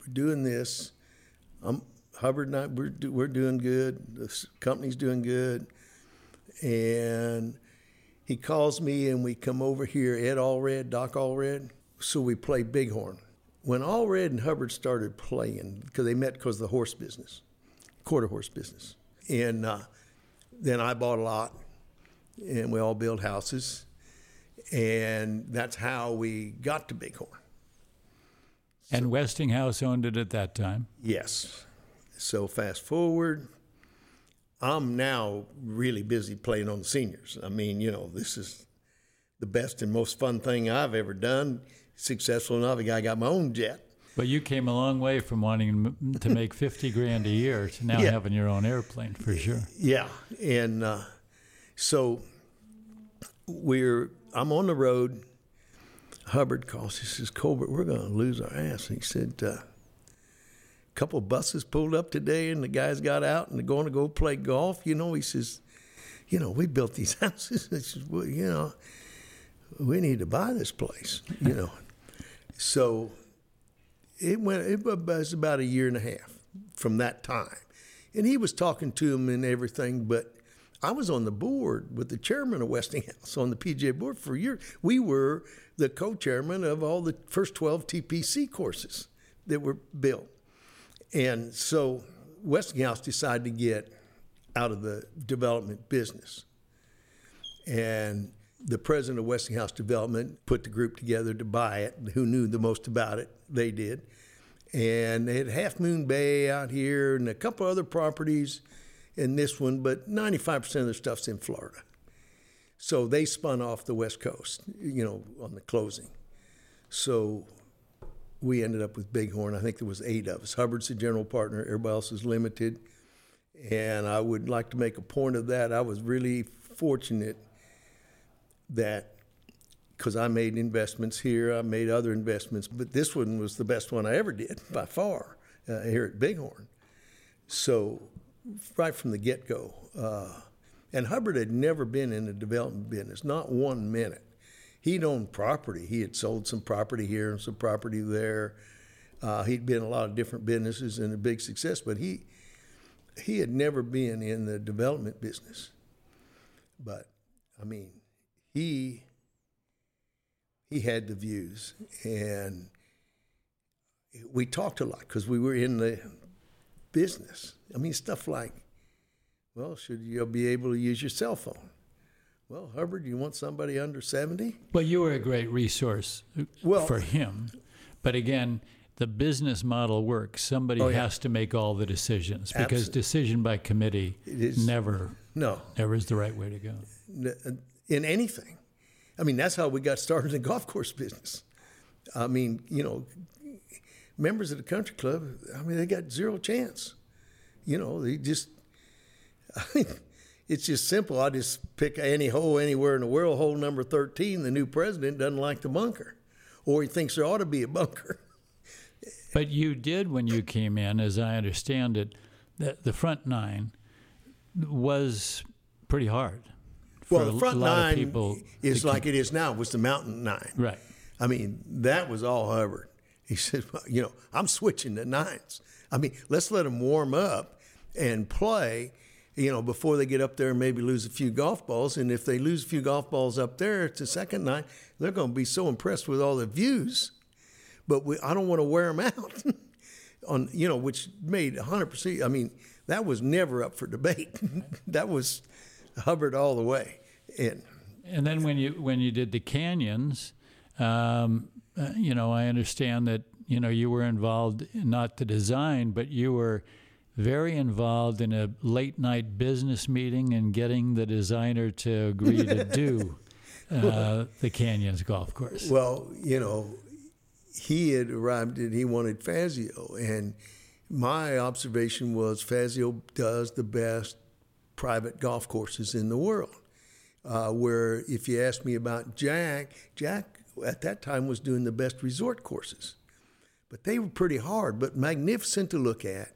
We're 0.01 0.13
doing 0.13 0.43
this. 0.43 0.93
I'm 1.63 1.83
Hubbard 2.17 2.49
and 2.49 2.57
I. 2.57 2.67
We're 2.67 2.91
do- 2.91 3.13
we're 3.13 3.29
doing 3.29 3.59
good. 3.59 4.01
The 4.15 4.47
company's 4.61 4.97
doing 4.97 5.23
good, 5.23 5.67
and 6.63 7.57
he 8.25 8.37
calls 8.37 8.81
me 8.81 9.09
and 9.11 9.23
we 9.23 9.35
come 9.35 9.61
over 9.61 9.85
here, 9.85 10.15
Ed 10.15 10.39
Allred, 10.39 10.91
Doc 10.91 11.13
Allred. 11.13 11.71
So 11.99 12.21
we 12.21 12.35
play 12.35 12.63
Bighorn. 12.63 13.19
When 13.63 13.81
Allred 13.81 14.27
and 14.27 14.41
Hubbard 14.41 14.73
started 14.73 15.17
playing, 15.17 15.83
because 15.87 16.05
they 16.05 16.15
met 16.15 16.35
because 16.35 16.57
of 16.57 16.63
the 16.63 16.69
horse 16.69 16.95
business, 16.95 17.43
quarter 18.05 18.27
horse 18.27 18.49
business. 18.49 18.97
And 19.29 19.65
uh, 19.65 19.81
then 20.53 20.81
I 20.81 20.95
bought 20.95 21.19
a 21.19 21.23
lot 21.23 21.55
and 22.43 22.71
we 22.73 22.81
all 22.81 22.95
built 22.95 23.23
houses. 23.23 23.87
And 24.73 25.47
that's 25.51 25.77
how 25.77 26.13
we 26.13 26.51
got 26.51 26.89
to 26.89 26.95
Bighorn. 26.95 27.41
And 28.91 29.11
Westinghouse 29.11 29.83
owned 29.83 30.07
it 30.07 30.17
at 30.17 30.31
that 30.31 30.55
time. 30.55 30.87
Yes. 31.03 31.65
So 32.17 32.47
fast 32.47 32.83
forward, 32.83 33.49
I'm 34.65 34.97
now 34.97 35.45
really 35.63 36.03
busy 36.03 36.35
playing 36.37 36.71
on 36.71 36.79
the 36.79 36.85
seniors. 36.85 37.37
I 37.43 37.51
mean, 37.51 37.81
you 37.83 37.91
know, 37.93 38.09
this 38.09 38.39
is 38.39 38.65
the 39.39 39.47
best 39.47 39.83
and 39.83 39.93
most 39.93 40.19
fun 40.19 40.41
thing 40.41 40.71
I've 40.71 40.95
ever 40.95 41.13
done. 41.13 41.61
Successful 41.97 42.57
enough, 42.57 42.79
I 42.79 43.01
got 43.03 43.19
my 43.19 43.27
own 43.27 43.53
jet. 43.53 43.81
But 44.17 44.27
you 44.27 44.41
came 44.41 44.67
a 44.69 44.73
long 44.73 45.01
way 45.01 45.21
from 45.21 45.43
wanting 45.43 46.17
to 46.21 46.29
make 46.31 46.55
50 46.65 46.91
grand 46.93 47.27
a 47.27 47.31
year 47.31 47.69
to 47.69 47.87
now 47.87 48.01
Yeah. 48.01 48.11
having 48.13 48.33
your 48.33 48.49
own 48.49 48.65
airplane 48.65 49.13
for 49.13 49.37
sure. 49.37 49.61
Yeah, 49.79 50.09
and 50.43 50.83
uh, 50.83 51.01
so 51.77 52.23
we're. 53.47 54.11
I'm 54.33 54.51
on 54.51 54.67
the 54.67 54.75
road. 54.75 55.25
Hubbard 56.29 56.67
calls. 56.67 56.99
He 57.01 57.07
says, 57.07 57.29
"Colbert, 57.31 57.71
we're 57.71 57.85
going 57.85 58.01
to 58.01 58.07
lose 58.09 58.41
our 58.41 58.53
ass." 58.55 58.89
He 58.89 59.01
said, 59.01 59.35
uh, 59.43 59.47
"A 59.47 59.65
couple 60.95 61.19
of 61.19 61.29
buses 61.29 61.65
pulled 61.65 61.95
up 61.95 62.11
today, 62.11 62.51
and 62.51 62.63
the 62.63 62.69
guys 62.69 63.01
got 63.01 63.23
out 63.25 63.49
and 63.49 63.59
they're 63.59 63.67
going 63.67 63.85
to 63.85 63.91
go 63.91 64.09
play 64.09 64.37
golf." 64.37 64.81
You 64.85 64.95
know, 64.95 65.13
he 65.15 65.23
says, 65.23 65.61
"You 66.29 66.39
know, 66.39 66.51
we 66.51 66.67
built 66.67 66.95
these 66.95 67.15
houses." 67.21 67.69
He 67.71 67.77
says, 67.77 68.05
"Well, 68.09 68.27
you 68.27 68.47
know, 68.47 68.73
we 69.79 70.01
need 70.01 70.21
to 70.21 70.27
buy 70.27 70.53
this 70.53 70.73
place." 70.73 71.23
You 71.41 71.55
know, 71.55 71.71
so 72.57 73.11
it 74.19 74.41
went. 74.41 74.63
It 74.63 74.85
was 74.85 75.33
about 75.33 75.61
a 75.61 75.65
year 75.65 75.89
and 75.89 75.97
a 75.97 76.01
half 76.01 76.33
from 76.75 76.99
that 76.99 77.23
time, 77.23 77.57
and 78.15 78.27
he 78.27 78.37
was 78.37 78.53
talking 78.53 78.93
to 78.93 79.15
him 79.15 79.29
and 79.29 79.45
everything. 79.45 80.05
But 80.05 80.35
I 80.83 80.93
was 80.93 81.09
on 81.09 81.25
the 81.25 81.33
board 81.33 81.97
with 81.97 82.11
the 82.11 82.19
chairman 82.19 82.63
of 82.63 82.69
Westinghouse 82.69 83.37
on 83.37 83.51
the 83.51 83.57
PGA 83.57 83.99
board 83.99 84.19
for 84.19 84.35
a 84.35 84.39
year. 84.39 84.59
We 84.83 84.99
were 84.99 85.45
the 85.77 85.89
co-chairman 85.89 86.63
of 86.63 86.83
all 86.83 87.01
the 87.01 87.17
first 87.29 87.55
twelve 87.55 87.87
TPC 87.87 88.51
courses 88.51 89.09
that 89.47 89.61
were 89.61 89.75
built, 89.99 90.29
and 91.15 91.55
so 91.55 92.05
Westinghouse 92.43 93.01
decided 93.01 93.45
to 93.45 93.51
get 93.51 93.93
out 94.55 94.71
of 94.71 94.83
the 94.83 95.05
development 95.25 95.89
business, 95.89 96.45
and 97.67 98.33
the 98.65 98.79
president 98.79 99.19
of 99.19 99.27
Westinghouse 99.27 99.73
Development 99.73 100.39
put 100.47 100.65
the 100.65 100.71
group 100.71 100.97
together 100.97 101.35
to 101.35 101.45
buy 101.45 101.81
it. 101.81 101.95
Who 102.15 102.25
knew 102.27 102.47
the 102.47 102.59
most 102.59 102.87
about 102.87 103.19
it? 103.19 103.31
They 103.49 103.71
did. 103.71 104.03
And 104.73 105.29
they 105.29 105.37
had 105.39 105.49
Half 105.49 105.79
Moon 105.79 106.07
Bay 106.07 106.51
out 106.51 106.71
here 106.71 107.17
and 107.17 107.29
a 107.29 107.35
couple 107.35 107.67
other 107.67 107.85
properties 107.85 108.63
in 109.17 109.37
this 109.37 109.61
one, 109.61 109.83
but 109.83 110.11
95% 110.11 110.77
of 110.77 110.85
their 110.87 110.95
stuff's 110.95 111.29
in 111.29 111.39
Florida. 111.39 111.79
So 112.79 113.07
they 113.07 113.25
spun 113.25 113.63
off 113.63 113.85
the 113.85 113.95
West 113.95 114.21
Coast, 114.21 114.63
you 114.81 115.05
know, 115.05 115.23
on 115.43 115.55
the 115.55 115.61
closing. 115.61 116.09
So 116.89 117.47
we 118.45 118.63
ended 118.63 118.83
up 118.83 118.97
with 118.97 119.11
Bighorn. 119.11 119.55
I 119.55 119.61
think 119.61 119.79
there 119.79 119.89
was 119.89 120.03
eight 120.03 120.29
of 120.29 120.43
us. 120.43 120.53
Hubbard's 120.53 120.89
the 120.89 120.95
general 120.95 121.25
partner. 121.25 121.63
Everybody 121.63 121.95
else 121.95 122.13
is 122.13 122.27
limited. 122.27 122.79
And 123.71 124.07
I 124.07 124.21
would 124.21 124.51
like 124.51 124.71
to 124.71 124.77
make 124.77 124.99
a 124.99 125.03
point 125.03 125.35
of 125.37 125.47
that. 125.47 125.73
I 125.73 125.81
was 125.81 126.03
really 126.03 126.43
fortunate 126.43 127.39
that 128.69 129.15
because 129.97 130.15
I 130.15 130.29
made 130.29 130.59
investments 130.59 131.21
here, 131.21 131.55
I 131.55 131.63
made 131.63 131.89
other 131.89 132.13
investments, 132.13 132.69
but 132.69 132.93
this 132.93 133.17
one 133.17 133.39
was 133.39 133.57
the 133.57 133.65
best 133.65 133.93
one 133.93 134.05
I 134.07 134.17
ever 134.17 134.33
did 134.33 134.61
by 134.73 134.85
far 134.85 135.39
uh, 135.67 135.83
here 135.83 136.05
at 136.05 136.19
Bighorn. 136.19 136.67
So, 137.47 138.03
right 138.77 138.95
from 138.95 139.13
the 139.13 139.19
get 139.19 139.47
go, 139.47 139.73
uh, 139.99 140.41
and 140.93 141.07
Hubbard 141.07 141.37
had 141.37 141.51
never 141.51 141.85
been 141.85 142.13
in 142.13 142.27
the 142.27 142.33
development 142.33 142.91
business, 142.91 143.25
not 143.25 143.51
one 143.51 143.91
minute. 143.91 144.24
He'd 144.85 145.03
owned 145.03 145.33
property. 145.33 145.87
He 145.87 146.03
had 146.03 146.15
sold 146.15 146.47
some 146.47 146.61
property 146.61 147.07
here 147.07 147.33
and 147.33 147.41
some 147.41 147.55
property 147.55 148.03
there. 148.03 148.55
Uh, 149.23 149.43
he'd 149.43 149.65
been 149.65 149.79
in 149.79 149.83
a 149.83 149.89
lot 149.89 150.05
of 150.05 150.15
different 150.15 150.45
businesses 150.45 150.99
and 150.99 151.11
a 151.15 151.17
big 151.17 151.41
success, 151.41 151.81
but 151.81 151.97
he 151.97 152.21
he 153.25 153.39
had 153.39 153.49
never 153.49 153.83
been 153.83 154.21
in 154.21 154.45
the 154.45 154.59
development 154.59 155.23
business. 155.23 155.71
But 156.79 157.09
I 157.59 157.65
mean, 157.65 157.93
he 158.53 159.05
he 160.69 160.81
had 160.81 161.09
the 161.09 161.15
views, 161.15 161.73
and 162.05 162.69
we 164.35 164.45
talked 164.45 164.83
a 164.83 164.85
lot 164.85 165.01
because 165.01 165.27
we 165.27 165.39
were 165.39 165.55
in 165.55 165.79
the 165.79 165.99
business. 166.93 167.55
I 167.75 167.79
mean, 167.79 167.95
stuff 167.95 168.29
like, 168.29 168.53
well, 169.55 169.77
should 169.77 170.03
you 170.03 170.27
be 170.27 170.47
able 170.49 170.73
to 170.73 170.79
use 170.79 171.01
your 171.01 171.09
cell 171.09 171.37
phone? 171.37 171.71
Well, 172.49 172.71
Hubbard, 172.75 173.07
you 173.07 173.17
want 173.17 173.35
somebody 173.35 173.79
under 173.79 174.01
seventy? 174.01 174.57
Well, 174.73 174.85
you 174.85 175.01
were 175.01 175.13
a 175.13 175.19
great 175.19 175.51
resource 175.51 176.23
uh, 176.39 176.45
Well- 176.63 176.87
for 176.87 177.01
him. 177.01 177.51
But 178.03 178.15
again, 178.15 178.61
the 178.97 179.07
business 179.07 179.65
model 179.65 180.05
works. 180.05 180.43
Somebody 180.45 180.81
Oh, 180.83 180.89
yeah. 180.89 181.03
has 181.03 181.19
to 181.21 181.29
make 181.31 181.55
all 181.55 181.75
the 181.75 181.87
decisions 181.87 182.53
because 182.53 182.89
Absol- 182.89 182.93
decision 182.93 183.43
by 183.43 183.57
committee 183.57 184.19
It 184.27 184.41
is- 184.43 184.67
never 184.67 185.17
No, 185.35 185.63
never 185.79 185.95
is 185.95 186.07
the 186.07 186.17
right 186.17 186.37
way 186.37 186.51
to 186.51 186.59
go. 186.59 186.75
in 187.89 188.05
anything. 188.05 188.59
I 189.19 189.23
mean, 189.23 189.37
that's 189.37 189.57
how 189.57 189.69
we 189.69 189.81
got 189.81 189.99
started 189.99 190.29
in 190.35 190.43
the 190.43 190.49
golf 190.49 190.67
course 190.67 190.93
business. 190.93 191.45
I 192.15 192.27
mean, 192.27 192.61
you 192.69 192.83
know, 192.83 193.07
members 194.19 194.51
of 194.53 194.59
the 194.59 194.65
country 194.65 194.95
club, 194.97 195.39
I 195.57 195.63
mean, 195.63 195.77
they 195.79 195.87
got 195.87 196.11
zero 196.13 196.37
chance. 196.39 196.95
You 197.65 197.79
know, 197.79 198.03
they 198.03 198.19
just, 198.19 198.49
it's 200.49 200.67
just 200.67 200.89
simple. 200.89 201.21
I 201.21 201.31
just 201.31 201.77
pick 201.77 201.99
any 201.99 202.29
hole 202.29 202.59
anywhere 202.59 202.95
in 202.95 203.01
the 203.01 203.07
world, 203.07 203.39
hole 203.39 203.57
number 203.57 203.83
13. 203.83 204.43
The 204.43 204.51
new 204.51 204.67
president 204.67 205.19
doesn't 205.19 205.39
like 205.39 205.61
the 205.61 205.69
bunker, 205.69 206.17
or 206.65 206.83
he 206.83 206.89
thinks 206.89 207.17
there 207.17 207.25
ought 207.25 207.39
to 207.39 207.47
be 207.47 207.63
a 207.63 207.69
bunker. 207.69 208.21
But 209.35 209.49
you 209.49 209.75
did 209.75 210.11
when 210.11 210.29
you 210.29 210.43
came 210.43 210.79
in, 210.79 211.01
as 211.01 211.19
I 211.19 211.37
understand 211.37 211.97
it, 211.97 212.15
the, 212.57 212.79
the 212.85 212.93
front 212.93 213.27
nine 213.27 213.73
was 214.57 215.43
pretty 215.89 216.07
hard. 216.07 216.45
Well, 217.11 217.33
the 217.33 217.39
front 217.39 217.59
nine 217.59 218.13
is 218.63 218.85
like 218.85 219.07
it 219.07 219.15
is 219.15 219.33
now, 219.33 219.53
was 219.53 219.71
the 219.71 219.79
mountain 219.79 220.23
nine. 220.23 220.53
Right. 220.57 220.79
I 221.21 221.27
mean, 221.27 221.63
that 221.67 222.09
was 222.09 222.23
all 222.23 222.51
Hubbard. 222.51 222.89
He 223.27 223.37
said, 223.37 223.65
well, 223.73 223.83
you 223.89 224.03
know, 224.03 224.13
I'm 224.33 224.47
switching 224.47 224.97
to 224.97 225.05
nines. 225.05 225.61
I 225.91 225.99
mean, 225.99 226.13
let's 226.29 226.51
let 226.51 226.63
them 226.63 226.81
warm 226.81 227.15
up 227.15 227.61
and 227.99 228.29
play, 228.29 228.93
you 229.37 229.51
know, 229.51 229.63
before 229.63 229.97
they 229.97 230.07
get 230.07 230.21
up 230.21 230.37
there 230.37 230.51
and 230.51 230.59
maybe 230.59 230.81
lose 230.81 231.07
a 231.07 231.11
few 231.11 231.31
golf 231.31 231.67
balls. 231.67 231.97
And 231.97 232.11
if 232.11 232.25
they 232.25 232.39
lose 232.39 232.65
a 232.65 232.69
few 232.69 232.81
golf 232.81 233.11
balls 233.11 233.39
up 233.39 233.59
there 233.59 233.89
to 233.89 234.07
second 234.07 234.45
night, 234.45 234.65
they're 235.01 235.11
going 235.11 235.31
to 235.31 235.35
be 235.35 235.45
so 235.45 235.69
impressed 235.69 236.07
with 236.07 236.21
all 236.21 236.37
the 236.37 236.47
views. 236.47 237.13
But 237.89 238.05
we, 238.05 238.19
I 238.21 238.33
don't 238.33 238.49
want 238.49 238.61
to 238.61 238.65
wear 238.65 238.93
them 238.93 239.01
out 239.01 239.43
on, 240.29 240.49
you 240.53 240.69
know, 240.69 240.77
which 240.77 241.09
made 241.23 241.57
100%. 241.57 242.25
I 242.25 242.29
mean, 242.29 242.51
that 242.87 243.05
was 243.05 243.23
never 243.23 243.65
up 243.65 243.75
for 243.75 243.87
debate. 243.87 244.39
that 244.87 245.09
was 245.09 245.43
Hubbard 245.99 246.35
all 246.35 246.55
the 246.55 246.63
way. 246.63 247.01
And 247.39 247.63
And 248.07 248.27
then 248.27 248.43
when 248.43 248.59
you 248.59 248.71
when 248.73 249.01
you 249.01 249.11
did 249.11 249.33
the 249.33 249.41
canyons, 249.41 250.33
um, 250.79 251.49
uh, 251.77 251.91
you 251.97 252.15
know, 252.15 252.33
I 252.33 252.47
understand 252.47 253.09
that 253.09 253.23
you 253.47 253.61
know 253.61 253.69
you 253.69 253.91
were 253.91 254.03
involved 254.03 254.67
in 254.75 254.91
not 254.91 255.17
the 255.17 255.25
design, 255.25 255.91
but 255.91 256.09
you 256.09 256.33
were 256.33 256.63
very 257.17 257.57
involved 257.57 258.21
in 258.21 258.33
a 258.33 258.51
late 258.63 258.99
night 258.99 259.39
business 259.39 259.89
meeting 259.89 260.35
and 260.35 260.53
getting 260.53 260.95
the 260.95 261.07
designer 261.07 261.71
to 261.71 262.09
agree 262.09 262.45
to 262.45 262.65
do 262.73 263.17
uh, 263.71 264.25
the 264.41 264.51
canyons 264.51 265.03
golf 265.03 265.33
course. 265.33 265.71
Well, 265.71 266.09
you 266.23 266.41
know, 266.41 266.75
he 267.55 267.93
had 267.93 268.11
arrived 268.11 268.59
and 268.59 268.73
he 268.73 268.85
wanted 268.85 269.23
Fazio, 269.23 269.95
and 269.97 270.35
my 270.91 271.39
observation 271.39 272.15
was 272.15 272.43
Fazio 272.43 273.03
does 273.15 273.53
the 273.53 273.63
best 273.63 274.17
private 274.77 275.21
golf 275.21 275.49
courses 275.49 275.95
in 275.95 276.09
the 276.09 276.19
world. 276.19 276.57
Uh, 277.25 277.49
where 277.49 278.05
if 278.07 278.29
you 278.29 278.43
ask 278.43 278.67
me 278.67 278.75
about 278.75 279.17
Jack, 279.17 279.93
Jack 279.97 280.41
at 280.67 280.83
that 280.83 281.01
time 281.01 281.27
was 281.27 281.41
doing 281.41 281.65
the 281.65 281.73
best 281.73 282.03
resort 282.03 282.43
courses. 282.43 282.97
But 283.71 283.85
they 283.85 283.99
were 283.99 284.09
pretty 284.09 284.37
hard, 284.37 284.79
but 284.79 284.95
magnificent 284.95 285.71
to 285.71 285.79
look 285.79 286.05
at. 286.05 286.33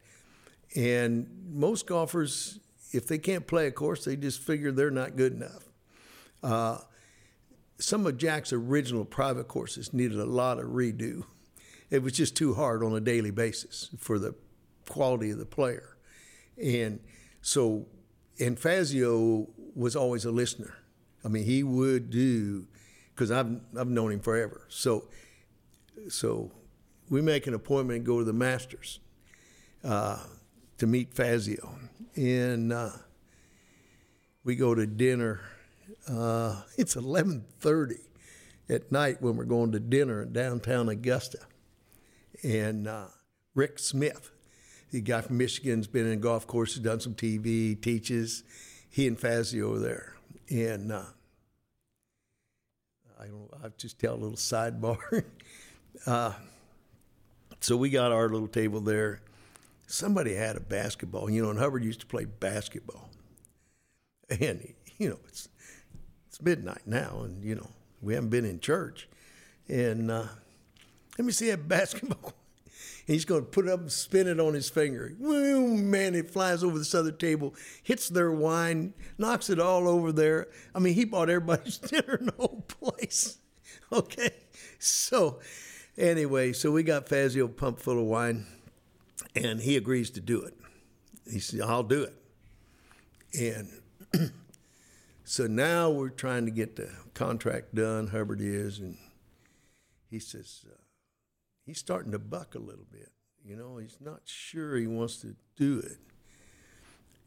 And 0.77 1.29
most 1.51 1.87
golfers, 1.87 2.59
if 2.93 3.07
they 3.07 3.19
can't 3.19 3.47
play 3.47 3.67
a 3.67 3.71
course, 3.71 4.05
they 4.05 4.17
just 4.17 4.41
figure 4.41 4.71
they're 4.71 4.91
not 4.91 5.17
good 5.17 5.33
enough. 5.33 5.65
Uh, 6.43 6.79
some 7.79 8.07
of 8.07 8.19
Jack's 8.19 8.53
original 8.53 9.05
private 9.05 9.49
courses 9.49 9.93
needed 9.93 10.19
a 10.19 10.25
lot 10.27 10.59
of 10.59 10.67
redo. 10.67 11.25
It 11.91 12.03
was 12.03 12.13
just 12.13 12.37
too 12.37 12.55
hard 12.55 12.83
on 12.83 12.95
a 12.95 13.01
daily 13.01 13.31
basis 13.31 13.91
for 13.99 14.19
the 14.19 14.35
quality 14.89 15.31
of 15.31 15.39
the 15.39 15.47
player. 15.47 15.97
And 16.63 17.01
so, 17.41 17.87
and 18.39 18.59
Fazio 18.59 19.49
was 19.75 19.97
always 19.97 20.25
a 20.25 20.31
listener. 20.31 20.75
I 21.25 21.29
mean, 21.29 21.45
he 21.45 21.63
would 21.63 22.11
do 22.11 22.67
because 23.15 23.31
I've 23.31 23.61
I've 23.77 23.89
known 23.89 24.13
him 24.13 24.21
forever. 24.21 24.67
So, 24.69 25.09
so 26.09 26.53
we 27.09 27.23
make 27.23 27.47
an 27.47 27.55
appointment 27.55 27.99
and 27.99 28.07
go 28.07 28.19
to 28.19 28.25
the 28.25 28.33
Masters 28.33 29.01
uh, 29.85 30.19
to 30.79 30.87
meet 30.87 31.13
Fazio, 31.13 31.77
and 32.15 32.73
uh, 32.73 32.91
we 34.45 34.57
go 34.57 34.75
to 34.75 34.87
dinner. 34.87 35.41
Uh, 36.09 36.63
it's 36.77 36.97
eleven 36.97 37.45
thirty 37.61 37.99
at 38.71 38.91
night 38.91 39.21
when 39.21 39.37
we're 39.37 39.45
going 39.45 39.73
to 39.73 39.81
dinner 39.81 40.23
in 40.23 40.33
downtown 40.33 40.89
Augusta, 40.89 41.39
and 42.43 42.87
uh, 42.87 43.07
Rick 43.55 43.79
Smith, 43.79 44.31
the 44.93 45.01
guy 45.01 45.21
from 45.21 45.39
Michigan's 45.39 45.87
been 45.87 46.07
in 46.07 46.21
golf 46.21 46.47
courses, 46.47 46.79
done 46.79 47.01
some 47.01 47.15
TV, 47.15 47.81
teaches. 47.81 48.45
He 48.89 49.07
and 49.07 49.19
Fazio 49.19 49.75
are 49.75 49.79
there, 49.81 50.15
and 50.49 50.93
uh, 50.93 51.03
I 53.21 53.27
don't. 53.27 53.51
I'll 53.63 53.73
just 53.77 53.99
tell 53.99 54.15
a 54.15 54.17
little 54.17 54.37
sidebar. 54.37 55.25
uh, 56.07 56.33
so 57.61 57.77
we 57.77 57.91
got 57.91 58.13
our 58.13 58.29
little 58.29 58.47
table 58.47 58.81
there. 58.81 59.21
Somebody 59.91 60.35
had 60.35 60.57
a 60.57 60.61
basketball, 60.61 61.31
you 61.31 61.43
know, 61.43 61.49
and 61.49 61.59
Hubbard 61.59 61.83
used 61.83 62.01
to 62.01 62.07
play 62.07 62.27
basketball. 62.27 63.09
And 64.29 64.75
you 64.99 65.09
know, 65.09 65.19
it's 65.27 65.49
it's 66.27 66.43
midnight 66.43 66.83
now, 66.85 67.23
and 67.25 67.43
you 67.43 67.55
know, 67.55 67.71
we 68.03 68.15
haven't 68.15 68.29
been 68.29 68.45
in 68.45 68.61
church. 68.61 69.09
And 69.67 70.11
uh, 70.11 70.27
let 71.19 71.25
me 71.25 71.33
see 71.33 71.51
that 71.51 71.67
basketball. 71.69 72.35
he's 73.07 73.25
going 73.25 73.45
to 73.45 73.51
put 73.51 73.67
it 73.67 73.71
up 73.71 73.81
and 73.81 73.91
spin 73.91 74.27
it 74.27 74.39
on 74.39 74.53
his 74.53 74.69
finger. 74.69 75.15
Woo, 75.19 75.77
man, 75.77 76.15
it 76.15 76.31
flies 76.31 76.63
over 76.63 76.79
this 76.79 76.95
other 76.95 77.13
table, 77.13 77.55
hits 77.83 78.11
their 78.11 78.31
wine, 78.31 78.93
knocks 79.17 79.49
it 79.49 79.59
all 79.59 79.89
over 79.89 80.13
there. 80.13 80.49
I 80.75 80.81
mean, 80.81 80.95
he 80.95 81.07
bought 81.07 81.31
everybody's 81.31 81.79
dinner 81.79 82.17
in 82.17 82.27
the 82.27 82.35
whole 82.37 82.65
place. 82.69 83.39
Okay. 83.91 84.31
So, 84.79 85.41
anyway, 85.97 86.53
so 86.53 86.71
we 86.71 86.83
got 86.83 87.09
Fazio 87.09 87.49
pumped 87.49 87.81
full 87.81 87.99
of 87.99 88.05
wine, 88.05 88.47
and 89.35 89.61
he 89.61 89.77
agrees 89.77 90.11
to 90.11 90.21
do 90.21 90.43
it. 90.43 90.55
He 91.31 91.41
said, 91.41 91.61
I'll 91.61 91.83
do 91.83 92.05
it. 92.05 92.15
And 93.39 94.33
so 95.25 95.47
now 95.47 95.91
we're 95.91 96.09
trying 96.09 96.47
to 96.47 96.51
get 96.51 96.77
the 96.77 96.91
contract 97.15 97.75
done, 97.75 98.09
Hubbard 98.09 98.41
is, 98.41 98.79
and 98.79 98.97
he 100.11 100.19
says, 100.19 100.65
uh, 100.67 100.75
he's 101.67 101.79
starting 101.79 102.13
to 102.13 102.19
buck 102.19 102.55
a 102.55 102.59
little 102.59 102.87
bit. 102.91 103.13
You 103.45 103.57
know, 103.57 103.79
he's 103.79 103.97
not 104.01 104.23
sure 104.25 104.77
he 104.77 104.87
wants 104.87 105.19
to 105.19 105.35
do 105.57 105.79
it. 105.79 105.99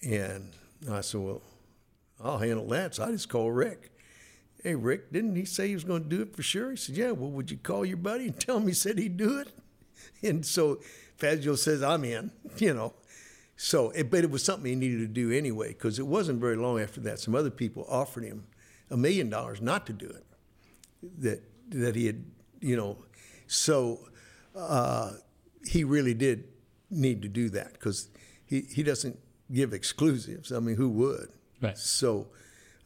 And 0.03 0.53
I 0.89 1.01
said, 1.01 1.21
Well, 1.21 1.41
I'll 2.23 2.37
handle 2.37 2.67
that. 2.69 2.95
So 2.95 3.03
I 3.03 3.11
just 3.11 3.29
called 3.29 3.55
Rick. 3.55 3.91
Hey, 4.63 4.75
Rick, 4.75 5.11
didn't 5.11 5.35
he 5.35 5.45
say 5.45 5.69
he 5.69 5.73
was 5.73 5.83
going 5.83 6.03
to 6.03 6.09
do 6.09 6.21
it 6.21 6.35
for 6.35 6.43
sure? 6.43 6.71
He 6.71 6.77
said, 6.77 6.95
Yeah, 6.95 7.11
well, 7.11 7.31
would 7.31 7.49
you 7.49 7.57
call 7.57 7.85
your 7.85 7.97
buddy 7.97 8.25
and 8.27 8.39
tell 8.39 8.57
him 8.57 8.67
he 8.67 8.73
said 8.73 8.97
he'd 8.97 9.17
do 9.17 9.39
it? 9.39 9.49
And 10.23 10.45
so 10.45 10.79
Fazio 11.21 11.55
says, 11.55 11.83
I'm 11.83 12.03
in, 12.03 12.31
you 12.57 12.73
know. 12.73 12.93
So, 13.55 13.91
it, 13.91 14.09
but 14.09 14.23
it 14.23 14.31
was 14.31 14.43
something 14.43 14.65
he 14.65 14.75
needed 14.75 14.99
to 14.99 15.07
do 15.07 15.31
anyway, 15.31 15.69
because 15.69 15.99
it 15.99 16.07
wasn't 16.07 16.39
very 16.39 16.55
long 16.55 16.79
after 16.81 16.99
that. 17.01 17.19
Some 17.19 17.35
other 17.35 17.51
people 17.51 17.85
offered 17.87 18.23
him 18.23 18.47
a 18.89 18.97
million 18.97 19.29
dollars 19.29 19.61
not 19.61 19.85
to 19.85 19.93
do 19.93 20.07
it. 20.07 20.25
That 21.19 21.43
that 21.69 21.95
he 21.95 22.07
had, 22.07 22.23
you 22.59 22.75
know. 22.75 22.97
So 23.47 24.07
uh, 24.55 25.11
he 25.65 25.83
really 25.83 26.13
did 26.13 26.45
need 26.89 27.21
to 27.21 27.27
do 27.27 27.49
that 27.49 27.73
because 27.73 28.09
he, 28.45 28.61
he 28.61 28.83
doesn't 28.83 29.17
give 29.51 29.73
exclusives. 29.73 30.51
I 30.51 30.59
mean, 30.59 30.75
who 30.75 30.89
would? 30.89 31.29
Right. 31.61 31.77
So, 31.77 32.27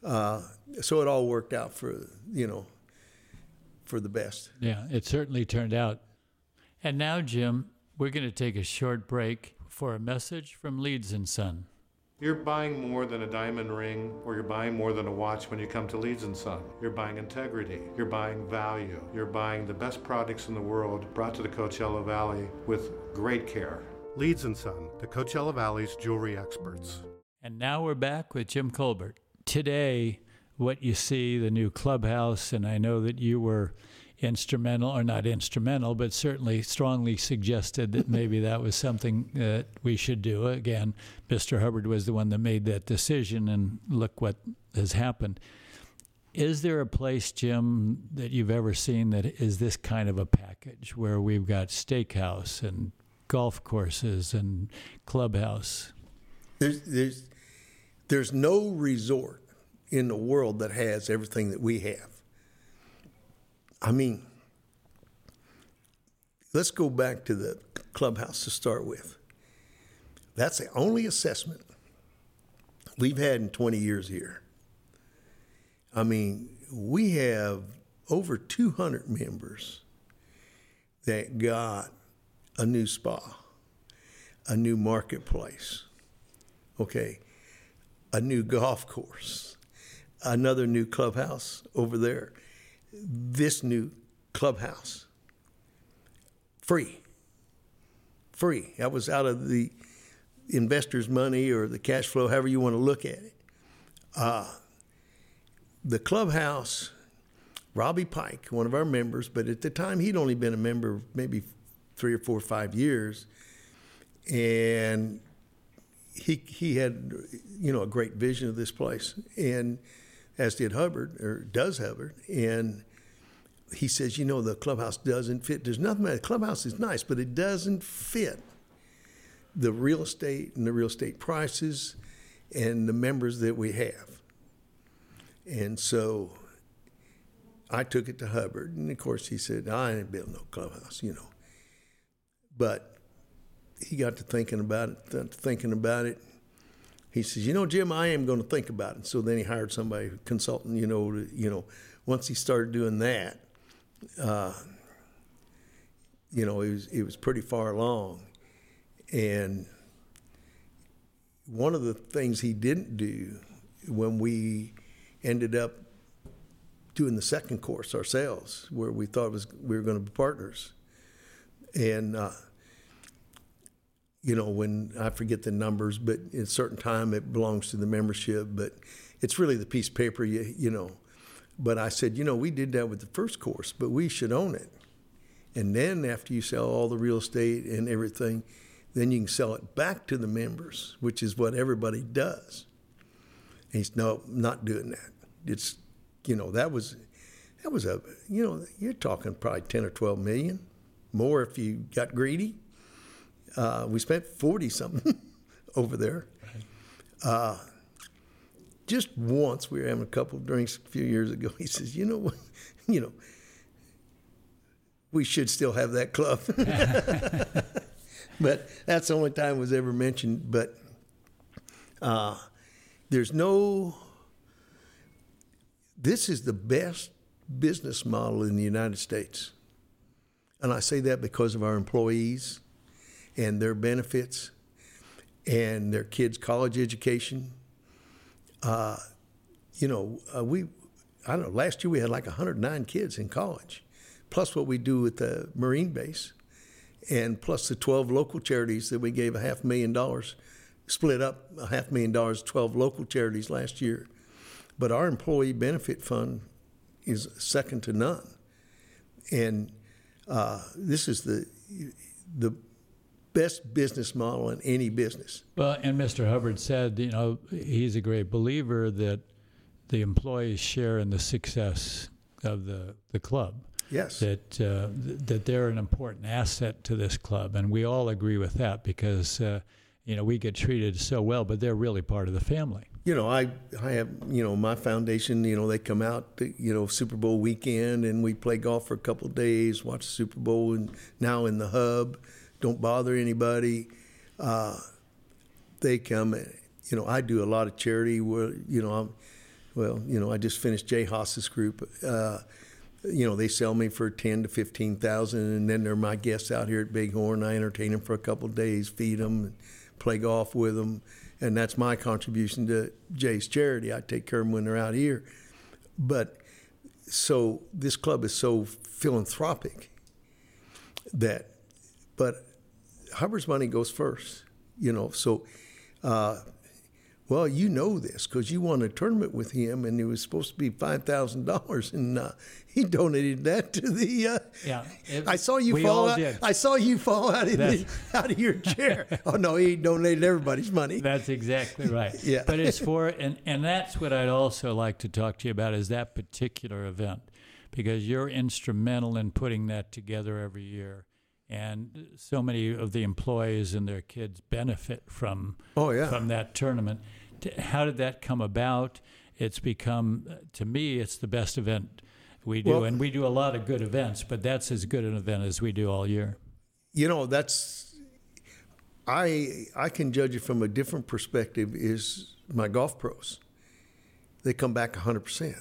uh, 0.04 0.42
so 0.80 1.00
it 1.00 1.08
all 1.08 1.26
worked 1.26 1.52
out 1.52 1.72
for 1.72 2.06
you 2.30 2.46
know 2.46 2.66
for 3.84 3.98
the 3.98 4.08
best. 4.08 4.50
Yeah, 4.60 4.84
it 4.90 5.06
certainly 5.06 5.44
turned 5.44 5.72
out. 5.72 6.00
And 6.84 6.98
now, 6.98 7.20
Jim, 7.20 7.70
we're 7.98 8.10
going 8.10 8.26
to 8.26 8.32
take 8.32 8.56
a 8.56 8.62
short 8.62 9.08
break 9.08 9.54
for 9.68 9.94
a 9.94 9.98
message 9.98 10.54
from 10.54 10.82
Leeds 10.82 11.12
and 11.12 11.26
Son. 11.26 11.64
You're 12.20 12.34
buying 12.34 12.90
more 12.90 13.06
than 13.06 13.22
a 13.22 13.26
diamond 13.26 13.74
ring 13.74 14.12
or 14.24 14.34
you're 14.34 14.42
buying 14.42 14.74
more 14.74 14.92
than 14.92 15.06
a 15.06 15.12
watch 15.12 15.50
when 15.50 15.58
you 15.58 15.66
come 15.66 15.86
to 15.88 15.96
Leeds 15.96 16.26
& 16.30 16.34
Son. 16.38 16.62
You're 16.80 16.90
buying 16.90 17.18
integrity. 17.18 17.80
You're 17.96 18.06
buying 18.06 18.48
value. 18.48 19.02
You're 19.14 19.26
buying 19.26 19.66
the 19.66 19.74
best 19.74 20.02
products 20.02 20.48
in 20.48 20.54
the 20.54 20.60
world 20.60 21.12
brought 21.14 21.34
to 21.34 21.42
the 21.42 21.48
Coachella 21.48 22.04
Valley 22.04 22.48
with 22.66 22.92
great 23.14 23.46
care. 23.46 23.82
Leeds 24.16 24.42
& 24.42 24.54
Son, 24.58 24.88
the 24.98 25.06
Coachella 25.06 25.54
Valley's 25.54 25.94
jewelry 25.96 26.38
experts. 26.38 27.02
And 27.42 27.58
now 27.58 27.82
we're 27.82 27.94
back 27.94 28.34
with 28.34 28.48
Jim 28.48 28.70
Colbert. 28.70 29.20
Today, 29.44 30.20
what 30.56 30.82
you 30.82 30.94
see, 30.94 31.38
the 31.38 31.50
new 31.50 31.70
clubhouse, 31.70 32.52
and 32.52 32.66
I 32.66 32.78
know 32.78 33.00
that 33.02 33.18
you 33.18 33.40
were 33.40 33.74
instrumental, 34.20 34.90
or 34.90 35.04
not 35.04 35.26
instrumental, 35.26 35.94
but 35.94 36.12
certainly 36.12 36.62
strongly 36.62 37.16
suggested 37.16 37.92
that 37.92 38.08
maybe 38.08 38.40
that 38.40 38.62
was 38.62 38.74
something 38.74 39.30
that 39.34 39.66
we 39.82 39.96
should 39.96 40.22
do. 40.22 40.46
Again, 40.46 40.94
Mr. 41.28 41.60
Hubbard 41.60 41.86
was 41.86 42.06
the 42.06 42.12
one 42.12 42.30
that 42.30 42.38
made 42.38 42.64
that 42.64 42.86
decision, 42.86 43.48
and 43.48 43.78
look 43.88 44.20
what 44.20 44.36
has 44.74 44.92
happened. 44.92 45.38
Is 46.32 46.62
there 46.62 46.80
a 46.80 46.86
place, 46.86 47.32
Jim, 47.32 48.08
that 48.14 48.30
you've 48.30 48.50
ever 48.50 48.74
seen 48.74 49.10
that 49.10 49.24
is 49.40 49.58
this 49.58 49.76
kind 49.76 50.08
of 50.08 50.18
a 50.18 50.26
package 50.26 50.96
where 50.96 51.20
we've 51.20 51.46
got 51.46 51.68
steakhouse 51.68 52.62
and 52.62 52.92
golf 53.28 53.64
courses 53.64 54.34
and 54.34 54.68
clubhouse? 55.06 55.92
There's, 56.58 56.82
there's, 56.82 57.28
there's 58.08 58.32
no 58.32 58.68
resort 58.68 59.42
in 59.88 60.08
the 60.08 60.16
world 60.16 60.58
that 60.58 60.72
has 60.72 61.08
everything 61.08 61.50
that 61.50 61.60
we 61.60 61.80
have. 61.80 62.15
I 63.82 63.92
mean, 63.92 64.24
let's 66.52 66.70
go 66.70 66.88
back 66.88 67.24
to 67.26 67.34
the 67.34 67.58
clubhouse 67.92 68.44
to 68.44 68.50
start 68.50 68.84
with. 68.86 69.16
That's 70.34 70.58
the 70.58 70.68
only 70.74 71.06
assessment 71.06 71.60
we've 72.98 73.18
had 73.18 73.40
in 73.40 73.48
20 73.50 73.78
years 73.78 74.08
here. 74.08 74.42
I 75.94 76.02
mean, 76.02 76.48
we 76.72 77.12
have 77.12 77.62
over 78.10 78.36
200 78.36 79.08
members 79.08 79.80
that 81.04 81.38
got 81.38 81.90
a 82.58 82.66
new 82.66 82.86
spa, 82.86 83.20
a 84.46 84.56
new 84.56 84.76
marketplace, 84.76 85.84
okay, 86.80 87.20
a 88.12 88.20
new 88.20 88.42
golf 88.42 88.86
course, 88.86 89.56
another 90.22 90.66
new 90.66 90.84
clubhouse 90.84 91.62
over 91.74 91.96
there 91.96 92.32
this 93.02 93.62
new 93.62 93.90
clubhouse 94.32 95.06
free. 96.66 97.00
Free. 98.32 98.74
That 98.78 98.92
was 98.92 99.08
out 99.08 99.24
of 99.24 99.48
the 99.48 99.70
investor's 100.48 101.08
money 101.08 101.50
or 101.50 101.68
the 101.68 101.78
cash 101.78 102.06
flow, 102.06 102.28
however 102.28 102.48
you 102.48 102.60
want 102.60 102.74
to 102.74 102.78
look 102.78 103.04
at 103.04 103.12
it. 103.12 103.34
Uh, 104.16 104.50
the 105.84 105.98
clubhouse, 105.98 106.90
Robbie 107.74 108.04
Pike, 108.04 108.48
one 108.50 108.66
of 108.66 108.74
our 108.74 108.84
members, 108.84 109.28
but 109.28 109.48
at 109.48 109.60
the 109.60 109.70
time 109.70 110.00
he'd 110.00 110.16
only 110.16 110.34
been 110.34 110.52
a 110.52 110.58
member 110.58 111.02
maybe 111.14 111.42
three 111.96 112.12
or 112.12 112.18
four 112.18 112.36
or 112.36 112.40
five 112.40 112.74
years, 112.74 113.26
and 114.30 115.20
he 116.14 116.42
he 116.46 116.76
had 116.76 117.12
you 117.60 117.72
know 117.72 117.82
a 117.82 117.86
great 117.86 118.14
vision 118.14 118.48
of 118.48 118.56
this 118.56 118.72
place, 118.72 119.14
and 119.36 119.78
as 120.38 120.54
did 120.54 120.72
Hubbard 120.72 121.20
or 121.20 121.40
does 121.40 121.78
Hubbard, 121.78 122.14
and 122.28 122.84
he 123.74 123.88
says, 123.88 124.16
you 124.18 124.24
know, 124.24 124.42
the 124.42 124.54
clubhouse 124.54 124.96
doesn't 124.96 125.44
fit. 125.44 125.64
There's 125.64 125.78
nothing. 125.78 126.04
About 126.04 126.14
it. 126.14 126.22
The 126.22 126.28
clubhouse 126.28 126.66
is 126.66 126.78
nice, 126.78 127.02
but 127.02 127.18
it 127.18 127.34
doesn't 127.34 127.82
fit 127.82 128.40
the 129.54 129.72
real 129.72 130.02
estate 130.02 130.54
and 130.56 130.66
the 130.66 130.72
real 130.72 130.86
estate 130.86 131.18
prices 131.18 131.96
and 132.54 132.88
the 132.88 132.92
members 132.92 133.40
that 133.40 133.56
we 133.56 133.72
have. 133.72 134.20
And 135.50 135.78
so 135.78 136.32
I 137.70 137.82
took 137.82 138.08
it 138.08 138.18
to 138.18 138.28
Hubbard, 138.28 138.76
and 138.76 138.90
of 138.90 138.98
course 138.98 139.28
he 139.28 139.38
said, 139.38 139.68
I 139.68 139.94
ain't 139.94 140.12
building 140.12 140.34
no 140.34 140.42
clubhouse, 140.50 141.02
you 141.02 141.12
know. 141.12 141.28
But 142.56 142.98
he 143.80 143.96
got 143.96 144.16
to 144.16 144.22
thinking 144.22 144.60
about 144.60 144.90
it, 144.90 145.34
thinking 145.34 145.72
about 145.72 146.06
it. 146.06 146.22
He 147.16 147.22
says, 147.22 147.46
"You 147.46 147.54
know, 147.54 147.64
Jim, 147.64 147.90
I 147.92 148.08
am 148.08 148.26
going 148.26 148.42
to 148.42 148.46
think 148.46 148.68
about 148.68 148.98
it." 148.98 149.06
So 149.06 149.22
then 149.22 149.38
he 149.38 149.42
hired 149.42 149.72
somebody, 149.72 150.10
consultant. 150.26 150.76
You 150.76 150.86
know, 150.86 151.10
to, 151.10 151.26
you 151.34 151.48
know, 151.48 151.64
once 152.04 152.28
he 152.28 152.34
started 152.34 152.72
doing 152.72 152.98
that, 152.98 153.40
uh, 154.20 154.52
you 156.30 156.44
know, 156.44 156.60
it 156.60 156.74
was 156.74 156.86
it 156.88 157.04
was 157.04 157.16
pretty 157.16 157.40
far 157.40 157.70
along, 157.70 158.20
and 159.14 159.64
one 161.46 161.74
of 161.74 161.84
the 161.84 161.94
things 161.94 162.42
he 162.42 162.52
didn't 162.52 162.98
do 162.98 163.38
when 163.88 164.18
we 164.18 164.74
ended 165.24 165.54
up 165.54 165.72
doing 166.94 167.16
the 167.16 167.22
second 167.22 167.62
course 167.62 167.94
ourselves, 167.94 168.68
where 168.70 168.92
we 168.92 169.06
thought 169.06 169.32
was 169.32 169.46
we 169.62 169.74
were 169.74 169.82
going 169.82 169.96
to 169.96 170.04
be 170.04 170.10
partners, 170.10 170.74
and 171.74 172.14
uh, 172.14 172.32
you 174.26 174.34
know 174.34 174.48
when 174.48 174.92
I 174.98 175.10
forget 175.10 175.44
the 175.44 175.52
numbers, 175.52 175.98
but 175.98 176.18
at 176.34 176.40
a 176.40 176.46
certain 176.46 176.76
time 176.76 177.14
it 177.14 177.32
belongs 177.32 177.70
to 177.70 177.76
the 177.76 177.86
membership, 177.86 178.48
but 178.50 178.72
it's 179.20 179.38
really 179.38 179.54
the 179.54 179.64
piece 179.64 179.88
of 179.88 179.94
paper 179.94 180.24
you 180.24 180.52
you 180.58 180.70
know. 180.70 180.90
But 181.58 181.78
I 181.78 181.88
said, 181.88 182.18
you 182.18 182.24
know, 182.24 182.34
we 182.34 182.50
did 182.50 182.72
that 182.72 182.88
with 182.88 183.00
the 183.00 183.06
first 183.06 183.38
course, 183.38 183.72
but 183.72 183.90
we 183.90 184.08
should 184.08 184.32
own 184.32 184.54
it. 184.54 184.70
And 185.54 185.74
then 185.74 186.04
after 186.04 186.34
you 186.34 186.42
sell 186.42 186.66
all 186.66 186.88
the 186.88 186.98
real 186.98 187.16
estate 187.16 187.64
and 187.64 187.88
everything, 187.88 188.42
then 188.94 189.10
you 189.10 189.20
can 189.20 189.28
sell 189.28 189.54
it 189.54 189.74
back 189.74 190.06
to 190.08 190.18
the 190.18 190.26
members, 190.26 190.96
which 191.00 191.22
is 191.22 191.38
what 191.38 191.54
everybody 191.54 192.02
does. 192.02 192.66
And 193.72 193.78
he's 193.78 193.94
no, 193.94 194.22
not 194.26 194.64
doing 194.64 194.90
that. 194.90 195.12
It's 195.46 195.76
you 196.26 196.34
know, 196.34 196.50
that 196.50 196.72
was 196.72 196.96
that 197.62 197.70
was 197.70 197.86
a 197.86 198.02
you 198.28 198.44
know, 198.44 198.66
you're 198.78 198.92
talking 198.92 199.34
probably 199.36 199.60
ten 199.62 199.84
or 199.84 199.90
twelve 199.90 200.18
million, 200.18 200.66
more 201.12 201.42
if 201.42 201.56
you 201.56 201.86
got 201.94 202.12
greedy. 202.12 202.56
Uh, 203.56 203.86
we 203.88 203.98
spent 203.98 204.26
forty 204.26 204.68
something 204.68 205.18
over 205.76 205.96
there. 205.96 206.26
Uh, 207.24 207.58
just 208.86 209.16
once 209.16 209.70
we 209.70 209.80
were 209.80 209.88
having 209.88 210.02
a 210.02 210.06
couple 210.06 210.38
of 210.38 210.46
drinks 210.46 210.76
a 210.76 210.88
few 210.88 211.04
years 211.04 211.30
ago. 211.30 211.50
He 211.58 211.66
says, 211.66 211.96
"You 211.96 212.04
know 212.06 212.18
what? 212.18 212.34
You 212.88 213.00
know, 213.00 213.12
we 215.10 215.24
should 215.24 215.50
still 215.50 215.72
have 215.72 215.90
that 215.92 216.12
club." 216.12 216.38
but 218.40 218.68
that's 218.86 219.08
the 219.08 219.14
only 219.14 219.32
time 219.32 219.56
it 219.56 219.58
was 219.58 219.72
ever 219.72 219.92
mentioned. 219.92 220.48
But 220.48 220.78
uh, 222.00 222.38
there's 223.10 223.32
no 223.32 223.96
this 225.96 226.28
is 226.28 226.42
the 226.42 226.52
best 226.52 227.10
business 227.58 228.04
model 228.04 228.42
in 228.42 228.56
the 228.56 228.62
United 228.62 228.98
States. 228.98 229.52
And 230.60 230.72
I 230.72 230.80
say 230.80 231.00
that 231.00 231.20
because 231.20 231.54
of 231.54 231.62
our 231.62 231.74
employees 231.74 232.60
and 233.36 233.60
their 233.60 233.74
benefits 233.74 234.50
and 235.46 235.92
their 235.92 236.04
kids' 236.04 236.38
college 236.38 236.78
education. 236.78 237.52
Uh, 238.62 238.96
you 239.74 239.88
know, 239.88 240.18
uh, 240.36 240.44
we, 240.44 240.64
I 241.26 241.36
don't 241.36 241.42
know, 241.42 241.50
last 241.50 241.84
year 241.84 241.90
we 241.90 242.00
had 242.00 242.10
like 242.10 242.26
109 242.26 242.84
kids 242.86 243.18
in 243.18 243.28
college, 243.28 243.84
plus 244.30 244.56
what 244.56 244.66
we 244.66 244.78
do 244.78 245.06
at 245.06 245.16
the 245.16 245.48
Marine 245.54 245.90
base, 245.90 246.32
and 247.10 247.40
plus 247.40 247.68
the 247.68 247.76
12 247.76 248.10
local 248.10 248.40
charities 248.40 248.90
that 248.90 248.98
we 248.98 249.10
gave 249.10 249.34
a 249.34 249.40
half 249.40 249.62
million 249.62 249.92
dollars, 249.92 250.34
split 250.86 251.20
up 251.20 251.50
a 251.58 251.66
half 251.66 251.92
million 251.92 252.12
dollars, 252.12 252.42
12 252.42 252.74
local 252.74 253.04
charities 253.04 253.50
last 253.50 253.80
year. 253.80 254.08
But 254.78 254.92
our 254.92 255.06
employee 255.06 255.52
benefit 255.52 256.02
fund 256.02 256.40
is 257.04 257.28
second 257.38 257.82
to 257.84 257.92
none. 257.92 258.28
And 259.30 259.72
uh, 260.28 260.62
this 260.76 261.08
is 261.08 261.22
the, 261.22 261.46
the 262.36 262.54
best 263.36 263.74
business 263.74 264.14
model 264.14 264.48
in 264.48 264.60
any 264.62 264.88
business. 264.88 265.44
Well, 265.56 265.76
and 265.82 265.98
Mr. 266.00 266.28
Hubbard 266.28 266.58
said, 266.58 266.98
you 266.98 267.10
know, 267.10 267.38
he's 267.50 267.94
a 267.94 268.00
great 268.00 268.30
believer 268.30 268.90
that 268.90 269.20
the 269.88 270.00
employees 270.00 270.58
share 270.58 270.98
in 270.98 271.10
the 271.10 271.18
success 271.18 272.08
of 272.42 272.64
the, 272.64 272.96
the 273.12 273.20
club. 273.20 273.62
Yes. 273.90 274.18
That 274.18 274.60
uh, 274.60 274.88
that 275.26 275.44
they're 275.44 275.68
an 275.68 275.78
important 275.78 276.26
asset 276.26 276.82
to 276.84 276.96
this 276.96 277.16
club, 277.16 277.54
and 277.54 277.70
we 277.70 277.84
all 277.84 278.08
agree 278.08 278.36
with 278.36 278.54
that 278.54 278.82
because 278.82 279.40
uh, 279.40 279.60
you 280.04 280.16
know 280.16 280.24
we 280.24 280.38
get 280.38 280.56
treated 280.56 280.98
so 280.98 281.22
well, 281.22 281.44
but 281.44 281.60
they're 281.60 281.76
really 281.76 282.02
part 282.02 282.26
of 282.26 282.34
the 282.34 282.40
family 282.40 282.86
you 283.06 283.14
know, 283.14 283.30
I 283.30 283.48
I 283.80 283.92
have 283.92 284.08
you 284.26 284.42
know 284.42 284.56
my 284.56 284.74
foundation. 284.74 285.44
You 285.44 285.54
know, 285.54 285.68
they 285.68 285.78
come 285.78 286.02
out 286.02 286.40
you 286.58 286.74
know 286.74 286.88
Super 286.88 287.16
Bowl 287.16 287.38
weekend 287.38 288.04
and 288.04 288.22
we 288.22 288.34
play 288.34 288.58
golf 288.58 288.88
for 288.88 288.94
a 288.94 288.98
couple 288.98 289.28
of 289.28 289.34
days, 289.34 289.84
watch 289.84 290.00
the 290.00 290.12
Super 290.12 290.40
Bowl, 290.40 290.74
and 290.74 290.90
now 291.20 291.46
in 291.46 291.58
the 291.58 291.68
hub, 291.68 292.18
don't 292.60 292.80
bother 292.80 293.14
anybody. 293.14 293.88
Uh, 294.38 294.78
they 295.80 295.98
come. 295.98 296.34
You 296.88 296.96
know, 296.96 297.06
I 297.06 297.20
do 297.20 297.42
a 297.42 297.46
lot 297.46 297.66
of 297.66 297.76
charity. 297.76 298.20
Where 298.20 298.52
you 298.68 298.82
know, 298.82 298.92
I'm, 298.92 299.14
well, 299.74 300.02
you 300.06 300.20
know, 300.20 300.32
I 300.32 300.38
just 300.38 300.58
finished 300.58 300.86
Jay 300.86 301.04
Haas's 301.04 301.48
group. 301.48 301.88
Uh, 302.06 302.38
you 303.04 303.26
know, 303.26 303.36
they 303.36 303.48
sell 303.48 303.74
me 303.74 303.88
for 303.88 304.10
ten 304.10 304.42
to 304.42 304.48
fifteen 304.48 304.96
thousand, 304.96 305.40
and 305.40 305.70
then 305.70 305.84
they're 305.84 305.96
my 305.96 306.16
guests 306.16 306.50
out 306.50 306.68
here 306.68 306.80
at 306.80 306.92
Bighorn. 306.92 307.42
I 307.42 307.56
entertain 307.56 307.92
them 307.92 308.00
for 308.00 308.14
a 308.14 308.18
couple 308.18 308.48
days, 308.48 308.88
feed 308.88 309.16
them, 309.16 309.54
play 309.98 310.18
golf 310.18 310.54
with 310.54 310.76
them 310.76 311.02
and 311.40 311.56
that's 311.56 311.76
my 311.76 311.96
contribution 311.96 312.66
to 312.68 312.92
Jay's 313.12 313.46
charity. 313.48 313.92
I 313.92 314.00
take 314.00 314.26
care 314.26 314.40
of 314.40 314.46
them 314.46 314.52
when 314.52 314.64
they're 314.64 314.76
out 314.76 314.94
here. 314.94 315.24
But 315.98 316.38
so 317.06 317.62
this 317.72 317.96
club 317.96 318.24
is 318.24 318.34
so 318.34 318.64
philanthropic 318.64 319.90
that, 321.12 321.50
but 322.16 322.34
Hubbard's 323.14 323.48
money 323.48 323.66
goes 323.66 323.90
first, 323.90 324.44
you 324.78 324.92
know. 324.92 325.10
So 325.10 325.44
uh, 326.02 326.40
well, 327.28 327.48
you 327.48 327.68
know 327.68 327.98
this 327.98 328.26
because 328.28 328.52
you 328.52 328.60
won 328.60 328.82
a 328.82 328.88
tournament 328.88 329.34
with 329.34 329.50
him, 329.50 329.84
and 329.84 330.00
it 330.00 330.04
was 330.04 330.22
supposed 330.22 330.52
to 330.52 330.56
be 330.56 330.70
five 330.70 331.02
thousand 331.02 331.44
dollars, 331.44 331.92
and 331.92 332.16
uh, 332.18 332.32
he 332.66 332.84
donated 332.84 333.42
that 333.44 333.72
to 333.72 333.80
the. 333.80 334.28
Uh, 334.28 334.38
yeah, 334.64 334.84
it, 335.06 335.26
I 335.26 335.34
saw 335.34 335.56
you 335.56 335.76
fall. 335.82 336.10
Out, 336.10 336.20
I 336.40 336.52
saw 336.52 336.76
you 336.76 336.98
fall 336.98 337.34
out 337.34 337.48
of 337.48 337.58
the, 337.58 337.84
out 338.14 338.30
of 338.30 338.38
your 338.38 338.54
chair. 338.54 339.06
oh 339.26 339.32
no, 339.32 339.56
he 339.56 339.74
donated 339.74 340.22
everybody's 340.22 340.70
money. 340.70 341.00
That's 341.00 341.28
exactly 341.28 341.88
right. 341.88 342.14
yeah, 342.22 342.44
but 342.46 342.60
it's 342.60 342.78
for 342.78 343.08
and 343.08 343.38
and 343.44 343.64
that's 343.64 344.00
what 344.00 344.12
I'd 344.12 344.28
also 344.28 344.72
like 344.74 344.98
to 344.98 345.08
talk 345.08 345.38
to 345.38 345.48
you 345.48 345.52
about 345.52 345.74
is 345.74 345.88
that 345.88 346.14
particular 346.14 346.86
event, 346.86 347.22
because 347.72 348.08
you're 348.08 348.28
instrumental 348.28 349.16
in 349.16 349.32
putting 349.32 349.66
that 349.66 349.90
together 349.90 350.38
every 350.38 350.62
year 350.62 351.06
and 351.48 352.08
so 352.16 352.42
many 352.42 352.74
of 352.74 352.92
the 352.92 353.02
employees 353.02 353.74
and 353.74 353.88
their 353.88 354.00
kids 354.00 354.40
benefit 354.40 355.04
from 355.06 355.56
oh, 355.76 355.90
yeah. 355.90 356.08
from 356.08 356.28
that 356.28 356.54
tournament. 356.54 357.00
How 357.58 357.84
did 357.84 357.98
that 357.98 358.20
come 358.20 358.40
about? 358.40 359.00
It's 359.38 359.58
become 359.58 360.26
uh, 360.28 360.34
to 360.54 360.64
me 360.64 360.98
it's 360.98 361.16
the 361.16 361.26
best 361.26 361.58
event 361.58 362.02
we 362.44 362.62
do, 362.62 362.70
well, 362.70 362.84
and 362.84 362.98
we 362.98 363.10
do 363.10 363.26
a 363.26 363.28
lot 363.28 363.56
of 363.56 363.66
good 363.66 363.82
events, 363.82 364.22
but 364.22 364.42
that's 364.42 364.70
as 364.70 364.84
good 364.84 365.04
an 365.04 365.16
event 365.16 365.42
as 365.42 365.60
we 365.60 365.72
do 365.72 365.90
all 365.90 366.06
year. 366.06 366.36
You 366.92 367.08
know, 367.08 367.26
that's 367.26 367.96
I 369.06 369.66
I 369.74 369.88
can 369.88 370.12
judge 370.12 370.34
it 370.34 370.40
from 370.40 370.62
a 370.62 370.68
different 370.68 371.06
perspective. 371.06 371.74
Is 371.74 372.34
my 372.52 372.68
golf 372.68 372.98
pros? 372.98 373.40
They 374.42 374.52
come 374.52 374.72
back 374.72 374.96
hundred 374.96 375.20
percent. 375.20 375.56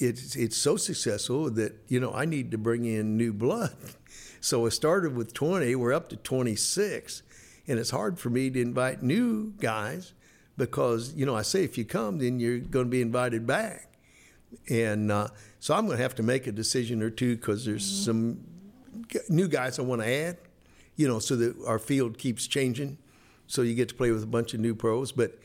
It's 0.00 0.34
it's 0.34 0.56
so 0.56 0.76
successful 0.76 1.50
that 1.50 1.76
you 1.88 2.00
know 2.00 2.12
I 2.12 2.24
need 2.24 2.50
to 2.50 2.58
bring 2.58 2.84
in 2.84 3.16
new 3.16 3.32
blood. 3.32 3.76
So 4.40 4.64
it 4.64 4.70
started 4.70 5.14
with 5.14 5.34
20, 5.34 5.74
we're 5.74 5.92
up 5.92 6.08
to 6.08 6.16
26. 6.16 7.22
And 7.68 7.78
it's 7.78 7.90
hard 7.90 8.18
for 8.18 8.30
me 8.30 8.50
to 8.50 8.60
invite 8.60 9.02
new 9.02 9.52
guys 9.60 10.14
because, 10.56 11.14
you 11.14 11.26
know, 11.26 11.36
I 11.36 11.42
say 11.42 11.62
if 11.62 11.76
you 11.78 11.84
come, 11.84 12.18
then 12.18 12.40
you're 12.40 12.58
going 12.58 12.86
to 12.86 12.90
be 12.90 13.02
invited 13.02 13.46
back. 13.46 13.86
And 14.68 15.12
uh, 15.12 15.28
so 15.60 15.74
I'm 15.74 15.86
going 15.86 15.98
to 15.98 16.02
have 16.02 16.14
to 16.16 16.22
make 16.22 16.46
a 16.46 16.52
decision 16.52 17.02
or 17.02 17.10
two 17.10 17.36
because 17.36 17.64
there's 17.64 17.86
mm-hmm. 17.86 18.04
some 18.04 18.44
new 19.28 19.46
guys 19.46 19.78
I 19.78 19.82
want 19.82 20.02
to 20.02 20.08
add, 20.08 20.38
you 20.96 21.06
know, 21.06 21.18
so 21.18 21.36
that 21.36 21.54
our 21.66 21.78
field 21.78 22.18
keeps 22.18 22.46
changing. 22.46 22.98
So 23.46 23.62
you 23.62 23.74
get 23.74 23.90
to 23.90 23.94
play 23.94 24.10
with 24.10 24.22
a 24.22 24.26
bunch 24.26 24.54
of 24.54 24.60
new 24.60 24.74
pros. 24.74 25.12
But 25.12 25.38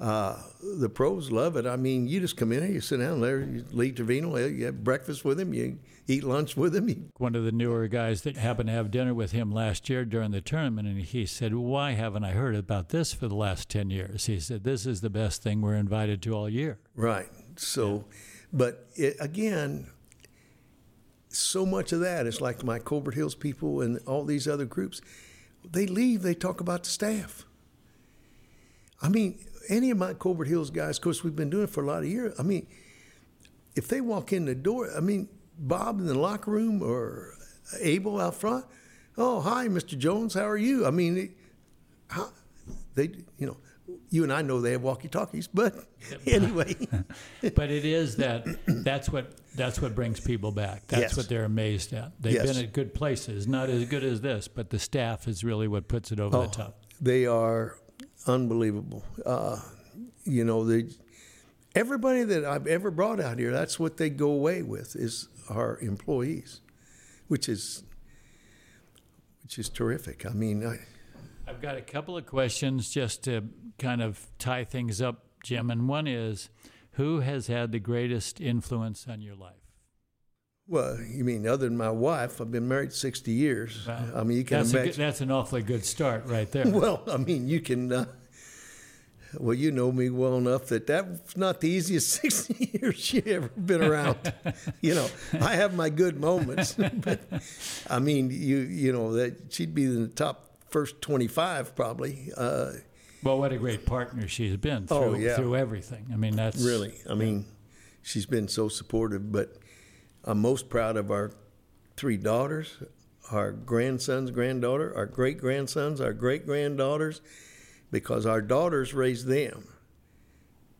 uh, 0.00 0.36
the 0.62 0.88
pros 0.88 1.32
love 1.32 1.56
it. 1.56 1.66
I 1.66 1.76
mean, 1.76 2.06
you 2.06 2.20
just 2.20 2.36
come 2.36 2.52
in 2.52 2.62
here, 2.62 2.72
you 2.72 2.80
sit 2.80 2.98
down 2.98 3.20
there, 3.20 3.40
you 3.40 3.64
Lee 3.72 3.90
Trevino, 3.90 4.36
you 4.36 4.66
have 4.66 4.84
breakfast 4.84 5.24
with 5.24 5.40
him, 5.40 5.52
you 5.52 5.78
eat 6.06 6.22
lunch 6.22 6.56
with 6.56 6.74
him. 6.74 7.10
One 7.16 7.34
of 7.34 7.44
the 7.44 7.52
newer 7.52 7.88
guys 7.88 8.22
that 8.22 8.36
happened 8.36 8.68
to 8.68 8.72
have 8.72 8.92
dinner 8.92 9.12
with 9.12 9.32
him 9.32 9.50
last 9.50 9.88
year 9.88 10.04
during 10.04 10.30
the 10.30 10.40
tournament, 10.40 10.86
and 10.86 11.00
he 11.00 11.26
said, 11.26 11.54
Why 11.54 11.92
haven't 11.92 12.24
I 12.24 12.30
heard 12.30 12.54
about 12.54 12.90
this 12.90 13.12
for 13.12 13.26
the 13.26 13.34
last 13.34 13.68
10 13.68 13.90
years? 13.90 14.26
He 14.26 14.38
said, 14.38 14.62
This 14.62 14.86
is 14.86 15.00
the 15.00 15.10
best 15.10 15.42
thing 15.42 15.60
we're 15.60 15.74
invited 15.74 16.22
to 16.22 16.34
all 16.34 16.48
year. 16.48 16.78
Right. 16.94 17.28
So, 17.56 18.04
yeah. 18.08 18.16
but 18.52 18.86
it, 18.94 19.16
again, 19.18 19.88
so 21.28 21.66
much 21.66 21.92
of 21.92 22.00
that 22.00 22.26
is 22.26 22.40
like 22.40 22.62
my 22.62 22.78
Colbert 22.78 23.14
Hills 23.14 23.34
people 23.34 23.80
and 23.80 23.98
all 24.06 24.24
these 24.24 24.46
other 24.46 24.64
groups. 24.64 25.00
They 25.68 25.86
leave, 25.86 26.22
they 26.22 26.34
talk 26.34 26.60
about 26.60 26.84
the 26.84 26.90
staff. 26.90 27.44
I 29.00 29.08
mean, 29.08 29.38
any 29.68 29.90
of 29.90 29.98
my 29.98 30.14
Colbert 30.14 30.44
Hills 30.46 30.70
guys, 30.70 30.96
of 30.98 31.02
course, 31.02 31.22
we've 31.24 31.36
been 31.36 31.50
doing 31.50 31.64
it 31.64 31.70
for 31.70 31.82
a 31.82 31.86
lot 31.86 31.98
of 31.98 32.06
years. 32.08 32.34
I 32.38 32.42
mean, 32.42 32.66
if 33.74 33.88
they 33.88 34.00
walk 34.00 34.32
in 34.32 34.44
the 34.44 34.54
door, 34.54 34.88
I 34.96 35.00
mean, 35.00 35.28
Bob 35.58 35.98
in 36.00 36.06
the 36.06 36.18
locker 36.18 36.50
room 36.50 36.82
or 36.82 37.34
Abel 37.80 38.20
out 38.20 38.34
front, 38.34 38.64
oh, 39.16 39.40
hi, 39.40 39.68
Mr. 39.68 39.96
Jones, 39.98 40.34
how 40.34 40.46
are 40.48 40.56
you? 40.56 40.86
I 40.86 40.90
mean, 40.90 41.34
how, 42.08 42.30
they, 42.94 43.10
you 43.38 43.46
know, 43.46 43.56
you 44.10 44.22
and 44.22 44.32
I 44.32 44.42
know 44.42 44.60
they 44.60 44.72
have 44.72 44.82
walkie-talkies, 44.82 45.48
but 45.48 45.74
anyway, 46.26 46.74
But 47.54 47.70
it 47.70 47.84
is 47.84 48.16
that 48.16 48.46
that's 48.66 49.08
what 49.10 49.32
that's 49.54 49.80
what 49.82 49.94
brings 49.94 50.20
people 50.20 50.52
back. 50.52 50.86
That's 50.86 51.00
Yes. 51.02 51.16
what 51.16 51.28
they're 51.28 51.44
amazed 51.44 51.92
at. 51.92 52.12
They've 52.20 52.34
Yes. 52.34 52.52
been 52.54 52.64
at 52.64 52.72
good 52.72 52.94
places, 52.94 53.48
not 53.48 53.68
as 53.70 53.84
good 53.86 54.04
as 54.04 54.20
this, 54.20 54.46
but 54.46 54.70
the 54.70 54.78
staff 54.78 55.26
is 55.26 55.42
really 55.42 55.66
what 55.68 55.88
puts 55.88 56.12
it 56.12 56.20
over 56.20 56.36
Oh. 56.36 56.42
the 56.42 56.48
top. 56.48 56.84
they 57.00 57.26
are 57.26 57.78
unbelievable. 58.26 59.04
Uh, 59.24 59.60
you 60.24 60.44
know, 60.44 60.64
they, 60.64 60.88
everybody 61.74 62.24
that 62.24 62.44
I've 62.44 62.66
ever 62.66 62.90
brought 62.90 63.20
out 63.20 63.38
here, 63.38 63.52
that's 63.52 63.78
what 63.78 63.96
they 63.96 64.10
go 64.10 64.30
away 64.30 64.62
with 64.62 64.96
is 64.96 65.28
our 65.48 65.78
employees, 65.80 66.60
which 67.28 67.48
is 67.48 67.84
which 69.42 69.58
is 69.58 69.70
terrific. 69.70 70.26
I 70.26 70.30
mean, 70.30 70.66
I, 70.66 70.78
I've 71.48 71.62
got 71.62 71.78
a 71.78 71.80
couple 71.80 72.18
of 72.18 72.26
questions 72.26 72.90
just 72.90 73.24
to 73.24 73.44
kind 73.78 74.02
of 74.02 74.26
tie 74.38 74.64
things 74.64 75.00
up, 75.00 75.24
Jim. 75.42 75.70
And 75.70 75.88
one 75.88 76.06
is, 76.06 76.50
who 76.92 77.20
has 77.20 77.46
had 77.46 77.72
the 77.72 77.78
greatest 77.78 78.42
influence 78.42 79.06
on 79.08 79.22
your 79.22 79.34
life? 79.34 79.57
Well, 80.68 80.98
you 81.00 81.24
mean 81.24 81.46
other 81.46 81.66
than 81.68 81.76
my 81.76 81.90
wife? 81.90 82.40
I've 82.40 82.50
been 82.50 82.68
married 82.68 82.92
sixty 82.92 83.32
years. 83.32 83.86
Wow. 83.86 84.04
I 84.16 84.22
mean, 84.22 84.38
you 84.38 84.44
can 84.44 84.58
That's, 84.58 84.74
a 84.74 84.84
good, 84.84 84.94
that's 84.94 85.20
an 85.20 85.30
awfully 85.30 85.62
good 85.62 85.84
start 85.84 86.26
right 86.26 86.50
there. 86.50 86.68
Well, 86.68 87.02
I 87.10 87.16
mean, 87.16 87.48
you 87.48 87.60
can. 87.60 87.92
Uh, 87.92 88.04
well, 89.38 89.54
you 89.54 89.70
know 89.70 89.92
me 89.92 90.08
well 90.08 90.38
enough 90.38 90.66
that 90.66 90.86
that's 90.86 91.36
not 91.36 91.60
the 91.60 91.68
easiest 91.68 92.08
60 92.22 92.78
years 92.80 92.96
she 92.98 93.22
ever 93.26 93.48
been 93.48 93.82
around. 93.82 94.16
you 94.80 94.94
know, 94.94 95.06
I 95.40 95.54
have 95.54 95.74
my 95.74 95.90
good 95.90 96.18
moments, 96.18 96.72
but 96.94 97.20
I 97.90 97.98
mean, 97.98 98.30
you 98.30 98.58
you 98.58 98.92
know 98.92 99.12
that 99.14 99.52
she'd 99.52 99.74
be 99.74 99.84
in 99.84 100.02
the 100.02 100.08
top 100.08 100.46
first 100.70 101.00
25 101.02 101.74
probably. 101.76 102.30
Uh, 102.36 102.72
Well, 103.22 103.38
what 103.38 103.52
a 103.52 103.58
great 103.58 103.84
partner 103.84 104.28
she's 104.28 104.56
been 104.56 104.86
through, 104.86 104.96
Oh, 104.96 105.14
yeah. 105.14 105.36
through 105.36 105.56
everything. 105.56 106.06
I 106.12 106.16
mean, 106.16 106.36
that's 106.36 106.62
really, 106.62 106.94
I 107.08 107.14
mean, 107.14 107.44
she's 108.02 108.26
been 108.26 108.48
so 108.48 108.68
supportive. 108.68 109.30
But 109.32 109.56
I'm 110.24 110.40
most 110.40 110.68
proud 110.68 110.96
of 110.96 111.10
our 111.10 111.32
three 111.96 112.16
daughters, 112.16 112.76
our 113.30 113.52
grandsons, 113.52 114.30
granddaughter, 114.30 114.94
our 114.96 115.06
great 115.06 115.38
grandsons, 115.38 116.00
our 116.00 116.12
great 116.12 116.46
granddaughters, 116.46 117.20
because 117.90 118.26
our 118.26 118.40
daughters 118.40 118.94
raised 118.94 119.26
them, 119.26 119.68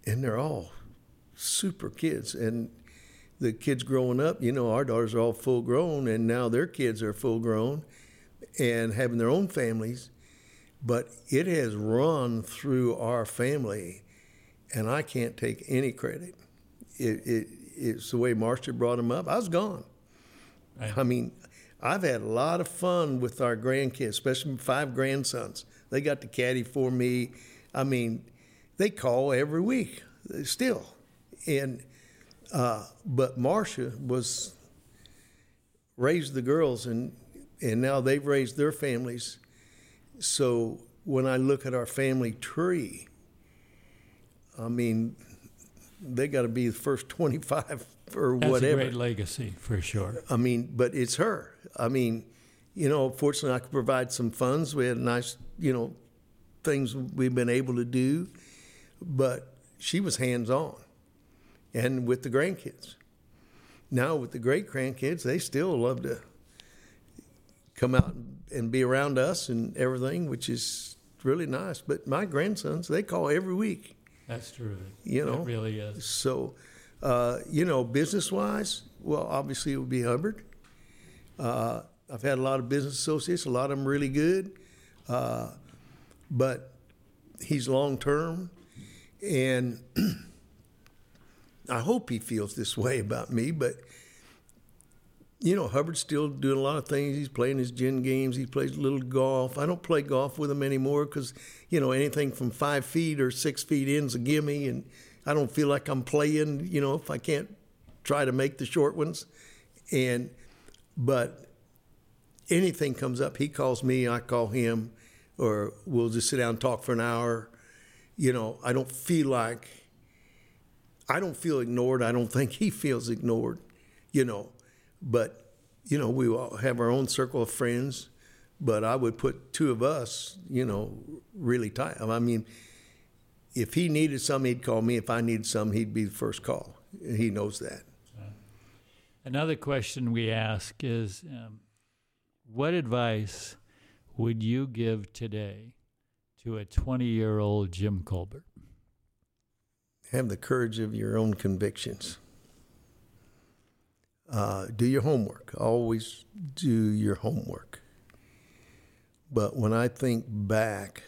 and 0.06 0.22
they're 0.22 0.38
all 0.38 0.72
super 1.34 1.90
kids. 1.90 2.34
And 2.34 2.70
the 3.40 3.52
kids 3.52 3.82
growing 3.82 4.20
up, 4.20 4.42
you 4.42 4.52
know, 4.52 4.70
our 4.70 4.84
daughters 4.84 5.14
are 5.14 5.20
all 5.20 5.32
full 5.32 5.62
grown, 5.62 6.08
and 6.08 6.26
now 6.26 6.48
their 6.48 6.66
kids 6.66 7.02
are 7.02 7.12
full 7.12 7.38
grown 7.38 7.84
and 8.58 8.94
having 8.94 9.18
their 9.18 9.30
own 9.30 9.48
families. 9.48 10.10
But 10.84 11.08
it 11.28 11.46
has 11.46 11.74
run 11.74 12.42
through 12.42 12.96
our 12.96 13.24
family, 13.24 14.02
and 14.74 14.88
I 14.88 15.02
can't 15.02 15.36
take 15.36 15.64
any 15.68 15.92
credit. 15.92 16.34
It, 16.96 17.26
it, 17.26 17.48
it's 17.78 18.10
the 18.10 18.18
way 18.18 18.34
Marcia 18.34 18.72
brought 18.72 18.96
them 18.96 19.10
up. 19.10 19.28
I 19.28 19.36
was 19.36 19.48
gone. 19.48 19.84
Right. 20.78 20.96
I 20.96 21.02
mean, 21.02 21.32
I've 21.80 22.02
had 22.02 22.22
a 22.22 22.26
lot 22.26 22.60
of 22.60 22.68
fun 22.68 23.20
with 23.20 23.40
our 23.40 23.56
grandkids, 23.56 24.08
especially 24.08 24.52
my 24.52 24.58
five 24.58 24.94
grandsons. 24.94 25.64
They 25.90 26.00
got 26.00 26.20
the 26.20 26.26
caddy 26.26 26.62
for 26.62 26.90
me. 26.90 27.30
I 27.74 27.84
mean, 27.84 28.24
they 28.76 28.90
call 28.90 29.32
every 29.32 29.60
week 29.60 30.02
still, 30.44 30.86
and 31.46 31.82
uh, 32.52 32.86
but 33.04 33.38
Marcia 33.38 33.92
was 34.00 34.54
raised 35.96 36.34
the 36.34 36.42
girls, 36.42 36.86
and 36.86 37.12
and 37.60 37.80
now 37.80 38.00
they've 38.00 38.24
raised 38.24 38.56
their 38.56 38.72
families. 38.72 39.38
So 40.18 40.80
when 41.04 41.26
I 41.26 41.36
look 41.36 41.64
at 41.64 41.74
our 41.74 41.86
family 41.86 42.32
tree, 42.32 43.08
I 44.58 44.68
mean, 44.68 45.16
they 46.00 46.28
got 46.28 46.42
to 46.42 46.48
be 46.48 46.68
the 46.68 46.74
first 46.74 47.08
twenty-five 47.08 47.86
or 48.14 48.38
that's 48.38 48.50
whatever. 48.50 48.76
That's 48.76 48.88
a 48.88 48.90
great 48.90 48.94
legacy 48.94 49.54
for 49.58 49.80
sure. 49.80 50.22
I 50.30 50.36
mean, 50.36 50.72
but 50.74 50.94
it's 50.94 51.16
her. 51.16 51.54
I 51.76 51.88
mean, 51.88 52.24
you 52.74 52.88
know, 52.88 53.10
fortunately, 53.10 53.56
I 53.56 53.58
could 53.58 53.72
provide 53.72 54.12
some 54.12 54.30
funds. 54.30 54.74
We 54.74 54.86
had 54.86 54.96
nice, 54.96 55.36
you 55.58 55.72
know, 55.72 55.94
things 56.64 56.94
we've 56.94 57.34
been 57.34 57.48
able 57.48 57.76
to 57.76 57.84
do, 57.84 58.28
but 59.00 59.54
she 59.78 60.00
was 60.00 60.16
hands 60.16 60.50
on, 60.50 60.76
and 61.74 62.06
with 62.06 62.22
the 62.22 62.30
grandkids. 62.30 62.94
Now 63.90 64.16
with 64.16 64.32
the 64.32 64.38
great 64.38 64.68
grandkids, 64.68 65.22
they 65.22 65.38
still 65.38 65.76
love 65.76 66.02
to 66.02 66.20
come 67.74 67.94
out 67.94 68.14
and 68.50 68.70
be 68.70 68.82
around 68.82 69.18
us 69.18 69.48
and 69.48 69.76
everything, 69.76 70.28
which 70.28 70.48
is 70.48 70.96
really 71.22 71.46
nice. 71.46 71.80
But 71.80 72.06
my 72.06 72.24
grandsons, 72.24 72.88
they 72.88 73.02
call 73.02 73.28
every 73.28 73.54
week. 73.54 73.96
That's 74.28 74.52
true. 74.52 74.76
You 75.04 75.24
know, 75.24 75.40
it 75.40 75.46
really 75.46 75.80
is. 75.80 76.04
So, 76.04 76.54
uh, 77.02 77.38
you 77.50 77.64
know, 77.64 77.82
business 77.82 78.30
wise, 78.30 78.82
well, 79.00 79.26
obviously 79.26 79.72
it 79.72 79.78
would 79.78 79.88
be 79.88 80.02
Hubbard. 80.02 80.44
Uh, 81.38 81.80
I've 82.12 82.22
had 82.22 82.38
a 82.38 82.42
lot 82.42 82.60
of 82.60 82.68
business 82.68 82.94
associates, 82.94 83.46
a 83.46 83.50
lot 83.50 83.70
of 83.70 83.78
them 83.78 83.86
really 83.86 84.08
good, 84.08 84.52
uh, 85.08 85.50
but 86.30 86.72
he's 87.40 87.68
long 87.68 87.96
term, 87.96 88.50
and 89.26 89.80
I 91.70 91.80
hope 91.80 92.10
he 92.10 92.18
feels 92.18 92.54
this 92.54 92.76
way 92.76 92.98
about 92.98 93.32
me. 93.32 93.50
But 93.50 93.74
you 95.40 95.54
know, 95.54 95.68
Hubbard's 95.68 96.00
still 96.00 96.28
doing 96.28 96.58
a 96.58 96.60
lot 96.60 96.76
of 96.76 96.88
things. 96.88 97.16
He's 97.16 97.28
playing 97.28 97.58
his 97.58 97.70
gin 97.70 98.02
games. 98.02 98.36
He 98.36 98.44
plays 98.46 98.76
a 98.76 98.80
little 98.80 98.98
golf. 98.98 99.56
I 99.56 99.66
don't 99.66 99.82
play 99.82 100.02
golf 100.02 100.38
with 100.38 100.50
him 100.50 100.62
anymore 100.62 101.06
because, 101.06 101.32
you 101.68 101.78
know, 101.78 101.92
anything 101.92 102.32
from 102.32 102.50
five 102.50 102.84
feet 102.84 103.20
or 103.20 103.30
six 103.30 103.62
feet 103.62 103.88
in's 103.88 104.16
a 104.16 104.18
gimme, 104.18 104.66
and 104.66 104.84
I 105.24 105.34
don't 105.34 105.50
feel 105.50 105.68
like 105.68 105.88
I'm 105.88 106.02
playing. 106.02 106.66
You 106.68 106.80
know, 106.80 106.94
if 106.94 107.08
I 107.08 107.18
can't 107.18 107.54
try 108.02 108.24
to 108.24 108.32
make 108.32 108.58
the 108.58 108.66
short 108.66 108.96
ones, 108.96 109.26
and 109.92 110.30
but 110.96 111.46
anything 112.50 112.94
comes 112.94 113.20
up, 113.20 113.36
he 113.36 113.48
calls 113.48 113.84
me, 113.84 114.08
I 114.08 114.18
call 114.18 114.48
him, 114.48 114.90
or 115.36 115.72
we'll 115.86 116.08
just 116.08 116.28
sit 116.28 116.38
down 116.38 116.50
and 116.50 116.60
talk 116.60 116.82
for 116.82 116.92
an 116.92 117.00
hour. 117.00 117.48
You 118.16 118.32
know, 118.32 118.58
I 118.64 118.72
don't 118.72 118.90
feel 118.90 119.28
like 119.28 119.68
I 121.08 121.20
don't 121.20 121.36
feel 121.36 121.60
ignored. 121.60 122.02
I 122.02 122.10
don't 122.10 122.32
think 122.32 122.52
he 122.52 122.70
feels 122.84 123.08
ignored. 123.08 123.60
You 124.10 124.24
know, 124.24 124.50
but 125.00 125.54
you 125.84 125.98
know 125.98 126.08
we 126.08 126.28
all 126.28 126.56
have 126.58 126.80
our 126.80 126.90
own 126.90 127.08
circle 127.08 127.42
of 127.42 127.50
friends. 127.50 128.10
But 128.60 128.82
I 128.82 128.96
would 128.96 129.18
put 129.18 129.52
two 129.52 129.70
of 129.70 129.84
us, 129.84 130.36
you 130.50 130.64
know, 130.64 130.98
really 131.32 131.70
tight. 131.70 132.00
I 132.00 132.18
mean, 132.18 132.44
if 133.54 133.74
he 133.74 133.88
needed 133.88 134.20
some, 134.20 134.44
he'd 134.44 134.64
call 134.64 134.82
me. 134.82 134.96
If 134.96 135.08
I 135.10 135.20
needed 135.20 135.46
some, 135.46 135.70
he'd 135.70 135.94
be 135.94 136.04
the 136.04 136.10
first 136.10 136.42
call. 136.42 136.74
He 137.00 137.30
knows 137.30 137.60
that. 137.60 137.82
Another 139.24 139.56
question 139.56 140.10
we 140.12 140.30
ask 140.30 140.82
is 140.82 141.22
um, 141.28 141.60
what 142.50 142.72
advice 142.72 143.56
would 144.16 144.42
you 144.42 144.66
give 144.66 145.12
today 145.12 145.74
to 146.42 146.56
a 146.56 146.64
20 146.64 147.04
year 147.04 147.38
old 147.38 147.70
Jim 147.70 148.02
Colbert? 148.04 148.44
Have 150.12 150.30
the 150.30 150.36
courage 150.38 150.78
of 150.78 150.94
your 150.94 151.18
own 151.18 151.34
convictions. 151.34 152.16
Uh, 154.30 154.66
do 154.74 154.84
your 154.84 155.02
homework. 155.02 155.54
Always 155.56 156.24
do 156.54 156.68
your 156.68 157.14
homework. 157.14 157.80
But 159.30 159.56
when 159.56 159.72
I 159.72 159.88
think 159.88 160.24
back, 160.28 161.02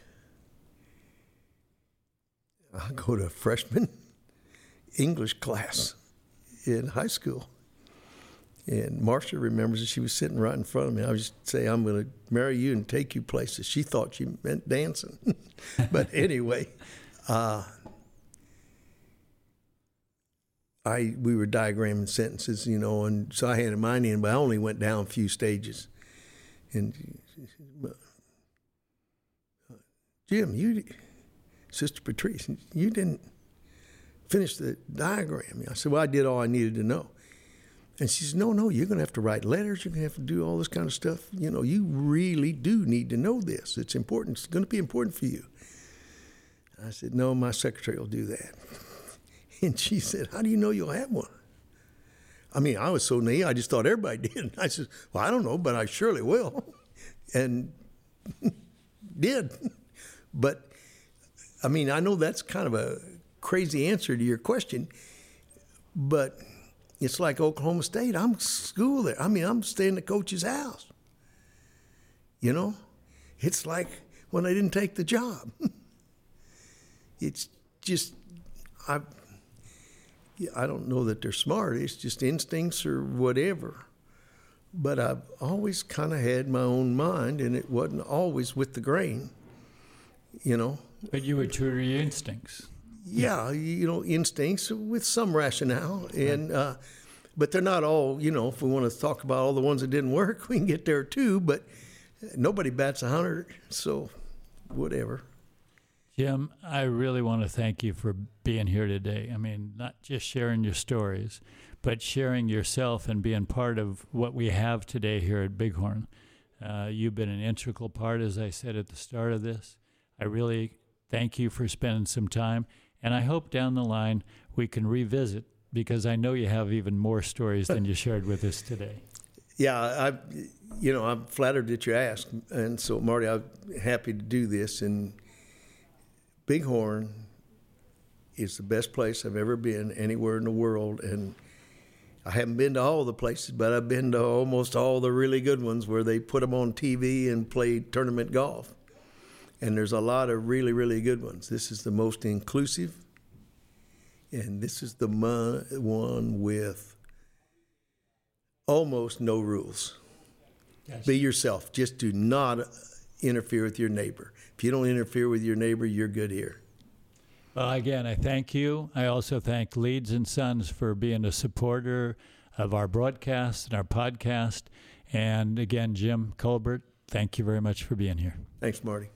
I 2.74 2.92
go 2.94 3.16
to 3.16 3.28
freshman 3.28 3.88
English 4.96 5.34
class 5.34 5.94
in 6.64 6.88
high 6.88 7.06
school. 7.06 7.48
And 8.66 9.00
Marcia 9.00 9.38
remembers 9.38 9.80
that 9.80 9.86
she 9.86 10.00
was 10.00 10.12
sitting 10.12 10.38
right 10.38 10.54
in 10.54 10.64
front 10.64 10.88
of 10.88 10.94
me. 10.94 11.02
I 11.02 11.10
was 11.10 11.32
say, 11.42 11.66
I'm 11.66 11.82
going 11.82 12.04
to 12.04 12.10
marry 12.30 12.56
you 12.56 12.72
and 12.72 12.86
take 12.86 13.14
you 13.14 13.22
places. 13.22 13.66
She 13.66 13.82
thought 13.82 14.14
she 14.14 14.28
meant 14.42 14.68
dancing. 14.68 15.18
but 15.92 16.08
anyway, 16.12 16.68
uh, 17.28 17.64
I 20.90 21.14
we 21.18 21.36
were 21.36 21.46
diagramming 21.46 22.08
sentences, 22.08 22.66
you 22.66 22.78
know, 22.78 23.04
and 23.04 23.32
so 23.32 23.48
I 23.48 23.56
handed 23.56 23.78
mine 23.78 24.04
in, 24.04 24.20
but 24.20 24.30
I 24.30 24.34
only 24.34 24.58
went 24.58 24.78
down 24.78 25.04
a 25.04 25.06
few 25.06 25.28
stages. 25.28 25.88
And 26.72 27.18
Jim, 30.28 30.54
you, 30.54 30.84
Sister 31.72 32.00
Patrice, 32.00 32.48
you 32.72 32.90
didn't 32.90 33.20
finish 34.28 34.56
the 34.56 34.76
diagram. 34.94 35.64
I 35.68 35.74
said, 35.74 35.90
well, 35.90 36.02
I 36.02 36.06
did 36.06 36.24
all 36.24 36.40
I 36.40 36.46
needed 36.46 36.74
to 36.76 36.84
know. 36.84 37.08
And 37.98 38.08
she 38.08 38.24
says, 38.24 38.34
no, 38.34 38.52
no, 38.52 38.68
you're 38.68 38.86
going 38.86 38.98
to 38.98 39.02
have 39.02 39.12
to 39.14 39.20
write 39.20 39.44
letters. 39.44 39.84
You're 39.84 39.92
going 39.92 40.02
to 40.02 40.08
have 40.08 40.14
to 40.14 40.20
do 40.20 40.46
all 40.46 40.56
this 40.56 40.68
kind 40.68 40.86
of 40.86 40.94
stuff. 40.94 41.26
You 41.32 41.50
know, 41.50 41.62
you 41.62 41.84
really 41.84 42.52
do 42.52 42.86
need 42.86 43.10
to 43.10 43.16
know 43.16 43.40
this. 43.40 43.76
It's 43.76 43.94
important. 43.94 44.38
It's 44.38 44.46
going 44.46 44.62
to 44.62 44.68
be 44.68 44.78
important 44.78 45.16
for 45.16 45.26
you. 45.26 45.44
I 46.86 46.90
said, 46.90 47.14
no, 47.14 47.34
my 47.34 47.50
secretary 47.50 47.98
will 47.98 48.06
do 48.06 48.24
that. 48.26 48.54
And 49.62 49.78
she 49.78 50.00
said, 50.00 50.28
How 50.32 50.42
do 50.42 50.48
you 50.48 50.56
know 50.56 50.70
you'll 50.70 50.90
have 50.90 51.10
one? 51.10 51.28
I 52.52 52.60
mean, 52.60 52.76
I 52.78 52.90
was 52.90 53.04
so 53.04 53.20
naive, 53.20 53.46
I 53.46 53.52
just 53.52 53.70
thought 53.70 53.86
everybody 53.86 54.28
did. 54.34 54.52
I 54.58 54.68
said, 54.68 54.88
Well, 55.12 55.24
I 55.24 55.30
don't 55.30 55.44
know, 55.44 55.58
but 55.58 55.74
I 55.74 55.86
surely 55.86 56.22
will. 56.22 56.64
And 57.32 57.72
did. 59.20 59.52
But 60.34 60.68
I 61.62 61.68
mean, 61.68 61.88
I 61.90 62.00
know 62.00 62.16
that's 62.16 62.42
kind 62.42 62.66
of 62.66 62.74
a 62.74 62.98
crazy 63.40 63.86
answer 63.86 64.16
to 64.16 64.24
your 64.24 64.36
question, 64.36 64.88
but 65.94 66.40
it's 66.98 67.20
like 67.20 67.40
Oklahoma 67.40 67.84
State. 67.84 68.16
I'm 68.16 68.38
school 68.40 69.04
there. 69.04 69.20
I 69.22 69.28
mean, 69.28 69.44
I'm 69.44 69.62
staying 69.62 69.94
the 69.94 70.02
coach's 70.02 70.42
house. 70.42 70.86
You 72.40 72.52
know, 72.52 72.74
it's 73.38 73.64
like 73.64 73.88
when 74.30 74.44
I 74.44 74.52
didn't 74.52 74.70
take 74.70 74.96
the 74.96 75.04
job. 75.04 75.50
it's 77.20 77.48
just 77.80 78.14
I. 78.88 79.00
I 80.54 80.66
don't 80.66 80.88
know 80.88 81.04
that 81.04 81.22
they're 81.22 81.32
smart. 81.32 81.76
It's 81.76 81.96
just 81.96 82.22
instincts 82.22 82.86
or 82.86 83.02
whatever. 83.02 83.86
But 84.72 84.98
I've 84.98 85.22
always 85.40 85.82
kind 85.82 86.12
of 86.12 86.20
had 86.20 86.48
my 86.48 86.60
own 86.60 86.94
mind, 86.94 87.40
and 87.40 87.56
it 87.56 87.68
wasn't 87.68 88.02
always 88.02 88.54
with 88.54 88.74
the 88.74 88.80
grain. 88.80 89.30
You 90.42 90.56
know. 90.56 90.78
But 91.10 91.24
you 91.24 91.36
were 91.36 91.46
true 91.46 91.70
to 91.70 91.82
your 91.82 92.00
instincts. 92.00 92.68
Yeah, 93.04 93.50
you 93.50 93.86
know, 93.86 94.04
instincts 94.04 94.70
with 94.70 95.04
some 95.04 95.34
rationale, 95.36 96.08
and 96.14 96.52
uh, 96.52 96.74
but 97.36 97.50
they're 97.50 97.62
not 97.62 97.82
all. 97.82 98.20
You 98.20 98.30
know, 98.30 98.48
if 98.48 98.62
we 98.62 98.70
want 98.70 98.90
to 98.90 98.96
talk 98.96 99.24
about 99.24 99.38
all 99.38 99.52
the 99.52 99.60
ones 99.60 99.80
that 99.80 99.90
didn't 99.90 100.12
work, 100.12 100.48
we 100.48 100.56
can 100.56 100.66
get 100.66 100.84
there 100.84 101.02
too. 101.02 101.40
But 101.40 101.64
nobody 102.36 102.70
bats 102.70 103.02
a 103.02 103.08
hundred, 103.08 103.46
so 103.70 104.10
whatever. 104.68 105.22
Jim, 106.20 106.50
I 106.62 106.82
really 106.82 107.22
want 107.22 107.40
to 107.40 107.48
thank 107.48 107.82
you 107.82 107.94
for 107.94 108.14
being 108.44 108.66
here 108.66 108.86
today. 108.86 109.30
I 109.32 109.38
mean, 109.38 109.72
not 109.78 110.02
just 110.02 110.26
sharing 110.26 110.62
your 110.62 110.74
stories, 110.74 111.40
but 111.80 112.02
sharing 112.02 112.46
yourself 112.46 113.08
and 113.08 113.22
being 113.22 113.46
part 113.46 113.78
of 113.78 114.04
what 114.12 114.34
we 114.34 114.50
have 114.50 114.84
today 114.84 115.20
here 115.20 115.42
at 115.42 115.56
Bighorn. 115.56 116.08
Uh, 116.62 116.88
you've 116.90 117.14
been 117.14 117.30
an 117.30 117.40
integral 117.40 117.88
part, 117.88 118.20
as 118.20 118.36
I 118.36 118.50
said 118.50 118.76
at 118.76 118.88
the 118.88 118.96
start 118.96 119.32
of 119.32 119.40
this. 119.40 119.78
I 120.20 120.24
really 120.26 120.74
thank 121.10 121.38
you 121.38 121.48
for 121.48 121.66
spending 121.66 122.04
some 122.04 122.28
time, 122.28 122.66
and 123.02 123.14
I 123.14 123.22
hope 123.22 123.48
down 123.48 123.72
the 123.72 123.82
line 123.82 124.22
we 124.54 124.68
can 124.68 124.86
revisit 124.86 125.44
because 125.72 126.04
I 126.04 126.16
know 126.16 126.34
you 126.34 126.48
have 126.48 126.70
even 126.70 126.98
more 126.98 127.22
stories 127.22 127.68
than 127.68 127.86
you 127.86 127.94
shared 127.94 128.26
with 128.26 128.44
us 128.44 128.60
today. 128.60 128.96
Yeah, 129.56 129.80
I, 129.80 130.12
you 130.80 130.92
know, 130.92 131.06
I'm 131.06 131.24
flattered 131.24 131.68
that 131.68 131.86
you 131.86 131.94
asked, 131.94 132.28
and 132.50 132.78
so 132.78 133.00
Marty, 133.00 133.26
I'm 133.26 133.44
happy 133.82 134.12
to 134.12 134.22
do 134.22 134.46
this. 134.46 134.82
And 134.82 135.14
Bighorn 136.50 137.14
is 138.34 138.56
the 138.56 138.64
best 138.64 138.92
place 138.92 139.24
I've 139.24 139.36
ever 139.36 139.54
been 139.54 139.92
anywhere 139.92 140.36
in 140.36 140.42
the 140.42 140.50
world, 140.50 140.98
and 140.98 141.36
I 142.26 142.30
haven't 142.30 142.56
been 142.56 142.74
to 142.74 142.82
all 142.82 143.04
the 143.04 143.12
places, 143.12 143.52
but 143.52 143.72
I've 143.72 143.86
been 143.86 144.10
to 144.10 144.24
almost 144.24 144.74
all 144.74 144.98
the 144.98 145.12
really 145.12 145.40
good 145.40 145.62
ones 145.62 145.86
where 145.86 146.02
they 146.02 146.18
put 146.18 146.40
them 146.40 146.52
on 146.52 146.72
TV 146.72 147.30
and 147.30 147.48
play 147.48 147.78
tournament 147.78 148.32
golf. 148.32 148.74
And 149.60 149.76
there's 149.76 149.92
a 149.92 150.00
lot 150.00 150.28
of 150.28 150.48
really, 150.48 150.72
really 150.72 151.00
good 151.00 151.22
ones. 151.22 151.48
This 151.48 151.70
is 151.70 151.84
the 151.84 151.92
most 151.92 152.24
inclusive, 152.24 152.96
and 154.32 154.60
this 154.60 154.82
is 154.82 154.94
the 154.94 155.06
one 155.06 156.40
with 156.40 156.96
almost 158.66 159.20
no 159.20 159.38
rules. 159.38 159.98
Yes. 160.88 161.06
Be 161.06 161.16
yourself. 161.16 161.70
Just 161.70 161.96
do 161.96 162.10
not 162.10 162.66
interfere 163.22 163.62
with 163.62 163.78
your 163.78 163.88
neighbor. 163.88 164.32
If 164.60 164.64
you 164.64 164.70
don't 164.70 164.84
interfere 164.84 165.26
with 165.26 165.42
your 165.42 165.56
neighbor, 165.56 165.86
you're 165.86 166.06
good 166.06 166.30
here. 166.30 166.60
Well, 167.54 167.70
again, 167.70 168.06
I 168.06 168.14
thank 168.14 168.52
you. 168.52 168.90
I 168.94 169.06
also 169.06 169.40
thank 169.40 169.74
Leeds 169.74 170.10
and 170.12 170.28
Sons 170.28 170.68
for 170.68 170.94
being 170.94 171.24
a 171.24 171.32
supporter 171.32 172.18
of 172.58 172.74
our 172.74 172.86
broadcast 172.86 173.68
and 173.68 173.74
our 173.74 173.84
podcast. 173.84 174.64
And 175.14 175.58
again, 175.58 175.94
Jim 175.94 176.34
Colbert, 176.36 176.82
thank 177.08 177.38
you 177.38 177.44
very 177.46 177.62
much 177.62 177.84
for 177.84 177.96
being 177.96 178.18
here. 178.18 178.36
Thanks, 178.60 178.84
Marty. 178.84 179.08